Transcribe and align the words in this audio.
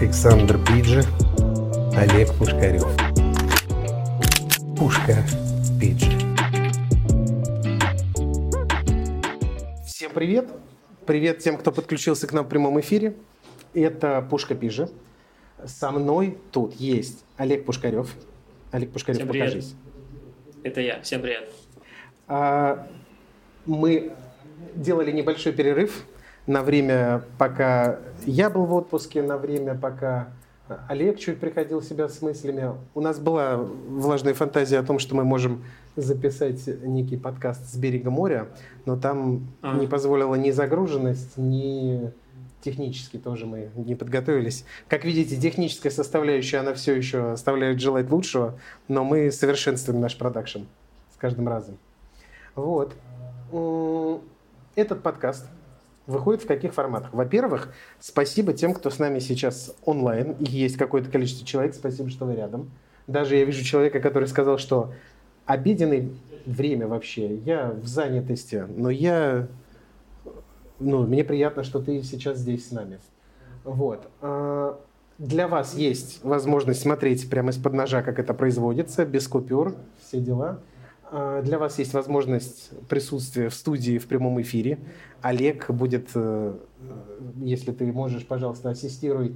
Александр 0.00 0.58
Пиджи, 0.64 1.02
Олег 1.96 2.32
Пушкарев. 2.34 2.86
Пушка 4.78 5.24
Пиджи. 5.80 6.12
Всем 9.84 10.12
привет! 10.14 10.50
Привет 11.04 11.40
тем, 11.40 11.56
кто 11.56 11.72
подключился 11.72 12.28
к 12.28 12.32
нам 12.32 12.44
в 12.44 12.48
прямом 12.48 12.78
эфире. 12.78 13.16
Это 13.74 14.24
Пушка 14.30 14.54
Пиджи. 14.54 14.88
Со 15.64 15.90
мной 15.90 16.38
тут 16.52 16.74
есть 16.74 17.24
Олег 17.36 17.64
Пушкарев. 17.64 18.14
Олег 18.70 18.92
Пушкарев, 18.92 19.18
Всем 19.18 19.28
привет. 19.28 19.46
покажись. 19.48 19.74
Это 20.62 20.80
я. 20.80 21.00
Всем 21.02 21.22
привет. 21.22 21.50
А, 22.28 22.86
мы 23.66 24.12
делали 24.76 25.10
небольшой 25.10 25.52
перерыв 25.52 26.04
на 26.48 26.62
время, 26.62 27.22
пока 27.38 28.00
я 28.26 28.50
был 28.50 28.64
в 28.64 28.72
отпуске, 28.72 29.22
на 29.22 29.36
время, 29.36 29.74
пока 29.76 30.30
Олег 30.88 31.18
чуть 31.18 31.38
приходил 31.38 31.80
в 31.80 31.84
себя 31.84 32.08
с 32.08 32.20
мыслями. 32.22 32.72
У 32.94 33.00
нас 33.00 33.18
была 33.18 33.56
влажная 33.56 34.34
фантазия 34.34 34.78
о 34.78 34.82
том, 34.82 34.98
что 34.98 35.14
мы 35.14 35.24
можем 35.24 35.62
записать 35.94 36.66
некий 36.82 37.16
подкаст 37.16 37.72
с 37.72 37.76
берега 37.76 38.10
моря, 38.10 38.48
но 38.86 38.96
там 38.96 39.48
А. 39.62 39.76
не 39.76 39.86
позволила 39.86 40.34
ни 40.34 40.50
загруженность, 40.50 41.36
ни 41.36 42.12
технически 42.60 43.18
тоже 43.18 43.46
мы 43.46 43.70
не 43.76 43.94
подготовились. 43.94 44.64
Как 44.88 45.04
видите, 45.04 45.36
техническая 45.40 45.92
составляющая, 45.92 46.58
она 46.58 46.74
все 46.74 46.94
еще 46.94 47.32
оставляет 47.32 47.80
желать 47.80 48.10
лучшего, 48.10 48.58
но 48.88 49.04
мы 49.04 49.30
совершенствуем 49.30 50.00
наш 50.00 50.16
продакшн 50.16 50.62
с 51.14 51.18
каждым 51.18 51.46
разом. 51.46 51.78
Вот. 52.54 52.94
Этот 54.74 55.02
подкаст 55.02 55.46
выходит 56.08 56.42
в 56.42 56.46
каких 56.46 56.74
форматах? 56.74 57.12
Во-первых, 57.12 57.72
спасибо 58.00 58.52
тем, 58.52 58.74
кто 58.74 58.90
с 58.90 58.98
нами 58.98 59.20
сейчас 59.20 59.76
онлайн. 59.84 60.32
Их 60.32 60.48
есть 60.48 60.76
какое-то 60.76 61.10
количество 61.10 61.46
человек. 61.46 61.74
Спасибо, 61.74 62.08
что 62.08 62.24
вы 62.24 62.34
рядом. 62.34 62.70
Даже 63.06 63.36
я 63.36 63.44
вижу 63.44 63.62
человека, 63.62 64.00
который 64.00 64.26
сказал, 64.26 64.58
что 64.58 64.92
обеденное 65.46 66.08
время 66.46 66.88
вообще. 66.88 67.36
Я 67.36 67.70
в 67.70 67.86
занятости, 67.86 68.64
но 68.68 68.90
я... 68.90 69.46
Ну, 70.80 71.06
мне 71.06 71.24
приятно, 71.24 71.62
что 71.62 71.80
ты 71.80 72.02
сейчас 72.02 72.38
здесь 72.38 72.68
с 72.68 72.72
нами. 72.72 73.00
Вот. 73.64 74.08
А, 74.22 74.78
Для 75.18 75.46
вас 75.46 75.74
есть 75.74 76.24
возможность 76.24 76.80
смотреть 76.80 77.28
прямо 77.28 77.50
из-под 77.50 77.74
ножа, 77.74 78.02
как 78.02 78.18
это 78.18 78.32
производится, 78.32 79.04
без 79.04 79.28
купюр, 79.28 79.74
все 80.00 80.20
дела. 80.20 80.60
А, 81.10 81.42
Для 81.42 81.58
вас 81.58 81.78
есть 81.78 81.94
возможность 81.94 82.70
присутствия 82.88 83.48
в 83.48 83.54
студии 83.54 83.98
в 83.98 84.06
прямом 84.06 84.40
эфире. 84.42 84.78
Олег 85.22 85.70
будет, 85.70 86.10
э, 86.14 86.54
э, 86.80 86.92
если 87.36 87.72
ты 87.72 87.90
можешь, 87.92 88.26
пожалуйста, 88.26 88.70
ассистируй 88.70 89.34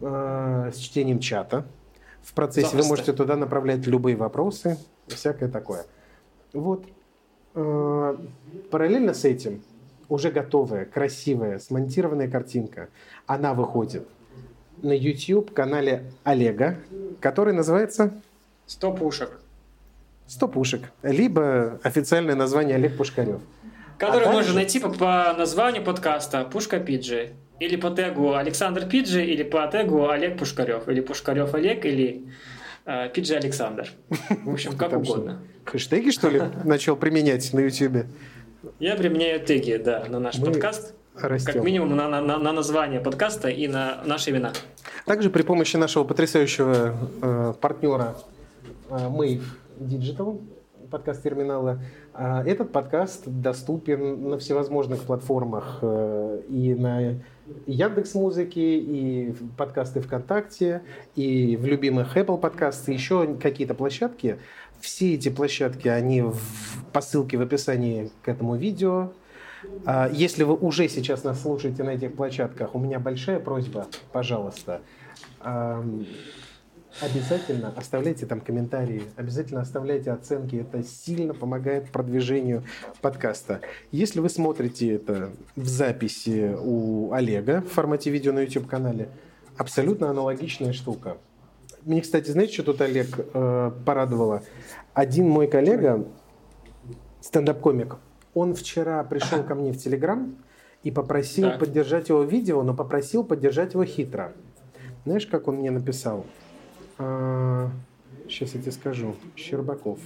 э, 0.00 0.70
с 0.74 0.76
чтением 0.76 1.20
чата. 1.20 1.66
В 2.22 2.34
процессе 2.34 2.76
вы 2.76 2.82
Запросто. 2.82 2.88
можете 2.88 3.12
туда 3.12 3.36
направлять 3.36 3.86
любые 3.86 4.16
вопросы, 4.16 4.76
всякое 5.06 5.48
такое. 5.48 5.86
Вот. 6.52 6.84
Параллельно 7.52 9.14
с 9.14 9.24
этим 9.24 9.62
уже 10.08 10.30
готовая, 10.30 10.84
красивая, 10.84 11.58
смонтированная 11.58 12.30
картинка. 12.30 12.90
Она 13.26 13.54
выходит 13.54 14.06
на 14.82 14.92
YouTube 14.92 15.52
канале 15.52 16.12
Олега, 16.24 16.78
который 17.20 17.54
называется 17.54 18.12
Сто 18.66 18.92
пушек. 18.92 19.40
«100 20.30 20.48
пушек», 20.48 20.82
либо 21.02 21.80
официальное 21.82 22.34
название 22.36 22.76
Олег 22.76 22.96
Пушкарев. 22.96 23.40
Который 23.98 24.28
А 24.28 24.32
можно 24.32 24.54
найти 24.54 24.78
по, 24.80 24.88
по 24.88 25.34
названию 25.36 25.84
подкаста 25.84 26.44
Пушка 26.44 26.78
Пиджи. 26.80 27.32
Или 27.58 27.76
по 27.76 27.90
тегу 27.90 28.32
Александр 28.34 28.86
Пиджи, 28.86 29.22
или 29.22 29.42
по 29.42 29.66
тегу 29.66 30.08
Олег 30.08 30.38
Пушкарев. 30.38 30.88
Или 30.88 31.00
Пушкарев 31.00 31.52
Олег, 31.54 31.84
или 31.84 32.24
э, 32.86 33.10
Пиджи 33.10 33.34
Александр. 33.34 33.88
В 34.44 34.50
общем, 34.52 34.76
как 34.78 34.94
угодно. 34.94 35.42
Хэштеги, 35.66 36.10
что 36.10 36.30
ли, 36.30 36.40
начал 36.64 36.96
применять 36.96 37.52
на 37.52 37.60
YouTube? 37.60 38.06
Я 38.78 38.94
применяю 38.96 39.40
теги, 39.40 39.76
да, 39.76 40.04
на 40.08 40.18
наш 40.18 40.40
подкаст. 40.40 40.94
растем. 41.14 41.52
Как 41.52 41.62
минимум 41.62 41.94
на, 41.96 42.08
на- 42.08 42.22
на- 42.22 42.38
на 42.38 42.52
название 42.52 43.00
подкаста 43.00 43.48
и 43.48 43.68
на 43.68 44.00
наши 44.06 44.30
имена. 44.30 44.52
Также 45.04 45.28
при 45.28 45.42
помощи 45.42 45.76
нашего 45.76 46.04
потрясающего 46.04 46.94
э, 47.20 47.54
партнера 47.60 48.16
э, 48.88 48.94
Mave 48.94 49.42
Digital, 49.80 50.40
подкаст 50.90 51.22
терминала, 51.22 51.80
этот 52.14 52.70
подкаст 52.70 53.22
доступен 53.26 54.28
на 54.28 54.38
всевозможных 54.38 55.02
платформах 55.04 55.78
э, 55.80 56.42
и 56.48 56.74
на 56.74 57.14
Яндекс 57.66 58.14
Музыки, 58.14 58.58
и 58.58 59.34
подкасты 59.56 60.00
ВКонтакте, 60.00 60.82
и 61.16 61.56
в 61.56 61.64
любимых 61.64 62.16
Apple 62.16 62.38
подкасты, 62.38 62.92
еще 62.92 63.36
какие-то 63.36 63.74
площадки. 63.74 64.38
Все 64.80 65.14
эти 65.14 65.30
площадки, 65.30 65.88
они 65.88 66.22
в, 66.22 66.38
по 66.92 67.00
ссылке 67.00 67.38
в 67.38 67.42
описании 67.42 68.10
к 68.22 68.28
этому 68.28 68.56
видео. 68.56 69.12
А, 69.86 70.10
Если 70.12 70.44
вы 70.44 70.54
уже 70.54 70.88
сейчас 70.88 71.24
нас 71.24 71.40
слушаете 71.40 71.84
на 71.84 71.90
этих 71.90 72.14
площадках, 72.14 72.74
у 72.74 72.78
меня 72.78 72.98
большая 72.98 73.40
просьба, 73.40 73.86
пожалуйста, 74.12 74.82
обязательно 77.00 77.72
оставляйте 77.76 78.26
там 78.26 78.40
комментарии, 78.40 79.02
обязательно 79.16 79.60
оставляйте 79.60 80.10
оценки. 80.10 80.56
Это 80.56 80.82
сильно 80.82 81.34
помогает 81.34 81.90
продвижению 81.90 82.64
подкаста. 83.00 83.60
Если 83.92 84.20
вы 84.20 84.28
смотрите 84.28 84.94
это 84.94 85.30
в 85.56 85.66
записи 85.66 86.56
у 86.60 87.12
Олега 87.12 87.62
в 87.62 87.68
формате 87.68 88.10
видео 88.10 88.32
на 88.32 88.40
YouTube-канале, 88.40 89.08
абсолютно 89.56 90.10
аналогичная 90.10 90.72
штука. 90.72 91.16
Мне, 91.82 92.02
кстати, 92.02 92.30
знаете, 92.30 92.54
что 92.54 92.64
тут 92.64 92.80
Олег 92.82 93.08
э, 93.18 93.72
порадовало? 93.86 94.42
Один 94.92 95.28
мой 95.28 95.46
коллега, 95.46 96.06
стендап-комик, 97.20 97.96
он 98.34 98.54
вчера 98.54 99.02
пришел 99.04 99.42
ко 99.42 99.54
мне 99.54 99.72
в 99.72 99.78
Телеграм 99.78 100.36
и 100.82 100.90
попросил 100.90 101.50
Так. 101.50 101.60
поддержать 101.60 102.08
его 102.08 102.22
видео, 102.22 102.62
но 102.62 102.74
попросил 102.74 103.24
поддержать 103.24 103.74
его 103.74 103.84
хитро. 103.84 104.32
Знаешь, 105.04 105.26
как 105.26 105.48
он 105.48 105.56
мне 105.56 105.70
написал? 105.70 106.26
Сейчас 108.28 108.54
я 108.54 108.60
тебе 108.60 108.72
скажу. 108.72 109.16
Щербаков. 109.36 109.98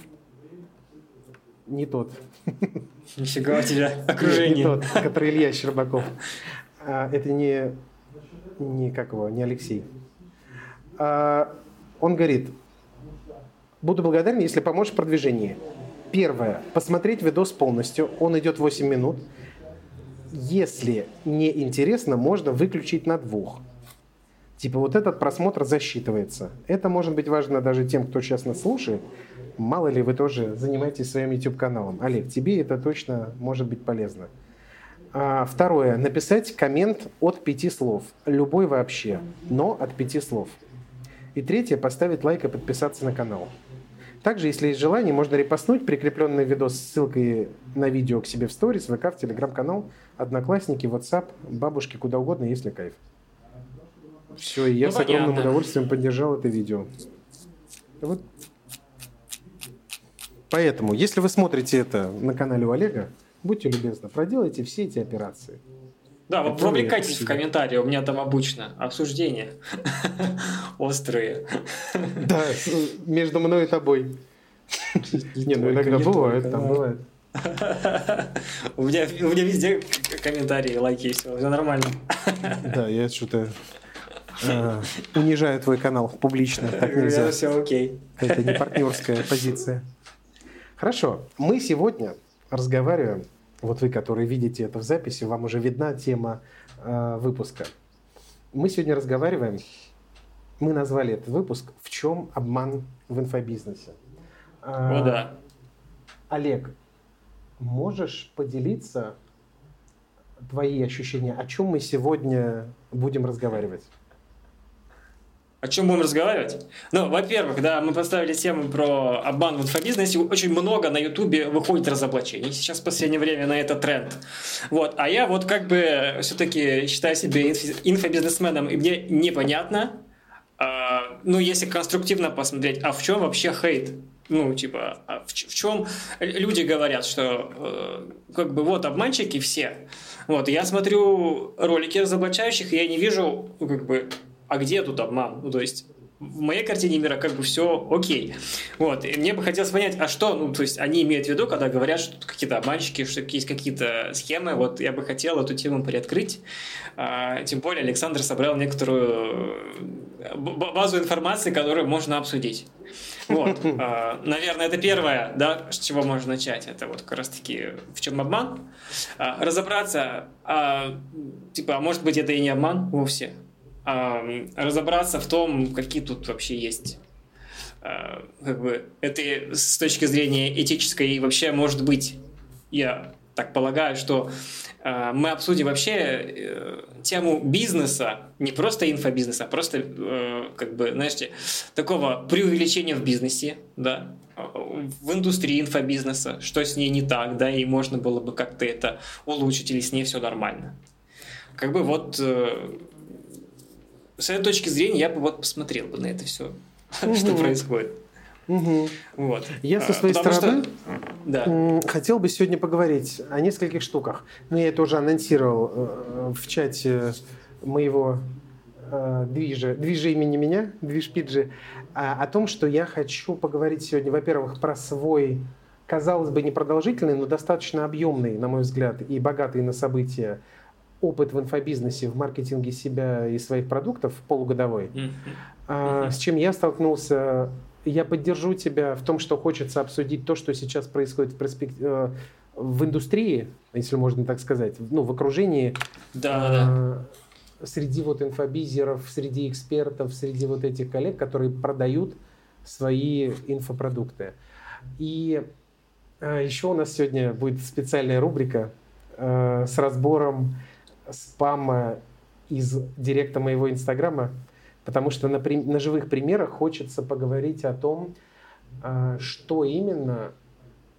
Не 1.67 1.85
тот. 1.85 2.11
Нифига 3.17 3.59
у 3.59 3.61
тебя 3.61 3.89
Нет, 3.95 4.07
не 4.07 4.13
окружение. 4.13 4.65
тот, 4.65 4.85
который 4.85 5.31
Илья 5.31 5.51
Щербаков. 5.51 6.03
А, 6.85 7.09
это 7.11 7.31
не, 7.31 7.71
не 8.59 8.91
как 8.91 9.13
его, 9.13 9.29
не 9.29 9.43
Алексей. 9.43 9.83
А, 10.97 11.55
он 11.99 12.15
говорит, 12.15 12.49
буду 13.81 14.03
благодарен, 14.03 14.39
если 14.39 14.59
поможешь 14.59 14.93
в 14.93 14.95
продвижении. 14.95 15.57
Первое, 16.11 16.61
посмотреть 16.73 17.23
видос 17.23 17.51
полностью. 17.51 18.09
Он 18.19 18.37
идет 18.37 18.59
8 18.59 18.87
минут. 18.87 19.17
Если 20.31 21.07
не 21.23 21.63
интересно, 21.63 22.15
можно 22.15 22.51
выключить 22.51 23.07
на 23.07 23.17
двух. 23.17 23.59
Типа 24.65 24.79
вот 24.79 24.95
этот 24.95 25.19
просмотр 25.19 25.63
засчитывается. 25.63 26.49
Это 26.65 26.89
может 26.89 27.13
быть 27.13 27.27
важно 27.27 27.61
даже 27.61 27.85
тем, 27.85 28.07
кто 28.07 28.19
сейчас 28.19 28.45
нас 28.45 28.61
слушает. 28.61 28.99
Мало 29.59 29.89
ли 29.89 30.01
вы 30.01 30.15
тоже 30.15 30.55
занимаетесь 30.55 31.11
своим 31.11 31.29
YouTube-каналом. 31.29 31.99
Олег, 32.01 32.29
тебе 32.29 32.59
это 32.59 32.79
точно 32.79 33.29
может 33.39 33.67
быть 33.67 33.85
полезно. 33.85 34.27
А, 35.13 35.45
второе. 35.45 35.97
Написать 35.97 36.55
коммент 36.55 37.07
от 37.19 37.43
пяти 37.43 37.69
слов. 37.69 38.05
Любой 38.25 38.65
вообще, 38.65 39.19
но 39.51 39.77
от 39.79 39.93
пяти 39.93 40.19
слов. 40.19 40.49
И 41.35 41.43
третье. 41.43 41.77
Поставить 41.77 42.23
лайк 42.23 42.43
и 42.43 42.47
подписаться 42.47 43.05
на 43.05 43.11
канал. 43.11 43.49
Также, 44.23 44.47
если 44.47 44.69
есть 44.69 44.79
желание, 44.79 45.13
можно 45.13 45.35
репостнуть 45.35 45.85
прикрепленный 45.85 46.43
видос 46.43 46.73
с 46.73 46.91
ссылкой 46.91 47.49
на 47.75 47.87
видео 47.87 48.19
к 48.19 48.25
себе 48.25 48.47
в 48.47 48.51
сторис, 48.51 48.85
ВК, 48.85 49.13
в 49.13 49.17
Телеграм-канал, 49.17 49.91
Одноклассники, 50.17 50.87
WhatsApp, 50.87 51.25
бабушки, 51.43 51.97
куда 51.97 52.17
угодно, 52.17 52.45
если 52.45 52.71
кайф. 52.71 52.93
Все, 54.37 54.67
и 54.67 54.75
я 54.75 54.87
Ну, 54.87 54.91
с 54.93 54.97
огромным 54.99 55.29
понятно. 55.31 55.49
удовольствием 55.49 55.89
поддержал 55.89 56.35
это 56.37 56.47
видео. 56.47 56.85
Вот. 58.01 58.21
Поэтому, 60.49 60.93
если 60.93 61.19
вы 61.19 61.29
смотрите 61.29 61.77
это 61.79 62.09
на 62.09 62.33
канале 62.33 62.65
у 62.65 62.71
Олега, 62.71 63.09
будьте 63.43 63.69
любезны, 63.69 64.09
проделайте 64.09 64.63
все 64.63 64.83
эти 64.83 64.99
операции. 64.99 65.59
Да, 66.29 66.41
вы 66.41 66.51
Которые 66.51 66.71
вовлекайтесь 66.83 67.21
в 67.21 67.25
комментарии, 67.25 67.77
у 67.77 67.85
меня 67.85 68.01
там 68.01 68.19
обычно 68.19 68.73
обсуждения 68.79 69.51
острые. 70.79 71.45
Да, 71.93 72.43
между 73.05 73.39
мной 73.39 73.65
и 73.65 73.67
тобой. 73.67 74.17
Не, 75.35 75.55
ну 75.55 75.71
иногда 75.71 75.99
бывает, 75.99 76.49
там 76.49 76.67
бывает. 76.67 76.97
У 78.77 78.83
меня, 78.83 79.05
у 79.19 79.27
меня 79.27 79.43
везде 79.43 79.81
комментарии, 80.23 80.77
лайки, 80.77 81.11
все, 81.11 81.35
все 81.37 81.49
нормально. 81.49 81.83
Да, 82.73 82.87
я 82.87 83.09
что-то 83.09 83.49
унижаю 85.15 85.59
твой 85.61 85.77
канал 85.77 86.09
публично. 86.09 86.67
Так 86.69 86.95
нельзя. 86.95 87.31
Все 87.31 87.59
окей. 87.59 87.99
Это 88.19 88.43
не 88.43 88.53
партнерская 88.57 89.23
позиция. 89.23 89.83
Хорошо, 90.75 91.21
мы 91.37 91.59
сегодня 91.59 92.15
разговариваем, 92.49 93.23
вот 93.61 93.81
вы, 93.81 93.89
которые 93.89 94.27
видите 94.27 94.63
это 94.63 94.79
в 94.79 94.83
записи, 94.83 95.23
вам 95.23 95.45
уже 95.45 95.59
видна 95.59 95.93
тема 95.93 96.41
э, 96.83 97.17
выпуска. 97.19 97.65
Мы 98.53 98.69
сегодня 98.69 98.95
разговариваем, 98.95 99.59
мы 100.59 100.73
назвали 100.73 101.13
этот 101.13 101.29
выпуск 101.29 101.71
«В 101.81 101.89
чем 101.89 102.29
обман 102.33 102.83
в 103.07 103.19
инфобизнесе?». 103.19 103.91
О, 104.61 105.03
да. 105.03 105.35
Олег, 106.29 106.71
можешь 107.59 108.31
поделиться 108.35 109.15
твои 110.49 110.81
ощущения, 110.83 111.33
о 111.33 111.45
чем 111.45 111.67
мы 111.67 111.79
сегодня 111.79 112.67
будем 112.91 113.25
разговаривать? 113.25 113.83
О 115.65 115.67
чем 115.67 115.87
будем 115.87 116.01
разговаривать? 116.01 116.63
Ну, 116.91 117.09
во-первых, 117.09 117.59
да, 117.59 117.81
мы 117.81 117.91
поставили 117.91 118.33
тему 118.33 118.69
про 118.69 119.19
обман 119.25 119.57
в 119.57 119.63
инфобизнесе. 119.63 120.19
Очень 120.19 120.51
много 120.51 120.91
на 120.91 120.97
Ютубе 120.97 121.47
выходит 121.47 121.87
разоблачений. 121.87 122.51
Сейчас 122.51 122.81
в 122.81 122.83
последнее 122.83 123.19
время 123.19 123.47
на 123.47 123.59
это 123.59 123.73
тренд. 123.73 124.15
Вот. 124.69 124.93
А 124.97 125.09
я 125.09 125.25
вот 125.25 125.45
как 125.45 125.67
бы 125.67 126.19
все-таки 126.21 126.85
считаю 126.85 127.15
себя 127.15 127.41
инфобизнесменом, 127.83 128.67
и 128.67 128.77
мне 128.77 129.07
непонятно, 129.09 130.03
э, 130.59 130.65
ну, 131.23 131.39
если 131.39 131.65
конструктивно 131.65 132.29
посмотреть, 132.29 132.83
а 132.83 132.91
в 132.91 133.01
чем 133.01 133.21
вообще 133.21 133.51
хейт? 133.51 133.93
Ну, 134.29 134.53
типа, 134.53 134.99
а 135.07 135.25
в, 135.25 135.31
в 135.31 135.55
чем 135.55 135.87
люди 136.19 136.61
говорят, 136.61 137.05
что 137.05 137.51
э, 137.57 138.33
как 138.35 138.53
бы 138.53 138.63
вот 138.63 138.85
обманщики 138.85 139.39
все. 139.39 139.87
Вот, 140.27 140.47
я 140.47 140.63
смотрю 140.63 141.55
ролики 141.57 141.97
разоблачающих, 141.97 142.71
и 142.71 142.75
я 142.75 142.87
не 142.87 142.97
вижу, 142.97 143.49
как 143.59 143.87
бы, 143.87 144.09
а 144.47 144.57
где 144.57 144.81
тут 144.83 144.99
обман? 144.99 145.41
Ну, 145.43 145.51
то 145.51 145.59
есть 145.59 145.87
в 146.19 146.39
моей 146.39 146.65
картине 146.65 146.97
мира 146.97 147.17
как 147.17 147.33
бы 147.33 147.43
все 147.43 147.87
окей. 147.91 148.35
Вот. 148.77 149.03
И 149.03 149.17
мне 149.17 149.33
бы 149.33 149.43
хотелось 149.43 149.71
понять, 149.71 149.97
а 149.99 150.07
что, 150.07 150.33
ну, 150.33 150.53
то 150.53 150.61
есть 150.61 150.79
они 150.79 151.03
имеют 151.03 151.27
в 151.27 151.29
виду, 151.29 151.45
когда 151.45 151.67
говорят, 151.67 151.99
что 151.99 152.13
тут 152.13 152.25
какие-то 152.25 152.57
обманщики, 152.57 153.03
что 153.03 153.21
есть 153.21 153.47
какие-то 153.47 154.11
схемы. 154.13 154.55
Вот 154.55 154.79
я 154.79 154.91
бы 154.93 155.03
хотел 155.03 155.39
эту 155.41 155.55
тему 155.55 155.83
приоткрыть. 155.83 156.39
А, 156.95 157.43
тем 157.43 157.59
более 157.59 157.83
Александр 157.83 158.23
собрал 158.23 158.55
некоторую 158.55 159.57
э, 160.19 160.35
базу 160.35 160.99
информации, 160.99 161.51
которую 161.51 161.87
можно 161.87 162.17
обсудить. 162.17 162.65
Вот. 163.27 163.59
А, 163.77 164.21
наверное, 164.23 164.67
это 164.67 164.77
первое, 164.77 165.33
да, 165.35 165.67
с 165.69 165.79
чего 165.79 166.01
можно 166.01 166.33
начать. 166.33 166.67
Это 166.67 166.87
вот 166.87 167.01
как 167.01 167.17
раз-таки 167.17 167.73
в 167.93 167.99
чем 167.99 168.21
обман. 168.21 168.61
А, 169.17 169.43
разобраться, 169.43 170.29
а, 170.45 170.97
типа, 171.51 171.75
а 171.75 171.81
может 171.81 172.03
быть, 172.03 172.17
это 172.17 172.31
и 172.31 172.39
не 172.39 172.49
обман 172.49 172.89
вовсе 172.89 173.33
разобраться 173.85 175.19
в 175.19 175.27
том, 175.27 175.73
какие 175.73 176.01
тут 176.01 176.27
вообще 176.27 176.57
есть 176.57 176.97
а, 177.81 178.25
как 178.43 178.59
бы 178.61 178.85
это 179.01 179.21
с 179.53 179.77
точки 179.77 180.05
зрения 180.05 180.59
этической 180.59 181.09
и 181.11 181.19
вообще 181.19 181.51
может 181.51 181.83
быть 181.83 182.15
я 182.71 183.13
так 183.35 183.53
полагаю, 183.53 183.95
что 183.95 184.31
э, 184.83 185.11
мы 185.13 185.29
обсудим 185.29 185.67
вообще 185.67 185.91
э, 185.93 186.81
тему 187.03 187.41
бизнеса, 187.43 188.31
не 188.39 188.51
просто 188.51 188.89
инфобизнеса, 188.89 189.43
а 189.43 189.47
просто, 189.47 189.83
э, 189.85 190.43
как 190.55 190.75
бы, 190.75 190.91
знаете, 190.91 191.31
такого 191.75 192.25
преувеличения 192.29 192.95
в 192.95 193.03
бизнесе, 193.03 193.57
да, 193.75 194.15
в 194.35 195.13
индустрии 195.13 195.61
инфобизнеса, 195.61 196.41
что 196.41 196.63
с 196.63 196.75
ней 196.75 196.89
не 196.89 197.01
так, 197.01 197.37
да, 197.37 197.49
и 197.49 197.65
можно 197.65 197.97
было 197.97 198.19
бы 198.19 198.33
как-то 198.33 198.65
это 198.65 198.99
улучшить, 199.25 199.71
или 199.71 199.79
с 199.79 199.91
ней 199.91 200.03
все 200.03 200.19
нормально. 200.19 200.75
Как 201.55 201.71
бы 201.71 201.83
вот 201.83 202.17
э, 202.19 202.77
с 204.17 204.29
этой 204.29 204.43
точки 204.43 204.69
зрения 204.69 204.99
я 204.99 205.09
бы 205.09 205.19
вот 205.19 205.37
посмотрел 205.37 205.87
бы 205.87 205.97
на 205.97 206.07
это 206.07 206.25
все, 206.25 206.53
угу. 207.03 207.15
что 207.15 207.35
происходит. 207.35 207.91
Угу. 208.47 208.89
Вот. 209.17 209.47
Я 209.63 209.81
со 209.81 209.91
а, 209.91 209.95
своей 209.95 210.13
Потому 210.13 210.35
стороны 210.35 210.63
что... 210.63 210.71
да. 211.25 211.81
хотел 211.87 212.19
бы 212.19 212.29
сегодня 212.29 212.57
поговорить 212.57 213.21
о 213.29 213.39
нескольких 213.39 213.81
штуках. 213.81 214.23
Ну, 214.49 214.57
я 214.57 214.69
это 214.69 214.83
уже 214.83 214.97
анонсировал 214.97 215.71
э, 215.73 216.33
в 216.35 216.47
чате 216.47 217.13
моего 217.63 218.19
э, 218.91 219.25
движа, 219.27 219.73
движа 219.73 220.09
имени 220.09 220.37
меня, 220.37 220.71
движ 220.81 221.11
Пиджи, 221.11 221.51
а, 221.95 222.21
о 222.21 222.27
том, 222.27 222.45
что 222.45 222.67
я 222.67 222.85
хочу 222.85 223.35
поговорить 223.35 223.83
сегодня, 223.83 224.11
во-первых, 224.11 224.59
про 224.59 224.75
свой, 224.75 225.41
казалось 225.87 226.29
бы, 226.29 226.41
непродолжительный, 226.43 227.15
но 227.15 227.25
достаточно 227.25 227.83
объемный, 227.83 228.37
на 228.37 228.47
мой 228.47 228.61
взгляд, 228.61 229.01
и 229.01 229.19
богатый 229.19 229.63
на 229.63 229.73
события 229.73 230.39
опыт 231.05 231.33
в 231.33 231.39
инфобизнесе, 231.39 232.09
в 232.09 232.15
маркетинге 232.15 232.71
себя 232.71 233.27
и 233.27 233.37
своих 233.39 233.67
продуктов 233.67 234.13
полугодовой, 234.27 234.89
mm-hmm. 235.67 236.11
с 236.11 236.17
чем 236.17 236.35
я 236.35 236.53
столкнулся. 236.53 237.49
Я 237.85 238.03
поддержу 238.03 238.53
тебя 238.53 238.95
в 238.95 239.03
том, 239.03 239.19
что 239.19 239.37
хочется 239.37 239.79
обсудить 239.81 240.25
то, 240.25 240.35
что 240.35 240.53
сейчас 240.53 240.87
происходит 240.87 241.33
в, 241.33 241.37
перспек... 241.37 241.71
Э, 241.79 242.09
в 242.55 242.85
индустрии, 242.85 243.47
если 243.73 243.95
можно 243.95 244.25
так 244.25 244.39
сказать, 244.39 244.75
ну, 244.79 245.03
в 245.03 245.11
окружении. 245.11 245.75
Да, 246.13 246.49
да. 246.49 247.65
Среди 247.65 248.01
вот 248.01 248.21
инфобизеров, 248.21 249.07
среди 249.09 249.47
экспертов, 249.49 250.13
среди 250.13 250.45
вот 250.45 250.63
этих 250.63 250.89
коллег, 250.89 251.17
которые 251.17 251.51
продают 251.51 252.15
свои 252.63 253.31
инфопродукты. 253.47 254.33
И 254.97 255.43
а, 256.19 256.39
еще 256.41 256.67
у 256.67 256.73
нас 256.73 256.93
сегодня 256.93 257.33
будет 257.33 257.61
специальная 257.61 258.19
рубрика 258.19 258.71
э, 259.17 259.65
с 259.67 259.77
разбором 259.77 260.55
спама 261.11 261.99
из 262.49 262.77
директа 262.97 263.39
моего 263.39 263.69
инстаграма, 263.69 264.31
потому 264.83 265.09
что 265.09 265.27
на, 265.27 265.39
на 265.39 265.79
живых 265.79 266.09
примерах 266.09 266.51
хочется 266.51 267.01
поговорить 267.01 267.65
о 267.65 267.73
том, 267.73 268.15
а, 268.81 269.17
что 269.19 269.63
именно 269.63 270.31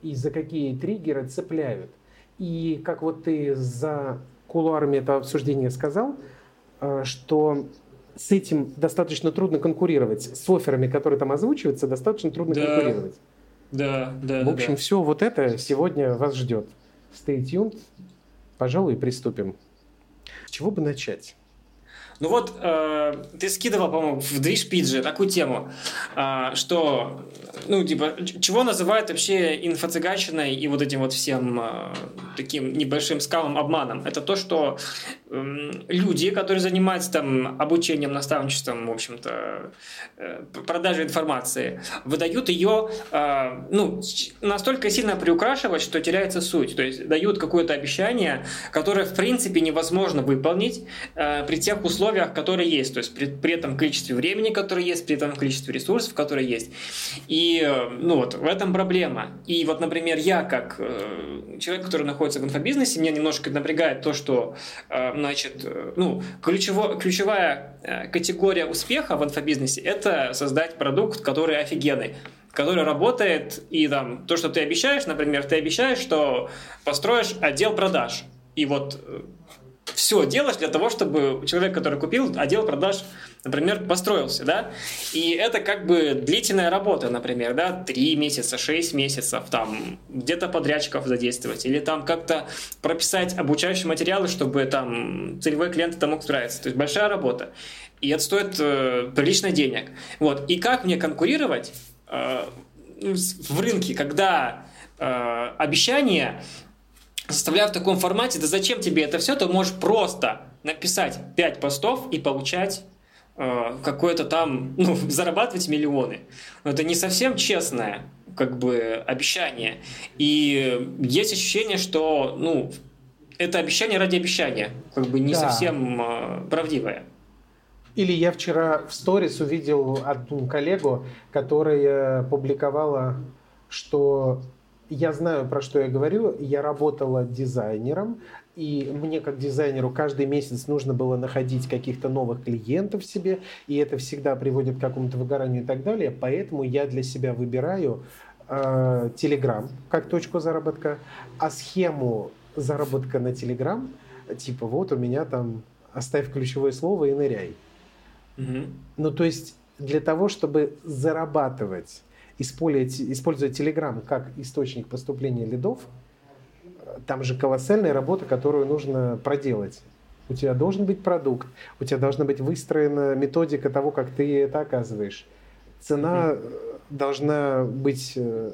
и 0.02 0.14
за 0.14 0.30
какие 0.30 0.76
триггеры 0.76 1.26
цепляют. 1.26 1.90
И 2.38 2.80
как 2.84 3.02
вот 3.02 3.24
ты 3.24 3.54
за 3.54 4.18
кулуарами 4.46 4.98
этого 4.98 5.18
обсуждения 5.18 5.70
сказал, 5.70 6.16
а, 6.80 7.04
что 7.04 7.66
с 8.16 8.32
этим 8.32 8.72
достаточно 8.76 9.30
трудно 9.30 9.58
конкурировать. 9.58 10.22
С 10.22 10.48
офферами, 10.48 10.88
которые 10.88 11.18
там 11.18 11.32
озвучиваются, 11.32 11.86
достаточно 11.86 12.30
трудно 12.30 12.54
да. 12.54 12.66
конкурировать. 12.66 13.14
Да, 13.72 14.14
да. 14.22 14.44
В 14.44 14.48
общем, 14.48 14.70
да. 14.72 14.76
все 14.76 15.02
вот 15.02 15.22
это 15.22 15.58
сегодня 15.58 16.14
вас 16.14 16.34
ждет. 16.34 16.68
Stay 17.12 17.42
tuned. 17.42 17.78
Пожалуй, 18.58 18.96
приступим 18.96 19.54
чего 20.50 20.70
бы 20.70 20.82
начать? 20.82 21.36
Ну 22.18 22.30
вот, 22.30 22.54
э, 22.60 23.24
ты 23.38 23.48
скидывал, 23.50 23.90
по-моему, 23.90 24.20
в 24.20 24.40
движ 24.40 24.68
Пиджи 24.68 25.02
такую 25.02 25.28
тему, 25.28 25.70
э, 26.14 26.54
что, 26.54 27.30
ну, 27.68 27.84
типа, 27.84 28.16
чего 28.40 28.62
называют 28.62 29.10
вообще 29.10 29.56
инфо-цыганщиной 29.56 30.54
и 30.54 30.68
вот 30.68 30.82
этим 30.82 31.00
вот 31.00 31.12
всем 31.12 31.60
э, 31.60 31.94
таким 32.36 32.72
небольшим 32.72 33.20
скалом 33.20 33.56
обманом? 33.58 34.04
Это 34.04 34.20
то, 34.20 34.36
что 34.36 34.78
э, 35.30 35.70
люди, 35.88 36.30
которые 36.30 36.60
занимаются 36.60 37.12
там 37.12 37.60
обучением, 37.60 38.12
наставничеством, 38.12 38.86
в 38.86 38.90
общем-то, 38.90 39.72
э, 40.16 40.44
продажей 40.66 41.04
информации, 41.04 41.80
выдают 42.04 42.48
ее, 42.48 42.90
э, 43.10 43.66
ну, 43.70 44.00
настолько 44.40 44.90
сильно 44.90 45.16
приукрашивать, 45.16 45.82
что 45.82 46.00
теряется 46.00 46.40
суть. 46.40 46.76
То 46.76 46.82
есть 46.82 47.08
дают 47.08 47.38
какое-то 47.38 47.74
обещание, 47.74 48.46
которое, 48.72 49.04
в 49.04 49.14
принципе, 49.14 49.60
невозможно 49.60 50.22
выполнить 50.22 50.84
э, 51.14 51.44
при 51.46 51.56
тех 51.56 51.84
условиях, 51.84 52.34
которые 52.34 52.70
есть, 52.70 52.94
то 52.94 52.98
есть 52.98 53.14
при, 53.14 53.26
при 53.26 53.54
этом 53.54 53.76
количестве 53.76 54.14
времени, 54.14 54.50
которое 54.50 54.84
есть, 54.84 55.06
при 55.06 55.16
этом 55.16 55.34
количестве 55.34 55.72
ресурсов, 55.72 56.14
которые 56.14 56.48
есть. 56.48 56.70
И 57.28 57.45
ну 58.00 58.16
вот 58.16 58.34
в 58.34 58.44
этом 58.44 58.72
проблема. 58.72 59.28
И 59.46 59.64
вот, 59.64 59.80
например, 59.80 60.18
я 60.18 60.42
как 60.42 60.76
э, 60.78 61.58
человек, 61.60 61.84
который 61.84 62.06
находится 62.06 62.40
в 62.40 62.44
инфобизнесе, 62.44 63.00
меня 63.00 63.12
немножко 63.12 63.50
напрягает 63.50 64.02
то, 64.02 64.12
что, 64.12 64.56
э, 64.88 65.12
значит, 65.12 65.64
э, 65.64 65.92
ну, 65.96 66.22
ключево, 66.42 66.98
ключевая 66.98 67.78
э, 67.82 68.08
категория 68.08 68.66
успеха 68.66 69.16
в 69.16 69.24
инфобизнесе– 69.24 69.80
это 69.82 70.32
создать 70.32 70.76
продукт, 70.76 71.20
который 71.20 71.58
офигенный 71.58 72.14
который 72.52 72.84
работает, 72.84 73.62
и 73.68 73.86
там 73.86 74.26
то, 74.26 74.38
что 74.38 74.48
ты 74.48 74.60
обещаешь, 74.60 75.04
например, 75.04 75.44
ты 75.44 75.56
обещаешь, 75.56 75.98
что 75.98 76.48
построишь 76.84 77.34
отдел 77.42 77.74
продаж. 77.74 78.24
И 78.54 78.64
вот 78.64 78.98
э, 79.06 79.20
все 79.94 80.26
делаешь 80.26 80.56
для 80.56 80.68
того, 80.68 80.90
чтобы 80.90 81.46
человек, 81.46 81.72
который 81.72 81.98
купил, 81.98 82.34
отдел 82.36 82.66
продаж, 82.66 83.04
например, 83.44 83.84
построился, 83.84 84.44
да, 84.44 84.70
и 85.12 85.30
это 85.30 85.60
как 85.60 85.86
бы 85.86 86.14
длительная 86.14 86.70
работа, 86.70 87.08
например, 87.08 87.54
да, 87.54 87.84
3 87.84 88.16
месяца, 88.16 88.58
6 88.58 88.94
месяцев, 88.94 89.44
там, 89.50 89.98
где-то 90.08 90.48
подрядчиков 90.48 91.06
задействовать, 91.06 91.64
или 91.66 91.78
там 91.78 92.04
как-то 92.04 92.46
прописать 92.82 93.38
обучающие 93.38 93.86
материалы, 93.86 94.28
чтобы 94.28 94.64
там 94.64 95.40
целевой 95.40 95.70
клиент 95.70 95.96
это 95.96 96.06
мог 96.06 96.22
справиться, 96.22 96.62
то 96.62 96.68
есть 96.68 96.76
большая 96.76 97.08
работа, 97.08 97.50
и 98.00 98.10
это 98.10 98.22
стоит 98.22 98.56
э, 98.58 99.10
прилично 99.14 99.52
денег, 99.52 99.90
вот, 100.18 100.50
и 100.50 100.58
как 100.58 100.84
мне 100.84 100.96
конкурировать 100.96 101.72
э, 102.08 102.44
в 103.00 103.60
рынке, 103.60 103.94
когда 103.94 104.66
э, 104.98 105.52
обещания 105.58 106.42
составляя 107.28 107.68
в 107.68 107.72
таком 107.72 107.98
формате, 107.98 108.38
да 108.38 108.46
зачем 108.46 108.80
тебе 108.80 109.02
это 109.02 109.18
все, 109.18 109.36
ты 109.36 109.46
можешь 109.46 109.72
просто 109.74 110.42
написать 110.62 111.18
5 111.36 111.60
постов 111.60 112.08
и 112.10 112.18
получать 112.18 112.84
э, 113.36 113.76
какое-то 113.82 114.24
там, 114.24 114.74
ну, 114.76 114.96
зарабатывать 114.96 115.68
миллионы. 115.68 116.20
Но 116.64 116.70
это 116.70 116.82
не 116.82 116.94
совсем 116.94 117.36
честное, 117.36 118.02
как 118.36 118.58
бы, 118.58 119.02
обещание. 119.06 119.78
И 120.18 120.88
есть 121.00 121.32
ощущение, 121.32 121.78
что, 121.78 122.36
ну, 122.38 122.72
это 123.38 123.58
обещание 123.58 123.98
ради 123.98 124.16
обещания, 124.16 124.70
как 124.94 125.06
бы 125.06 125.20
не 125.20 125.34
да. 125.34 125.40
совсем 125.40 126.00
э, 126.00 126.48
правдивое. 126.50 127.04
Или 127.94 128.12
я 128.12 128.30
вчера 128.30 128.82
в 128.86 128.94
сторис 128.94 129.40
увидел 129.40 130.00
одну 130.04 130.46
коллегу, 130.46 131.06
которая 131.32 132.22
публиковала, 132.24 133.16
что 133.70 134.42
я 134.88 135.12
знаю, 135.12 135.48
про 135.48 135.60
что 135.60 135.80
я 135.80 135.88
говорю. 135.88 136.36
Я 136.38 136.62
работала 136.62 137.24
дизайнером, 137.24 138.20
и 138.54 138.90
мне 138.92 139.20
как 139.20 139.38
дизайнеру 139.38 139.90
каждый 139.90 140.26
месяц 140.26 140.66
нужно 140.66 140.94
было 140.94 141.16
находить 141.16 141.68
каких-то 141.68 142.08
новых 142.08 142.44
клиентов 142.44 143.04
себе, 143.04 143.40
и 143.66 143.76
это 143.76 143.98
всегда 143.98 144.36
приводит 144.36 144.78
к 144.78 144.80
какому-то 144.80 145.18
выгоранию 145.18 145.62
и 145.62 145.66
так 145.66 145.82
далее. 145.82 146.10
Поэтому 146.10 146.62
я 146.62 146.86
для 146.86 147.02
себя 147.02 147.34
выбираю 147.34 148.02
э, 148.48 149.10
Telegram 149.16 149.68
как 149.88 150.08
точку 150.08 150.40
заработка, 150.40 150.98
а 151.38 151.50
схему 151.50 152.30
заработка 152.54 153.18
на 153.18 153.28
Telegram, 153.28 153.86
типа 154.38 154.66
вот 154.66 154.92
у 154.92 154.96
меня 154.96 155.24
там 155.24 155.62
оставь 155.92 156.32
ключевое 156.32 156.72
слово 156.72 157.06
и 157.06 157.14
ныряй. 157.14 157.54
Угу. 158.38 158.66
Ну, 158.98 159.10
то 159.10 159.24
есть 159.24 159.56
для 159.78 160.00
того, 160.00 160.28
чтобы 160.28 160.76
зарабатывать, 160.84 162.02
использовать, 162.38 163.00
использовать 163.00 163.58
Telegram 163.58 164.00
как 164.00 164.28
источник 164.36 164.86
поступления 164.86 165.44
лидов, 165.44 165.80
там 167.06 167.22
же 167.24 167.36
колоссальная 167.36 167.92
работа, 167.92 168.24
которую 168.24 168.66
нужно 168.66 169.18
проделать. 169.22 169.82
У 170.28 170.34
тебя 170.34 170.54
должен 170.54 170.86
быть 170.86 171.02
продукт, 171.02 171.46
у 171.78 171.84
тебя 171.84 171.98
должна 171.98 172.24
быть 172.24 172.40
выстроена 172.40 173.14
методика 173.14 173.70
того, 173.70 173.90
как 173.90 174.10
ты 174.10 174.40
это 174.40 174.60
оказываешь. 174.60 175.26
Цена 175.80 176.32
mm 176.32 176.72
должна 176.90 177.64
быть 177.64 178.12
э, 178.16 178.52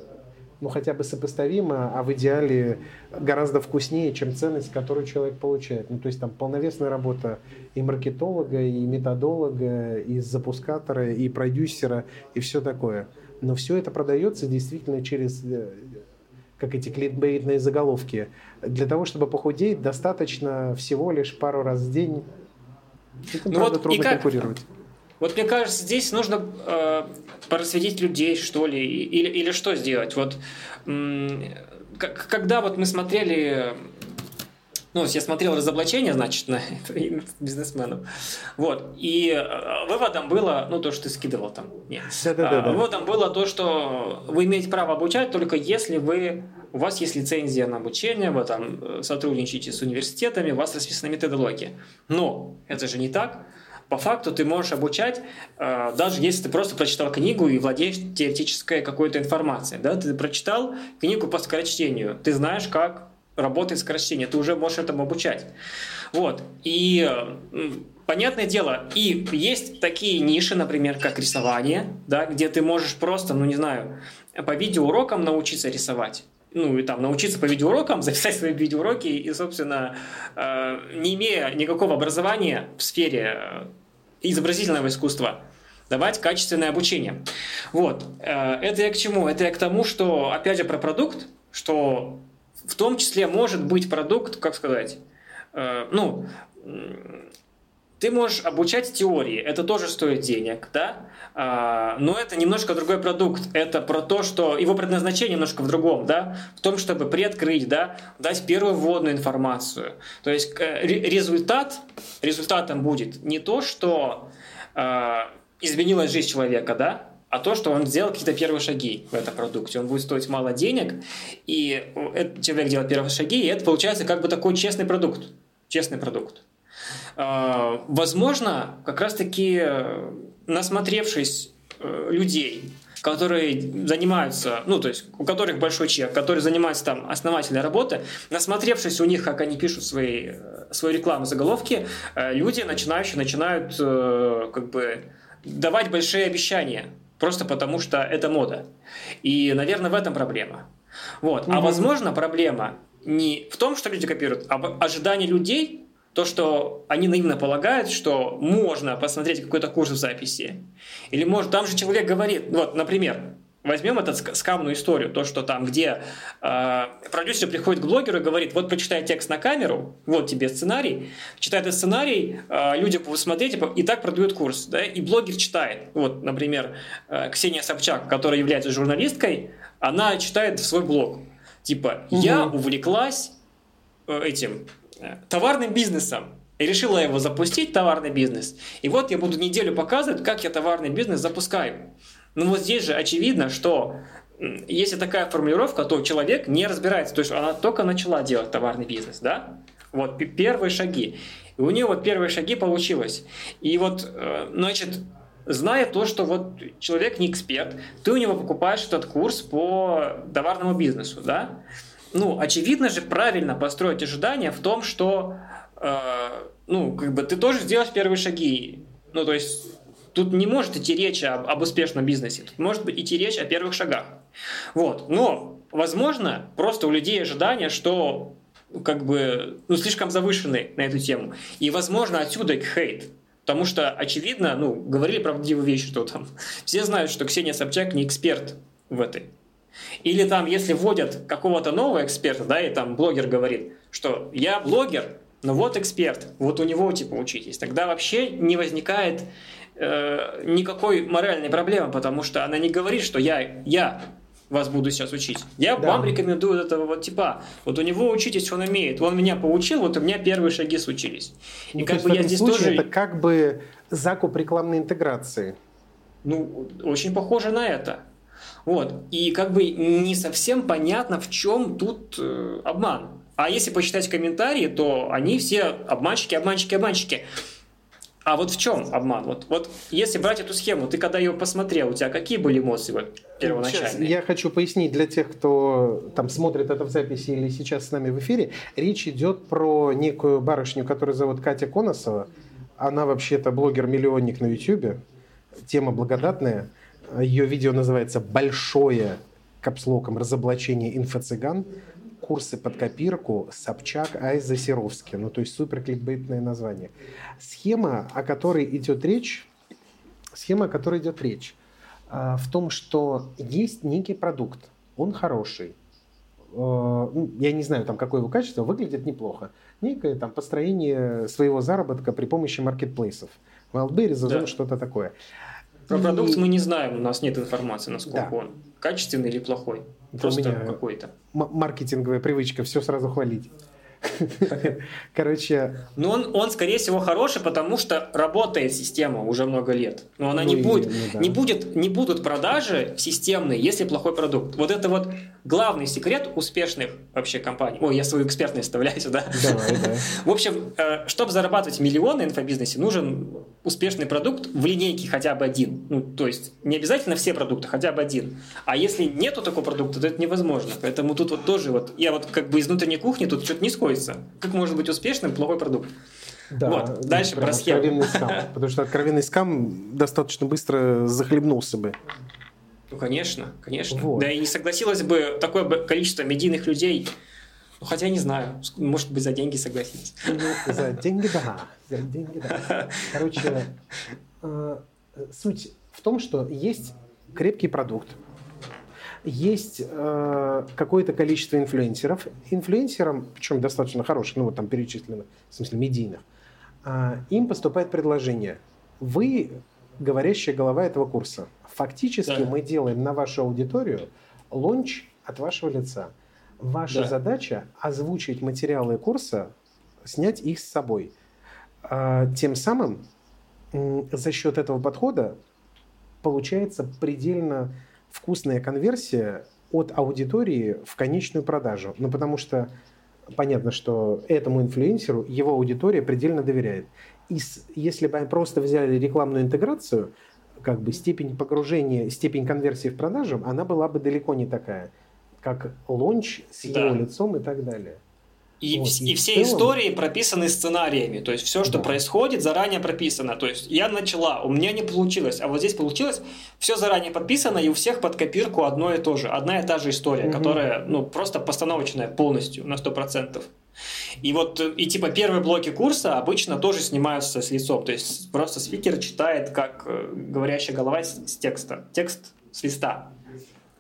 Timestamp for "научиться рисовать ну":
75.25-76.79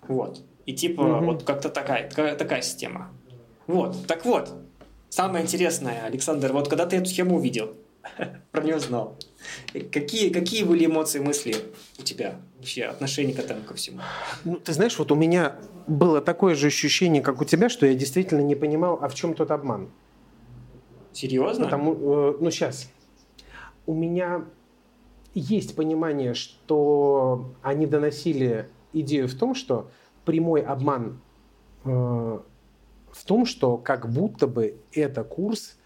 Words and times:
Вот. 0.08 0.40
И 0.66 0.72
типа 0.72 1.02
угу. 1.02 1.26
вот 1.26 1.44
как-то 1.44 1.68
такая, 1.68 2.08
такая 2.08 2.62
система. 2.62 3.12
Вот, 3.66 4.06
так 4.06 4.24
вот, 4.24 4.50
самое 5.12 5.44
интересное, 5.44 6.04
Александр, 6.06 6.52
вот 6.52 6.68
когда 6.68 6.86
ты 6.86 6.96
эту 6.96 7.06
схему 7.06 7.36
увидел, 7.36 7.74
про 8.50 8.62
нее 8.62 8.80
знал, 8.80 9.16
какие, 9.92 10.32
какие 10.32 10.64
были 10.64 10.86
эмоции, 10.86 11.20
мысли 11.20 11.54
у 11.98 12.02
тебя 12.02 12.36
вообще, 12.56 12.84
отношение 12.84 13.34
к 13.36 13.38
этому, 13.38 13.62
ко 13.62 13.74
всему? 13.74 14.00
Ну, 14.44 14.56
ты 14.56 14.72
знаешь, 14.72 14.98
вот 14.98 15.12
у 15.12 15.14
меня 15.14 15.56
было 15.86 16.22
такое 16.22 16.54
же 16.54 16.68
ощущение, 16.68 17.22
как 17.22 17.40
у 17.40 17.44
тебя, 17.44 17.68
что 17.68 17.86
я 17.86 17.94
действительно 17.94 18.40
не 18.40 18.54
понимал, 18.54 18.98
а 19.02 19.08
в 19.08 19.14
чем 19.14 19.34
тот 19.34 19.50
обман. 19.50 19.90
Серьезно? 21.12 21.66
Потому, 21.66 21.92
э, 21.92 22.36
ну, 22.40 22.50
сейчас. 22.50 22.90
У 23.84 23.92
меня 23.92 24.46
есть 25.34 25.76
понимание, 25.76 26.32
что 26.32 27.52
они 27.62 27.86
доносили 27.86 28.70
идею 28.94 29.28
в 29.28 29.34
том, 29.34 29.54
что 29.54 29.90
прямой 30.24 30.62
обман 30.62 31.20
э, 31.84 32.38
в 33.12 33.24
том, 33.24 33.46
что 33.46 33.76
как 33.76 34.10
будто 34.10 34.46
бы 34.46 34.76
это 34.92 35.22
курс, 35.22 35.76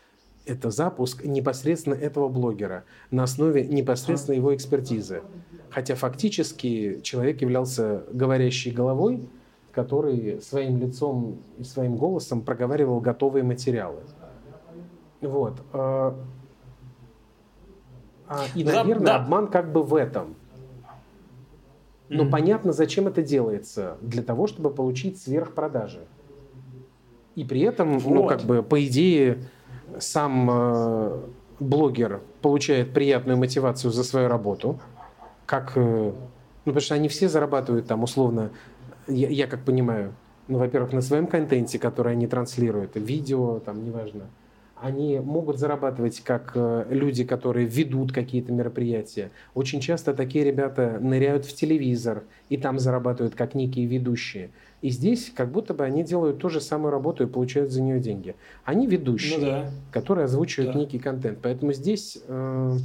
это 0.47 0.71
запуск 0.71 1.25
непосредственно 1.25 1.95
этого 1.95 2.29
блогера 2.29 2.85
на 3.11 3.25
основе 3.25 3.67
непосредственно 3.67 4.37
его 4.37 4.55
экспертизы. 4.55 5.23
Хотя 5.71 5.95
фактически 5.97 7.01
человек 7.03 7.43
являлся 7.43 8.05
говорящей 8.13 8.71
головой, 8.71 9.29
который 9.73 10.41
своим 10.41 10.79
лицом 10.79 11.39
и 11.59 11.65
своим 11.65 11.97
голосом 11.97 12.43
проговаривал 12.43 13.01
готовые 13.01 13.43
материалы. 13.43 14.01
Вот. 15.21 15.61
Э, 15.73 16.13
а, 18.29 18.45
и, 18.55 18.65
наверное, 18.65 19.07
да. 19.07 19.17
обман 19.17 19.49
как 19.49 19.73
бы 19.73 19.83
в 19.83 19.95
этом– 19.95 20.37
но 22.09 22.25
mm-hmm. 22.25 22.31
понятно, 22.31 22.73
зачем 22.73 23.09
это 23.09 23.23
делается. 23.23 23.97
Для 24.01 24.23
того, 24.23 24.47
чтобы 24.47 24.71
получить 24.71 25.21
сверхпродажи. 25.21 26.07
И 27.37 27.45
при 27.45 27.61
этом, 27.61 27.93
ну, 27.93 27.99
вот. 27.99 28.15
ну, 28.15 28.27
как 28.27 28.43
бы, 28.43 28.63
по 28.63 28.85
идее, 28.85 29.39
сам 29.99 30.49
э, 30.51 31.21
блогер 31.61 32.21
получает 32.43 32.93
приятную 32.93 33.39
мотивацию 33.39 33.93
за 33.93 34.03
свою 34.05 34.29
работу. 34.29 34.81
Как, 35.45 35.73
э, 35.77 35.81
ну, 35.81 36.15
потому 36.65 36.81
что 36.81 36.95
они 36.95 37.09
все 37.09 37.29
зарабатывают 37.29 37.87
там, 37.87 38.03
условно, 38.03 38.51
я, 39.07 39.29
я 39.29 39.47
как 39.47 39.65
понимаю, 39.65 40.15
ну, 40.49 40.59
во-первых, 40.59 40.93
на 40.93 41.03
своем 41.03 41.27
контенте, 41.27 41.79
который 41.79 42.13
они 42.13 42.27
транслируют, 42.27 42.93
видео, 42.95 43.61
там, 43.61 43.85
неважно, 43.85 44.25
они 44.81 45.19
могут 45.21 45.59
зарабатывать 45.59 46.21
как 46.21 46.53
э, 46.55 46.87
люди, 46.91 47.25
которые 47.25 47.67
ведут 47.67 48.13
какие-то 48.13 48.53
мероприятия. 48.53 49.31
Очень 49.55 49.81
часто 49.81 50.13
такие 50.13 50.45
ребята 50.45 50.99
ныряют 51.01 51.47
в 51.47 51.55
телевизор 51.55 52.25
и 52.51 52.57
там 52.57 52.79
зарабатывают 52.79 53.35
как 53.35 53.55
некие 53.55 53.87
ведущие. 53.87 54.51
И 54.83 54.91
здесь 54.91 55.33
как 55.35 55.51
будто 55.51 55.75
бы 55.75 55.85
они 55.85 56.05
делают 56.05 56.39
ту 56.39 56.49
же 56.49 56.61
самую 56.61 56.91
работу 56.91 57.25
и 57.25 57.27
получают 57.27 57.73
за 57.73 57.83
нее 57.83 57.99
деньги. 57.99 58.37
Они 58.65 58.87
ведущие, 58.87 59.39
ну, 59.39 59.47
да. 59.47 59.71
которые 59.91 60.27
озвучивают 60.27 60.75
да. 60.75 60.79
некий 60.79 60.99
контент. 60.99 61.39
Поэтому 61.43 61.73
здесь 61.73 62.19
э, 62.29 62.77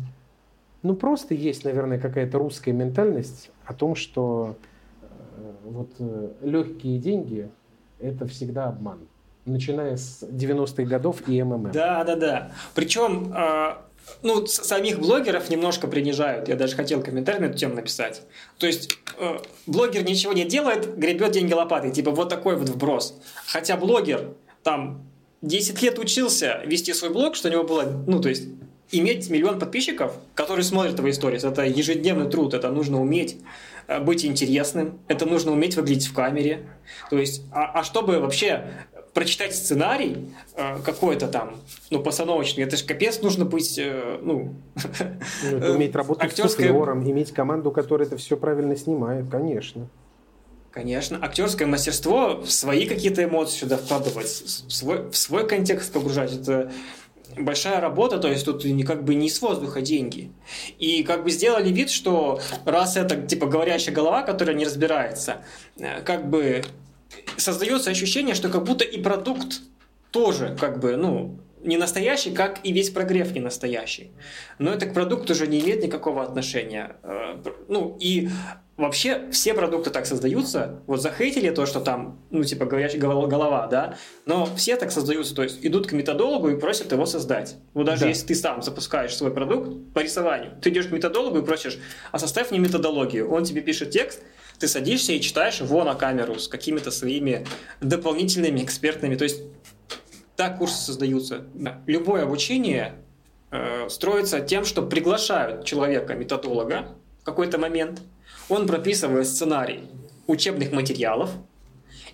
ну 0.83 0.95
просто 0.95 1.33
есть, 1.33 1.63
наверное, 1.63 1.99
какая-то 1.99 2.37
русская 2.39 2.71
ментальность 2.71 3.51
о 3.65 3.73
том, 3.73 3.95
что 3.95 4.55
э, 5.01 5.05
вот 5.65 5.91
э, 5.99 6.31
легкие 6.41 6.97
деньги 6.97 7.49
это 7.99 8.25
всегда 8.27 8.69
обман 8.69 8.99
начиная 9.45 9.97
с 9.97 10.23
90-х 10.23 10.83
годов 10.83 11.27
и 11.27 11.41
МММ. 11.41 11.71
Да, 11.71 12.03
да, 12.03 12.15
да. 12.15 12.51
Причем, 12.75 13.33
э, 13.33 13.73
ну, 14.23 14.45
самих 14.45 14.99
блогеров 14.99 15.49
немножко 15.49 15.87
принижают. 15.87 16.47
Я 16.47 16.55
даже 16.55 16.75
хотел 16.75 17.01
комментарий 17.01 17.39
на 17.39 17.45
эту 17.45 17.57
тему 17.57 17.75
написать. 17.75 18.21
То 18.57 18.67
есть, 18.67 18.97
э, 19.17 19.39
блогер 19.65 20.03
ничего 20.03 20.33
не 20.33 20.45
делает, 20.45 20.97
гребет 20.97 21.31
деньги 21.31 21.53
лопатой. 21.53 21.91
Типа 21.91 22.11
вот 22.11 22.29
такой 22.29 22.55
вот 22.55 22.69
вброс. 22.69 23.15
Хотя 23.47 23.77
блогер 23.77 24.33
там 24.63 25.03
10 25.41 25.81
лет 25.81 25.97
учился 25.97 26.61
вести 26.65 26.93
свой 26.93 27.11
блог, 27.11 27.35
что 27.35 27.49
у 27.49 27.51
него 27.51 27.63
было, 27.63 28.03
ну, 28.07 28.21
то 28.21 28.29
есть, 28.29 28.43
иметь 28.91 29.29
миллион 29.29 29.59
подписчиков, 29.59 30.13
которые 30.35 30.63
смотрят 30.63 30.95
твои 30.97 31.11
истории, 31.11 31.43
это 31.45 31.63
ежедневный 31.63 32.29
труд, 32.29 32.53
это 32.53 32.69
нужно 32.69 33.01
уметь 33.01 33.37
э, 33.87 33.99
быть 33.99 34.23
интересным, 34.25 34.99
это 35.07 35.25
нужно 35.25 35.51
уметь 35.51 35.75
выглядеть 35.75 36.07
в 36.07 36.13
камере. 36.13 36.67
То 37.09 37.17
есть, 37.17 37.43
а, 37.51 37.79
а 37.79 37.83
чтобы 37.83 38.19
вообще 38.19 38.65
прочитать 39.13 39.55
сценарий 39.55 40.33
э, 40.55 40.79
какой-то 40.83 41.27
там, 41.27 41.57
ну, 41.89 42.01
постановочный, 42.01 42.63
это 42.63 42.77
же 42.77 42.85
капец 42.85 43.21
нужно 43.21 43.45
быть, 43.45 43.77
э, 43.77 44.19
ну... 44.21 44.55
уметь 45.51 45.95
работать 45.95 46.25
актерской... 46.25 46.65
с 46.65 46.67
суфлером, 46.67 47.09
иметь 47.09 47.31
команду, 47.31 47.71
которая 47.71 48.07
это 48.07 48.17
все 48.17 48.37
правильно 48.37 48.75
снимает, 48.75 49.29
конечно. 49.29 49.87
Конечно. 50.71 51.19
Актерское 51.21 51.67
мастерство, 51.67 52.43
свои 52.45 52.87
какие-то 52.87 53.23
эмоции 53.23 53.59
сюда 53.59 53.77
вкладывать, 53.77 54.27
в 54.27 54.71
свой, 54.71 55.09
в 55.09 55.17
свой 55.17 55.45
контекст 55.45 55.91
погружать, 55.91 56.33
это 56.33 56.71
большая 57.37 57.79
работа, 57.79 58.19
то 58.19 58.29
есть 58.29 58.45
тут 58.45 58.63
не 58.63 58.83
как 58.83 59.03
бы 59.03 59.15
не 59.15 59.29
с 59.29 59.41
воздуха 59.41 59.81
деньги. 59.81 60.31
И 60.79 61.03
как 61.03 61.23
бы 61.23 61.31
сделали 61.31 61.69
вид, 61.69 61.89
что 61.89 62.39
раз 62.65 62.97
это 62.97 63.15
типа 63.15 63.47
говорящая 63.47 63.93
голова, 63.93 64.21
которая 64.23 64.55
не 64.55 64.65
разбирается, 64.65 65.43
э, 65.77 66.01
как 66.01 66.29
бы 66.29 66.63
создается 67.37 67.89
ощущение, 67.89 68.35
что 68.35 68.49
как 68.49 68.63
будто 68.63 68.83
и 68.83 69.01
продукт 69.01 69.61
тоже 70.11 70.55
как 70.59 70.79
бы, 70.79 70.97
ну, 70.97 71.39
не 71.63 71.77
настоящий, 71.77 72.31
как 72.31 72.59
и 72.63 72.71
весь 72.71 72.89
прогрев 72.89 73.31
не 73.33 73.39
настоящий. 73.39 74.11
Но 74.57 74.73
это 74.73 74.87
к 74.87 74.93
продукту 74.93 75.33
уже 75.33 75.47
не 75.47 75.59
имеет 75.59 75.83
никакого 75.83 76.23
отношения. 76.23 76.97
Э, 77.03 77.35
ну 77.67 77.97
и 77.99 78.29
вообще 78.77 79.29
все 79.31 79.53
продукты 79.53 79.91
так 79.91 80.05
создаются. 80.05 80.81
Вот 80.87 81.01
захейтили 81.01 81.49
то, 81.51 81.65
что 81.65 81.79
там, 81.79 82.19
ну 82.31 82.43
типа 82.43 82.65
говорящая 82.65 82.99
голова, 82.99 83.67
да, 83.67 83.95
но 84.25 84.47
все 84.55 84.75
так 84.75 84.91
создаются, 84.91 85.35
то 85.35 85.43
есть 85.43 85.59
идут 85.61 85.87
к 85.87 85.91
методологу 85.91 86.49
и 86.49 86.59
просят 86.59 86.91
его 86.91 87.05
создать. 87.05 87.55
Вот 87.73 87.85
даже 87.85 88.01
да. 88.01 88.07
если 88.07 88.27
ты 88.27 88.35
сам 88.35 88.61
запускаешь 88.63 89.15
свой 89.15 89.31
продукт 89.31 89.93
по 89.93 89.99
рисованию, 89.99 90.53
ты 90.61 90.69
идешь 90.69 90.87
к 90.87 90.91
методологу 90.91 91.39
и 91.39 91.45
просишь, 91.45 91.77
а 92.11 92.19
составь 92.19 92.51
мне 92.51 92.59
методологию. 92.59 93.31
Он 93.31 93.43
тебе 93.43 93.61
пишет 93.61 93.91
текст, 93.91 94.21
ты 94.61 94.67
садишься 94.67 95.13
и 95.13 95.19
читаешь 95.19 95.59
его 95.59 95.83
на 95.83 95.95
камеру 95.95 96.37
с 96.37 96.47
какими-то 96.47 96.91
своими 96.91 97.47
дополнительными 97.81 98.63
экспертными. 98.63 99.15
То 99.15 99.23
есть 99.23 99.41
так 100.35 100.59
курсы 100.59 100.77
создаются. 100.77 101.45
Любое 101.87 102.23
обучение 102.23 102.93
э, 103.49 103.89
строится 103.89 104.39
тем, 104.39 104.63
что 104.63 104.83
приглашают 104.83 105.65
человека, 105.65 106.13
методолога, 106.13 106.89
в 107.21 107.23
какой-то 107.23 107.57
момент. 107.57 108.03
Он 108.49 108.67
прописывает 108.67 109.27
сценарий 109.27 109.81
учебных 110.27 110.71
материалов, 110.71 111.31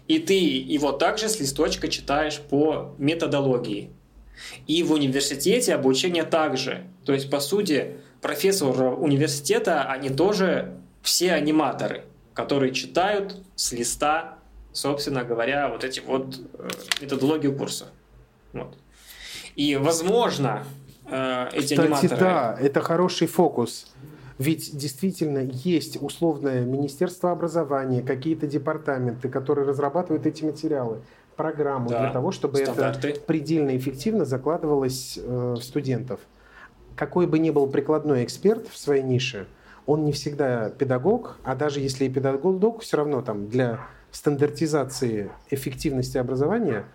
и 0.08 0.18
ты 0.18 0.36
его 0.40 0.94
также 0.94 1.28
с 1.28 1.42
листочка 1.42 1.90
читаешь 1.90 2.40
по 2.40 2.96
методологии. 2.98 3.92
И 4.68 4.84
в 4.84 4.94
университете 4.94 5.76
обучение 5.76 6.24
также. 6.24 6.86
То 7.04 7.12
есть, 7.12 7.30
по 7.30 7.42
сути, 7.42 7.98
профессор 8.22 8.98
университета, 8.98 9.84
они 9.84 10.10
тоже 10.10 10.78
все 11.02 11.34
аниматоры 11.34 12.06
которые 12.38 12.72
читают 12.72 13.36
с 13.56 13.72
листа, 13.72 14.38
собственно 14.72 15.24
говоря, 15.24 15.70
вот 15.70 15.84
эти 15.84 16.02
вот 16.02 16.40
э, 16.54 16.70
методологию 17.02 17.58
курса. 17.58 17.88
Вот. 18.54 18.78
И, 19.56 19.76
возможно, 19.76 20.64
э, 21.10 21.50
эти 21.54 21.74
Кстати, 21.74 21.82
аниматоры... 21.82 22.16
да, 22.18 22.58
это 22.62 22.82
хороший 22.82 23.26
фокус. 23.26 23.92
Ведь 24.38 24.78
действительно 24.78 25.40
есть 25.40 26.00
условное 26.00 26.64
Министерство 26.64 27.32
образования, 27.32 28.04
какие-то 28.04 28.46
департаменты, 28.46 29.30
которые 29.30 29.68
разрабатывают 29.68 30.28
эти 30.28 30.46
материалы, 30.46 31.00
программу 31.38 31.90
да, 31.90 32.02
для 32.02 32.12
того, 32.12 32.32
чтобы 32.32 32.58
стандарты. 32.60 33.10
это 33.10 33.20
предельно 33.22 33.76
эффективно 33.76 34.26
закладывалось 34.26 35.18
э, 35.20 35.56
в 35.58 35.64
студентов. 35.64 36.20
Какой 36.96 37.26
бы 37.26 37.40
ни 37.40 37.50
был 37.50 37.66
прикладной 37.66 38.24
эксперт 38.24 38.68
в 38.70 38.78
своей 38.78 39.02
нише, 39.02 39.48
он 39.88 40.04
не 40.04 40.12
всегда 40.12 40.70
педагог, 40.70 41.38
а 41.44 41.56
даже 41.56 41.80
если 41.80 42.06
и 42.06 42.10
педагог, 42.10 42.82
все 42.82 42.98
равно 42.98 43.22
там 43.24 43.50
для 43.50 43.80
стандартизации 44.12 45.32
эффективности 45.50 46.18
образования 46.18 46.86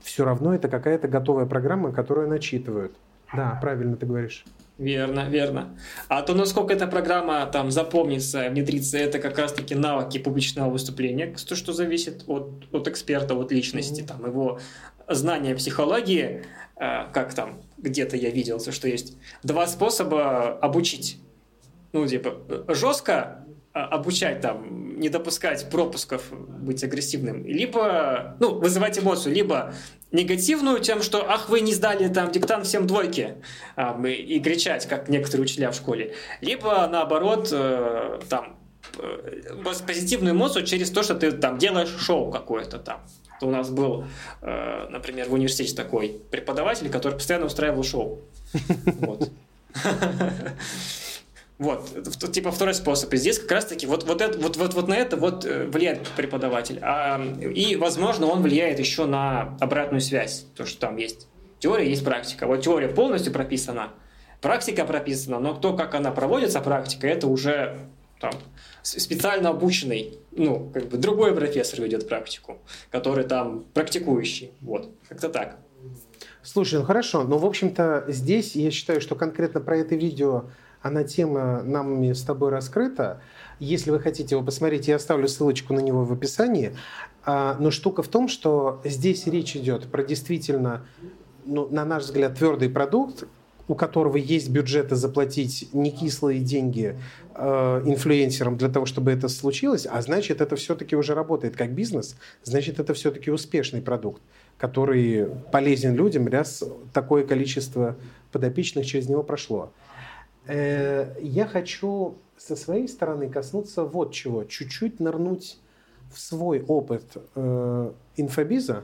все 0.00 0.24
равно 0.24 0.54
это 0.54 0.68
какая-то 0.68 1.08
готовая 1.08 1.44
программа, 1.44 1.92
которую 1.92 2.28
начитывают. 2.28 2.92
Да, 3.34 3.58
правильно 3.60 3.96
ты 3.96 4.06
говоришь. 4.06 4.44
Верно, 4.78 5.28
верно. 5.28 5.76
А 6.08 6.22
то, 6.22 6.32
насколько 6.34 6.72
эта 6.72 6.86
программа 6.86 7.44
там 7.46 7.70
запомнится, 7.70 8.48
внедрится, 8.48 8.96
это 8.96 9.18
как 9.18 9.38
раз-таки 9.38 9.74
навыки 9.74 10.18
публичного 10.18 10.70
выступления, 10.70 11.34
то, 11.46 11.54
что 11.54 11.72
зависит 11.72 12.24
от, 12.26 12.64
от 12.72 12.88
эксперта, 12.88 13.34
от 13.34 13.52
личности, 13.52 14.00
mm-hmm. 14.00 14.06
там, 14.06 14.26
его 14.26 14.58
знания 15.06 15.54
психологии, 15.54 16.44
э, 16.76 17.12
как 17.12 17.34
там 17.34 17.60
где-то 17.76 18.16
я 18.16 18.30
видел, 18.30 18.58
что 18.58 18.88
есть 18.88 19.18
два 19.42 19.66
способа 19.66 20.58
обучить 20.58 21.18
ну, 21.92 22.06
типа, 22.06 22.36
жестко 22.68 23.44
а, 23.72 23.84
обучать 23.86 24.40
там, 24.40 24.98
не 24.98 25.08
допускать 25.08 25.70
пропусков, 25.70 26.32
быть 26.32 26.82
агрессивным, 26.82 27.44
либо, 27.46 28.36
ну, 28.40 28.58
вызывать 28.58 28.98
эмоцию, 28.98 29.32
либо 29.34 29.74
негативную 30.10 30.80
тем, 30.80 31.02
что, 31.02 31.24
ах, 31.30 31.48
вы 31.48 31.60
не 31.60 31.72
сдали 31.72 32.08
там 32.08 32.32
диктант 32.32 32.66
всем 32.66 32.88
двойки, 32.88 33.36
а, 33.76 33.96
и 34.06 34.40
кричать, 34.40 34.88
как 34.88 35.08
некоторые 35.08 35.44
учителя 35.44 35.70
в 35.70 35.76
школе, 35.76 36.14
либо, 36.40 36.88
наоборот, 36.90 37.50
э, 37.52 38.18
там, 38.28 38.56
э, 38.98 39.42
позитивную 39.86 40.34
эмоцию 40.34 40.66
через 40.66 40.90
то, 40.90 41.04
что 41.04 41.14
ты 41.14 41.30
там 41.30 41.58
делаешь 41.58 41.94
шоу 41.96 42.32
какое-то 42.32 42.78
там. 42.78 43.00
У 43.40 43.50
нас 43.50 43.70
был, 43.70 44.04
э, 44.42 44.88
например, 44.90 45.28
в 45.28 45.32
университете 45.32 45.76
такой 45.76 46.20
преподаватель, 46.30 46.90
который 46.90 47.14
постоянно 47.14 47.46
устраивал 47.46 47.84
шоу. 47.84 48.20
Вот. 49.00 49.30
Вот, 51.60 51.90
типа 52.32 52.52
второй 52.52 52.72
способ. 52.72 53.12
И 53.12 53.18
здесь 53.18 53.38
как 53.38 53.52
раз-таки 53.52 53.86
вот, 53.86 54.04
вот, 54.04 54.22
это, 54.22 54.38
вот, 54.38 54.56
вот, 54.56 54.72
вот 54.72 54.88
на 54.88 54.94
это 54.94 55.18
вот 55.18 55.44
э, 55.44 55.66
влияет 55.66 56.08
преподаватель. 56.16 56.78
А, 56.80 57.22
и, 57.22 57.76
возможно, 57.76 58.28
он 58.28 58.40
влияет 58.40 58.78
еще 58.78 59.04
на 59.04 59.58
обратную 59.60 60.00
связь. 60.00 60.46
То, 60.56 60.64
что 60.64 60.80
там 60.80 60.96
есть 60.96 61.28
теория, 61.58 61.86
есть 61.86 62.02
практика. 62.02 62.46
Вот 62.46 62.62
теория 62.62 62.88
полностью 62.88 63.30
прописана, 63.34 63.90
практика 64.40 64.86
прописана, 64.86 65.38
но 65.38 65.52
то, 65.52 65.76
как 65.76 65.94
она 65.94 66.12
проводится, 66.12 66.62
практика, 66.62 67.06
это 67.06 67.26
уже 67.26 67.78
там, 68.20 68.32
специально 68.80 69.50
обученный, 69.50 70.18
ну, 70.32 70.70
как 70.72 70.88
бы 70.88 70.96
другой 70.96 71.34
профессор 71.34 71.82
ведет 71.82 72.08
практику, 72.08 72.56
который 72.90 73.24
там 73.24 73.66
практикующий. 73.74 74.52
Вот, 74.62 74.88
как-то 75.10 75.28
так. 75.28 75.58
Слушай, 76.42 76.78
ну 76.78 76.86
хорошо, 76.86 77.22
но, 77.24 77.36
в 77.36 77.44
общем-то, 77.44 78.06
здесь 78.08 78.56
я 78.56 78.70
считаю, 78.70 79.02
что 79.02 79.14
конкретно 79.14 79.60
про 79.60 79.76
это 79.76 79.94
видео 79.94 80.44
она 80.82 81.04
тема 81.04 81.62
нами 81.62 82.12
с 82.12 82.22
тобой 82.22 82.50
раскрыта. 82.50 83.20
Если 83.58 83.90
вы 83.90 84.00
хотите 84.00 84.34
его 84.34 84.44
посмотреть, 84.44 84.88
я 84.88 84.96
оставлю 84.96 85.28
ссылочку 85.28 85.74
на 85.74 85.80
него 85.80 86.04
в 86.04 86.12
описании. 86.12 86.74
А, 87.24 87.56
но 87.58 87.70
штука 87.70 88.02
в 88.02 88.08
том, 88.08 88.28
что 88.28 88.80
здесь 88.84 89.26
речь 89.26 89.56
идет 89.56 89.90
про 89.90 90.02
действительно, 90.02 90.86
ну, 91.44 91.68
на 91.68 91.84
наш 91.84 92.04
взгляд, 92.04 92.38
твердый 92.38 92.70
продукт, 92.70 93.24
у 93.68 93.74
которого 93.76 94.16
есть 94.16 94.48
бюджеты 94.48 94.96
заплатить 94.96 95.68
не 95.72 95.92
кислые 95.92 96.40
деньги 96.40 96.98
э, 97.36 97.82
инфлюенсерам 97.84 98.56
для 98.56 98.68
того, 98.68 98.84
чтобы 98.84 99.12
это 99.12 99.28
случилось, 99.28 99.86
а 99.88 100.02
значит, 100.02 100.40
это 100.40 100.56
все-таки 100.56 100.96
уже 100.96 101.14
работает 101.14 101.56
как 101.56 101.72
бизнес, 101.72 102.16
значит, 102.42 102.80
это 102.80 102.94
все-таки 102.94 103.30
успешный 103.30 103.80
продукт, 103.80 104.22
который 104.58 105.28
полезен 105.52 105.94
людям, 105.94 106.26
раз 106.26 106.64
такое 106.92 107.24
количество 107.24 107.94
подопечных 108.32 108.86
через 108.86 109.08
него 109.08 109.22
прошло. 109.22 109.70
Э, 110.50 111.16
я 111.20 111.46
хочу 111.46 112.16
со 112.36 112.56
своей 112.56 112.88
стороны 112.88 113.28
коснуться 113.28 113.84
вот 113.84 114.12
чего. 114.12 114.44
Чуть-чуть 114.44 114.98
нырнуть 115.00 115.58
в 116.12 116.18
свой 116.18 116.62
опыт 116.62 117.04
э, 117.34 117.92
инфобиза 118.16 118.82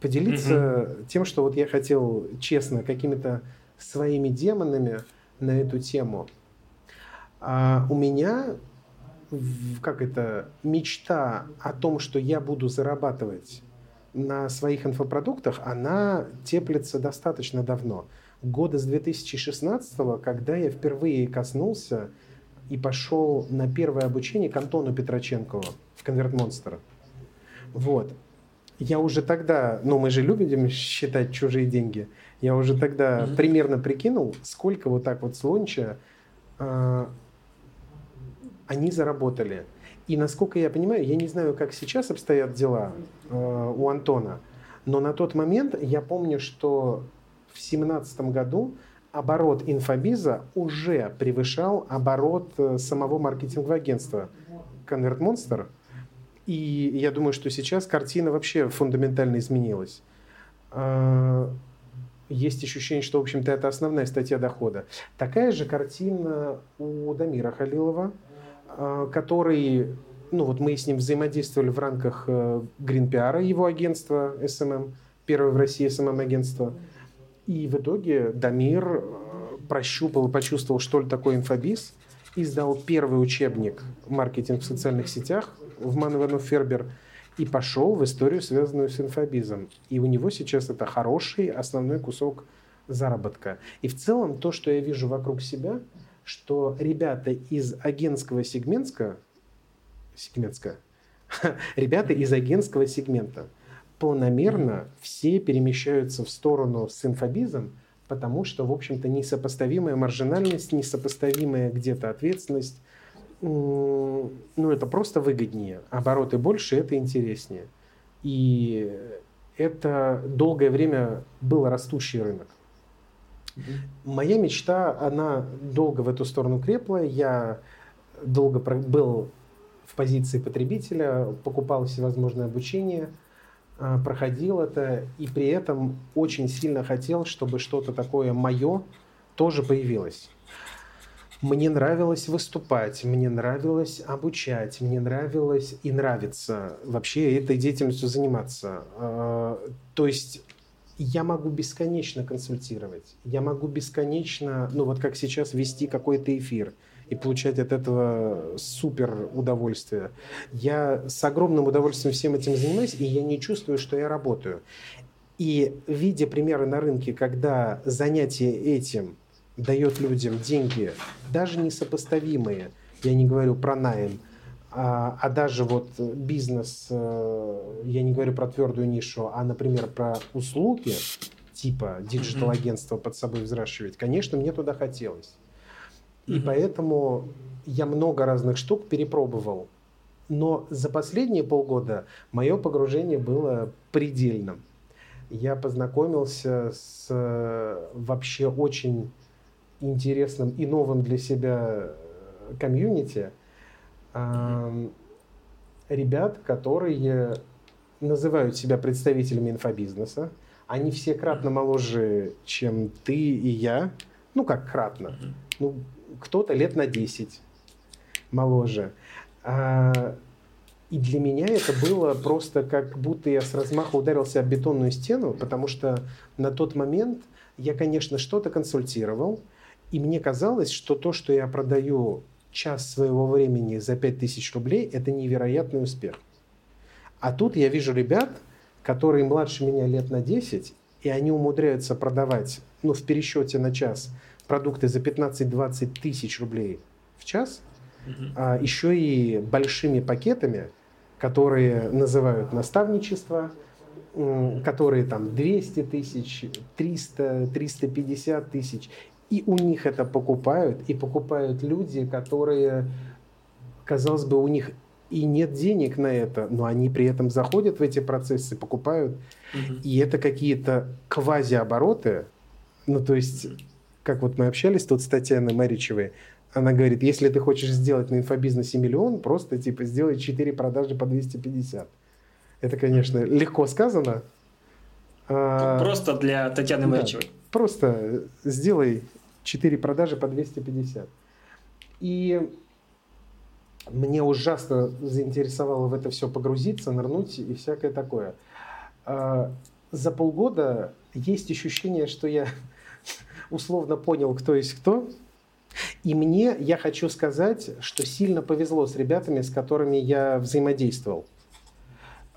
Поделиться 0.00 0.96
тем, 1.08 1.24
что 1.24 1.42
вот 1.42 1.56
я 1.56 1.66
хотел 1.66 2.28
честно 2.40 2.84
какими-то 2.84 3.42
своими 3.78 4.28
демонами 4.28 5.00
на 5.40 5.60
эту 5.60 5.80
тему. 5.80 6.28
А 7.40 7.86
у 7.90 7.96
меня 7.96 8.56
как 9.82 10.00
это 10.00 10.48
мечта 10.62 11.46
о 11.60 11.72
том, 11.72 11.98
что 11.98 12.18
я 12.18 12.40
буду 12.40 12.68
зарабатывать 12.68 13.62
на 14.14 14.48
своих 14.48 14.86
инфопродуктах, 14.86 15.60
она 15.64 16.26
теплится 16.44 16.98
достаточно 16.98 17.62
давно. 17.62 18.06
Года 18.42 18.78
с 18.78 18.84
2016, 18.84 20.22
когда 20.22 20.56
я 20.56 20.70
впервые 20.70 21.26
коснулся 21.26 22.10
и 22.68 22.76
пошел 22.76 23.46
на 23.50 23.72
первое 23.72 24.04
обучение 24.04 24.48
к 24.48 24.56
Антону 24.56 24.94
Петроченкову 24.94 25.64
в 25.96 26.06
Convert 26.06 26.32
Monster. 26.32 26.78
Вот. 27.72 28.12
Я 28.78 29.00
уже 29.00 29.22
тогда, 29.22 29.80
ну 29.82 29.98
мы 29.98 30.10
же 30.10 30.22
любим 30.22 30.68
считать 30.68 31.32
чужие 31.32 31.66
деньги, 31.66 32.08
я 32.40 32.54
уже 32.54 32.78
тогда 32.78 33.24
mm-hmm. 33.24 33.34
примерно 33.34 33.78
прикинул, 33.78 34.36
сколько 34.42 34.88
вот 34.88 35.02
так 35.02 35.22
вот 35.22 35.34
с 35.34 35.42
лонча 35.42 35.98
э, 36.60 37.06
они 38.68 38.92
заработали. 38.92 39.66
И 40.06 40.16
насколько 40.16 40.60
я 40.60 40.70
понимаю, 40.70 41.04
я 41.04 41.16
не 41.16 41.26
знаю, 41.26 41.54
как 41.54 41.72
сейчас 41.72 42.12
обстоят 42.12 42.52
дела 42.52 42.92
э, 43.28 43.72
у 43.76 43.88
Антона, 43.88 44.38
но 44.86 45.00
на 45.00 45.12
тот 45.12 45.34
момент 45.34 45.74
я 45.82 46.00
помню, 46.00 46.38
что 46.38 47.02
в 47.58 47.70
2017 47.70 48.20
году 48.32 48.76
оборот 49.12 49.64
инфобиза 49.66 50.44
уже 50.54 51.14
превышал 51.18 51.86
оборот 51.88 52.52
э, 52.58 52.78
самого 52.78 53.18
маркетингового 53.18 53.74
агентства 53.74 54.28
Convert 54.86 55.18
Monster. 55.18 55.66
И 56.46 56.52
я 56.94 57.10
думаю, 57.10 57.32
что 57.32 57.50
сейчас 57.50 57.86
картина 57.86 58.30
вообще 58.30 58.68
фундаментально 58.68 59.38
изменилась. 59.38 60.02
Э, 60.72 61.48
есть 62.28 62.62
ощущение, 62.62 63.02
что, 63.02 63.18
в 63.18 63.22
общем-то, 63.22 63.50
это 63.50 63.68
основная 63.68 64.06
статья 64.06 64.38
дохода. 64.38 64.84
Такая 65.16 65.50
же 65.50 65.64
картина 65.64 66.58
у 66.78 67.14
Дамира 67.14 67.50
Халилова, 67.50 68.12
э, 68.76 69.08
который, 69.12 69.96
ну 70.30 70.44
вот 70.44 70.60
мы 70.60 70.76
с 70.76 70.86
ним 70.86 70.98
взаимодействовали 70.98 71.70
в 71.70 71.78
рамках 71.78 72.28
Green 72.28 73.10
PR, 73.10 73.42
его 73.42 73.64
агентства 73.64 74.36
SMM, 74.42 74.92
первое 75.24 75.50
в 75.50 75.56
России 75.56 75.86
SMM-агентство. 75.86 76.74
И 77.48 77.66
в 77.66 77.76
итоге 77.76 78.30
Дамир 78.30 78.86
э, 78.86 79.02
прощупал 79.68 80.28
и 80.28 80.30
почувствовал, 80.30 80.80
что 80.80 81.00
ли 81.00 81.08
такое 81.08 81.36
инфобиз, 81.36 81.94
издал 82.36 82.76
первый 82.76 83.22
учебник 83.22 83.82
«Маркетинг 84.06 84.60
в 84.60 84.64
социальных 84.66 85.08
сетях» 85.08 85.48
в 85.78 85.96
Манвену 85.96 86.40
Фербер 86.40 86.90
и 87.38 87.46
пошел 87.46 87.94
в 87.94 88.04
историю, 88.04 88.42
связанную 88.42 88.90
с 88.90 89.00
инфобизом. 89.00 89.70
И 89.88 89.98
у 89.98 90.04
него 90.04 90.28
сейчас 90.28 90.68
это 90.68 90.84
хороший 90.84 91.46
основной 91.46 91.98
кусок 91.98 92.44
заработка. 92.86 93.56
И 93.80 93.88
в 93.88 93.96
целом 93.96 94.38
то, 94.38 94.52
что 94.52 94.70
я 94.70 94.80
вижу 94.80 95.08
вокруг 95.08 95.40
себя, 95.40 95.80
что 96.24 96.76
ребята 96.78 97.30
из 97.30 97.76
агентского 97.82 98.44
сегментска, 98.44 99.16
сегментска, 100.14 100.76
ребята 101.76 102.12
из 102.12 102.30
агентского 102.30 102.86
сегмента– 102.86 103.46
планомерно 103.98 104.88
все 105.00 105.38
перемещаются 105.38 106.24
в 106.24 106.30
сторону 106.30 106.88
с 106.88 107.04
инфобизом, 107.04 107.72
потому 108.06 108.44
что, 108.44 108.64
в 108.64 108.72
общем-то, 108.72 109.08
несопоставимая 109.08 109.96
маржинальность, 109.96 110.72
несопоставимая 110.72 111.70
где-то 111.70 112.10
ответственность, 112.10 112.80
ну, 113.40 114.30
это 114.56 114.86
просто 114.86 115.20
выгоднее. 115.20 115.82
Обороты 115.90 116.38
больше, 116.38 116.76
это 116.76 116.96
интереснее. 116.96 117.66
И 118.22 118.98
это 119.56 120.22
долгое 120.26 120.70
время 120.70 121.22
был 121.40 121.68
растущий 121.68 122.20
рынок. 122.20 122.48
Моя 124.04 124.38
мечта, 124.38 124.98
она 125.00 125.46
долго 125.60 126.00
в 126.00 126.08
эту 126.08 126.24
сторону 126.24 126.60
крепла. 126.60 127.02
Я 127.02 127.60
долго 128.22 128.58
был 128.58 129.30
в 129.84 129.94
позиции 129.94 130.38
потребителя, 130.38 131.26
покупал 131.44 131.84
всевозможное 131.86 132.46
обучение– 132.46 133.08
а, 133.18 133.26
проходил 133.78 134.60
это 134.60 135.06
и 135.18 135.26
при 135.26 135.46
этом 135.48 135.98
очень 136.14 136.48
сильно 136.48 136.82
хотел, 136.82 137.24
чтобы 137.24 137.58
что-то 137.58 137.92
такое 137.92 138.32
мое 138.32 138.82
тоже 139.36 139.62
появилось. 139.62 140.30
Мне 141.40 141.70
нравилось 141.70 142.26
выступать, 142.26 143.04
мне 143.04 143.30
нравилось 143.30 144.02
обучать, 144.04 144.80
мне 144.80 145.00
нравилось 145.00 145.76
и 145.84 145.92
нравится 145.92 146.78
вообще 146.84 147.38
этой 147.38 147.56
деятельностью 147.56 148.08
заниматься. 148.08 148.82
А, 148.96 149.60
то 149.94 150.08
есть 150.08 150.42
я 150.96 151.22
могу 151.22 151.48
бесконечно 151.48 152.24
консультировать, 152.24 153.14
я 153.24 153.40
могу 153.40 153.68
бесконечно, 153.68 154.68
ну 154.72 154.84
вот 154.84 154.98
как 154.98 155.14
сейчас, 155.14 155.54
вести 155.54 155.86
какой-то 155.86 156.36
эфир– 156.36 156.74
и 157.10 157.14
получать 157.14 157.58
от 157.58 157.72
этого 157.72 158.56
супер 158.56 159.28
удовольствие. 159.34 160.10
Я 160.52 161.08
с 161.08 161.22
огромным 161.24 161.66
удовольствием 161.66 162.12
всем 162.14 162.34
этим 162.34 162.56
занимаюсь, 162.56 162.94
и 162.98 163.04
я 163.04 163.22
не 163.22 163.40
чувствую, 163.40 163.78
что 163.78 163.96
я 163.96 164.08
работаю. 164.08 164.60
И 165.38 165.76
видя 165.86 166.26
примеры 166.26 166.66
на 166.66 166.80
рынке, 166.80 167.12
когда 167.12 167.80
занятие 167.84 168.52
этим 168.52 169.16
дает 169.56 170.00
людям 170.00 170.38
деньги, 170.38 170.92
даже 171.32 171.60
несопоставимые, 171.60 172.70
я 173.02 173.14
не 173.14 173.24
говорю 173.24 173.54
про 173.54 173.76
найм, 173.76 174.20
а, 174.70 175.16
а 175.20 175.30
даже 175.30 175.64
вот 175.64 175.88
бизнес, 175.98 176.88
э, 176.90 177.80
я 177.84 178.02
не 178.02 178.12
говорю 178.12 178.34
про 178.34 178.48
твердую 178.48 178.88
нишу, 178.88 179.30
а, 179.32 179.42
например, 179.44 179.86
про 179.86 180.18
услуги, 180.34 180.94
типа 181.54 181.98
digital-агентства 182.02 182.96
под 182.96 183.16
собой 183.16 183.42
взращивать, 183.42 183.96
конечно, 183.96 184.36
мне 184.36 184.52
туда 184.52 184.74
хотелось. 184.74 185.36
И 186.36 186.40
поэтому 186.40 187.28
я 187.66 187.86
много 187.86 188.26
разных 188.26 188.56
штук 188.56 188.88
перепробовал. 188.88 189.66
Но 190.28 190.66
за 190.70 190.90
последние 190.90 191.42
полгода 191.42 192.04
мое 192.32 192.56
погружение 192.56 193.18
было 193.18 193.72
предельным. 193.92 194.60
Я 195.30 195.56
познакомился 195.56 196.70
с 196.72 197.06
э, 197.10 197.88
вообще 197.94 198.48
очень 198.48 199.10
интересным 199.80 200.50
и 200.50 200.66
новым 200.66 201.02
для 201.02 201.18
себя 201.18 201.66
э, 201.70 202.54
комьюнити. 202.58 203.30
mm 204.14 204.92
Ребят, 205.88 206.38
которые 206.44 207.36
называют 208.00 208.54
себя 208.54 208.76
представителями 208.76 209.48
инфобизнеса. 209.48 210.30
Они 210.66 210.90
все 210.90 211.14
кратно 211.14 211.48
моложе, 211.48 212.34
чем 212.44 212.90
ты 213.04 213.14
и 213.14 213.48
я. 213.48 213.90
Ну, 214.34 214.44
как 214.44 214.70
кратно. 214.70 215.16
Ну, 215.58 215.76
кто-то 216.20 216.54
лет 216.54 216.76
на 216.76 216.86
10 216.86 217.40
моложе. 218.30 218.92
А, 219.42 220.16
и 220.90 220.98
для 220.98 221.20
меня 221.20 221.46
это 221.46 221.72
было 221.82 222.14
просто 222.14 222.62
как 222.62 222.98
будто 222.98 223.30
я 223.30 223.40
с 223.40 223.54
размаха 223.54 223.96
ударился 223.96 224.40
об 224.40 224.46
бетонную 224.46 224.90
стену, 224.90 225.32
потому 225.32 225.66
что 225.66 226.02
на 226.36 226.50
тот 226.50 226.74
момент 226.74 227.22
я, 227.56 227.74
конечно, 227.74 228.18
что-то 228.18 228.50
консультировал, 228.50 229.40
и 229.90 230.00
мне 230.00 230.20
казалось, 230.20 230.70
что 230.70 230.94
то, 230.94 231.12
что 231.12 231.32
я 231.32 231.46
продаю 231.46 232.22
час 232.50 232.90
своего 232.90 233.26
времени 233.26 233.78
за 233.78 233.96
5000 233.96 234.54
рублей, 234.54 234.88
это 234.90 235.10
невероятный 235.10 235.82
успех. 235.82 236.20
А 237.20 237.32
тут 237.32 237.56
я 237.56 237.68
вижу 237.68 237.92
ребят, 237.92 238.30
которые 238.82 239.24
младше 239.24 239.64
меня 239.64 239.86
лет 239.86 240.10
на 240.10 240.20
10, 240.20 240.72
и 241.02 241.08
они 241.08 241.30
умудряются 241.30 241.94
продавать, 241.94 242.60
ну, 242.82 242.92
в 242.92 243.02
пересчете 243.02 243.58
на 243.58 243.74
час– 243.74 244.10
продукты 244.48 244.88
за 244.88 244.98
15-20 244.98 246.00
тысяч 246.00 246.40
рублей 246.40 246.80
в 247.18 247.24
час, 247.24 247.62
а 248.36 248.58
еще 248.60 248.98
и 248.98 249.38
большими 249.38 250.00
пакетами, 250.00 250.70
которые 251.18 251.90
называют 251.90 252.52
наставничество, 252.52 253.50
которые 254.64 255.04
там 255.04 255.34
200 255.34 255.82
тысяч, 255.84 256.46
300, 256.76 257.48
350 257.52 258.50
тысяч. 258.50 258.90
И 259.30 259.44
у 259.46 259.56
них 259.56 259.84
это 259.84 260.06
покупают, 260.06 260.88
и 260.88 260.94
покупают 260.94 261.62
люди, 261.62 262.06
которые, 262.06 262.86
казалось 263.84 264.24
бы, 264.24 264.42
у 264.42 264.48
них 264.48 264.70
и 265.10 265.24
нет 265.24 265.52
денег 265.52 265.98
на 265.98 266.08
это, 266.08 266.48
но 266.50 266.64
они 266.64 266.88
при 266.88 267.06
этом 267.06 267.30
заходят 267.30 267.78
в 267.78 267.82
эти 267.82 267.98
процессы, 268.00 268.56
покупают, 268.56 269.12
угу. 269.54 269.80
и 269.82 269.98
это 269.98 270.18
какие-то 270.18 270.96
квазиобороты, 271.08 272.26
ну 272.86 273.04
то 273.04 273.14
есть 273.14 273.46
как 274.08 274.22
вот 274.22 274.38
мы 274.38 274.46
общались 274.46 274.86
тут 274.86 275.02
с 275.02 275.06
Татьяной 275.06 275.52
Маричевой, 275.52 276.12
она 276.54 276.72
говорит, 276.72 277.02
если 277.02 277.28
ты 277.28 277.40
хочешь 277.40 277.68
сделать 277.68 278.10
на 278.10 278.16
инфобизнесе 278.16 278.78
миллион, 278.78 279.20
просто 279.20 279.58
типа 279.58 279.84
сделай 279.84 280.18
4 280.18 280.54
продажи 280.54 280.94
по 280.94 281.04
250. 281.04 281.86
Это, 282.62 282.76
конечно, 282.78 283.22
легко 283.22 283.66
сказано. 283.66 284.22
А, 285.28 285.78
просто 285.78 286.16
для 286.16 286.48
Татьяны 286.48 286.84
да, 286.84 286.88
Маричевой. 286.88 287.30
Просто 287.50 288.24
сделай 288.44 289.02
4 289.42 289.76
продажи 289.76 290.16
по 290.16 290.26
250. 290.26 291.06
И 292.00 292.48
мне 293.90 294.22
ужасно 294.22 294.88
заинтересовало 294.88 295.88
в 295.88 295.92
это 295.92 296.08
все 296.08 296.30
погрузиться, 296.30 296.92
нырнуть 296.92 297.38
и 297.38 297.52
всякое 297.52 297.92
такое. 297.92 298.34
А, 299.04 299.52
за 299.92 300.10
полгода 300.10 300.94
есть 301.12 301.50
ощущение, 301.50 302.06
что 302.06 302.26
я 302.26 302.46
условно 303.50 303.96
понял, 303.96 304.34
кто 304.34 304.54
есть 304.54 304.74
кто. 304.74 305.08
И 306.02 306.14
мне, 306.14 306.56
я 306.58 306.76
хочу 306.76 307.08
сказать, 307.08 307.70
что 307.80 308.06
сильно 308.06 308.42
повезло 308.42 308.86
с 308.86 308.96
ребятами, 308.96 309.42
с 309.42 309.50
которыми 309.50 309.96
я 309.96 310.38
взаимодействовал. 310.38 311.26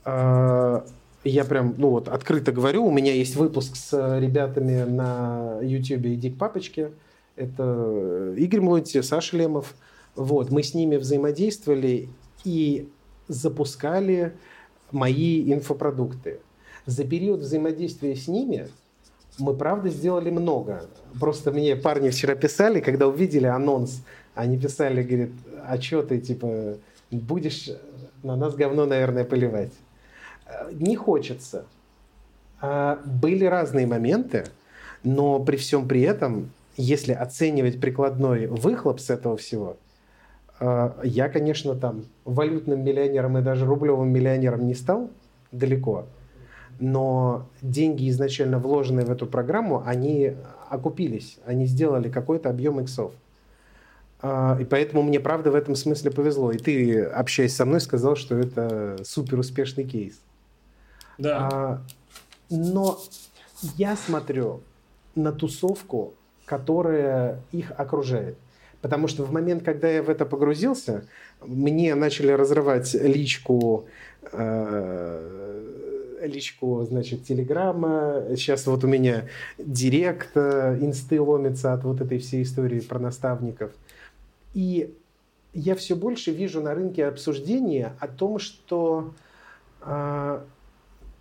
А, 0.04 0.86
я 1.24 1.46
прям, 1.46 1.76
ну 1.78 1.90
вот, 1.90 2.08
открыто 2.08 2.52
говорю, 2.52 2.86
у 2.86 2.92
меня 2.92 3.14
есть 3.14 3.36
выпуск 3.36 3.76
с 3.76 4.20
ребятами 4.20 4.84
на 4.84 5.60
YouTube 5.62 6.06
«Иди 6.08 6.32
к 6.32 6.38
папочке». 6.38 6.92
Это 7.36 8.34
Игорь 8.38 8.62
Млонти, 8.62 9.02
Саша 9.02 9.38
Лемов. 9.38 9.76
Вот, 10.16 10.52
мы 10.52 10.64
с 10.64 10.74
ними 10.74 10.98
взаимодействовали 10.98 12.10
и 12.44 12.90
запускали 13.28 14.34
мои 14.92 15.52
инфопродукты. 15.54 16.40
За 16.86 17.06
период 17.06 17.40
взаимодействия 17.40 18.16
с 18.16 18.28
ними 18.28 18.68
мы, 19.42 19.54
правда, 19.54 19.90
сделали 19.90 20.30
много. 20.30 20.86
Просто 21.20 21.52
мне 21.52 21.76
парни 21.76 22.10
вчера 22.10 22.36
писали, 22.36 22.80
когда 22.80 23.08
увидели 23.08 23.48
анонс, 23.48 24.02
они 24.36 24.58
писали, 24.58 25.04
говорят, 25.04 25.30
а 25.68 25.82
что 25.82 26.04
ты, 26.04 26.20
типа, 26.20 26.78
будешь 27.12 27.70
на 28.24 28.36
нас 28.36 28.56
говно, 28.56 28.86
наверное, 28.86 29.26
поливать? 29.26 29.74
Не 30.72 30.96
хочется. 30.96 31.66
А 32.62 33.00
были 33.06 33.46
разные 33.46 33.88
моменты, 33.88 34.46
но 35.04 35.40
при 35.40 35.58
всем 35.58 35.88
при 35.88 36.02
этом, 36.02 36.52
если 36.78 37.14
оценивать 37.14 37.82
прикладной 37.82 38.48
выхлоп 38.48 39.00
с 39.00 39.10
этого 39.10 39.36
всего, 39.36 39.78
а, 40.60 40.96
я, 41.04 41.28
конечно, 41.30 41.74
там 41.74 42.06
валютным 42.24 42.84
миллионером 42.84 43.38
и 43.38 43.42
даже 43.42 43.66
рублевым 43.66 44.10
миллионером 44.10 44.68
не 44.68 44.76
стал 44.76 45.10
далеко, 45.52 46.06
но 46.82 47.48
деньги, 47.62 48.10
изначально 48.10 48.58
вложенные 48.58 49.06
в 49.06 49.12
эту 49.12 49.28
программу, 49.28 49.84
они 49.86 50.34
окупились, 50.68 51.38
они 51.46 51.68
сделали 51.68 52.10
какой-то 52.10 52.50
объем 52.50 52.80
иксов. 52.80 53.14
А, 54.20 54.58
и 54.60 54.66
поэтому 54.66 55.04
мне, 55.04 55.20
правда, 55.20 55.52
в 55.52 55.56
этом 55.56 55.76
смысле 55.76 56.10
повезло. 56.10 56.52
И 56.52 56.58
ты, 56.58 57.04
общаясь 57.04 57.56
со 57.56 57.66
мной, 57.66 57.82
сказал, 57.82 58.16
что 58.16 58.36
это 58.36 58.98
супер 59.04 59.38
успешный 59.38 59.84
кейс. 59.84 60.20
Да. 61.20 61.50
А, 61.52 61.82
но 62.50 63.00
я 63.78 63.96
смотрю 63.96 64.62
на 65.14 65.32
тусовку, 65.32 66.16
которая 66.46 67.44
их 67.52 67.72
окружает. 67.78 68.38
Потому 68.82 69.08
что 69.08 69.24
в 69.24 69.32
момент, 69.32 69.62
когда 69.64 69.88
я 69.88 70.02
в 70.02 70.10
это 70.10 70.26
погрузился, 70.26 71.06
мне 71.46 71.94
начали 71.94 72.32
разрывать 72.32 72.96
личку, 72.96 73.86
э, 74.32 75.91
личку, 76.26 76.84
значит, 76.84 77.24
Телеграма. 77.24 78.24
Сейчас 78.36 78.68
вот 78.68 78.84
у 78.84 78.88
меня 78.88 79.28
директ, 79.58 80.32
э, 80.36 80.78
инсты 80.82 81.22
ломится 81.22 81.74
от 81.74 81.84
вот 81.84 82.02
этой 82.02 82.20
всей 82.20 82.44
истории 82.44 82.80
про 82.80 83.00
наставников. 83.00 83.72
И 84.54 84.94
я 85.54 85.76
все 85.76 85.96
больше 85.96 86.32
вижу 86.32 86.62
на 86.62 86.74
рынке 86.74 87.06
обсуждения 87.06 87.94
о 88.00 88.08
том, 88.08 88.40
что 88.40 89.14
э, 89.82 90.42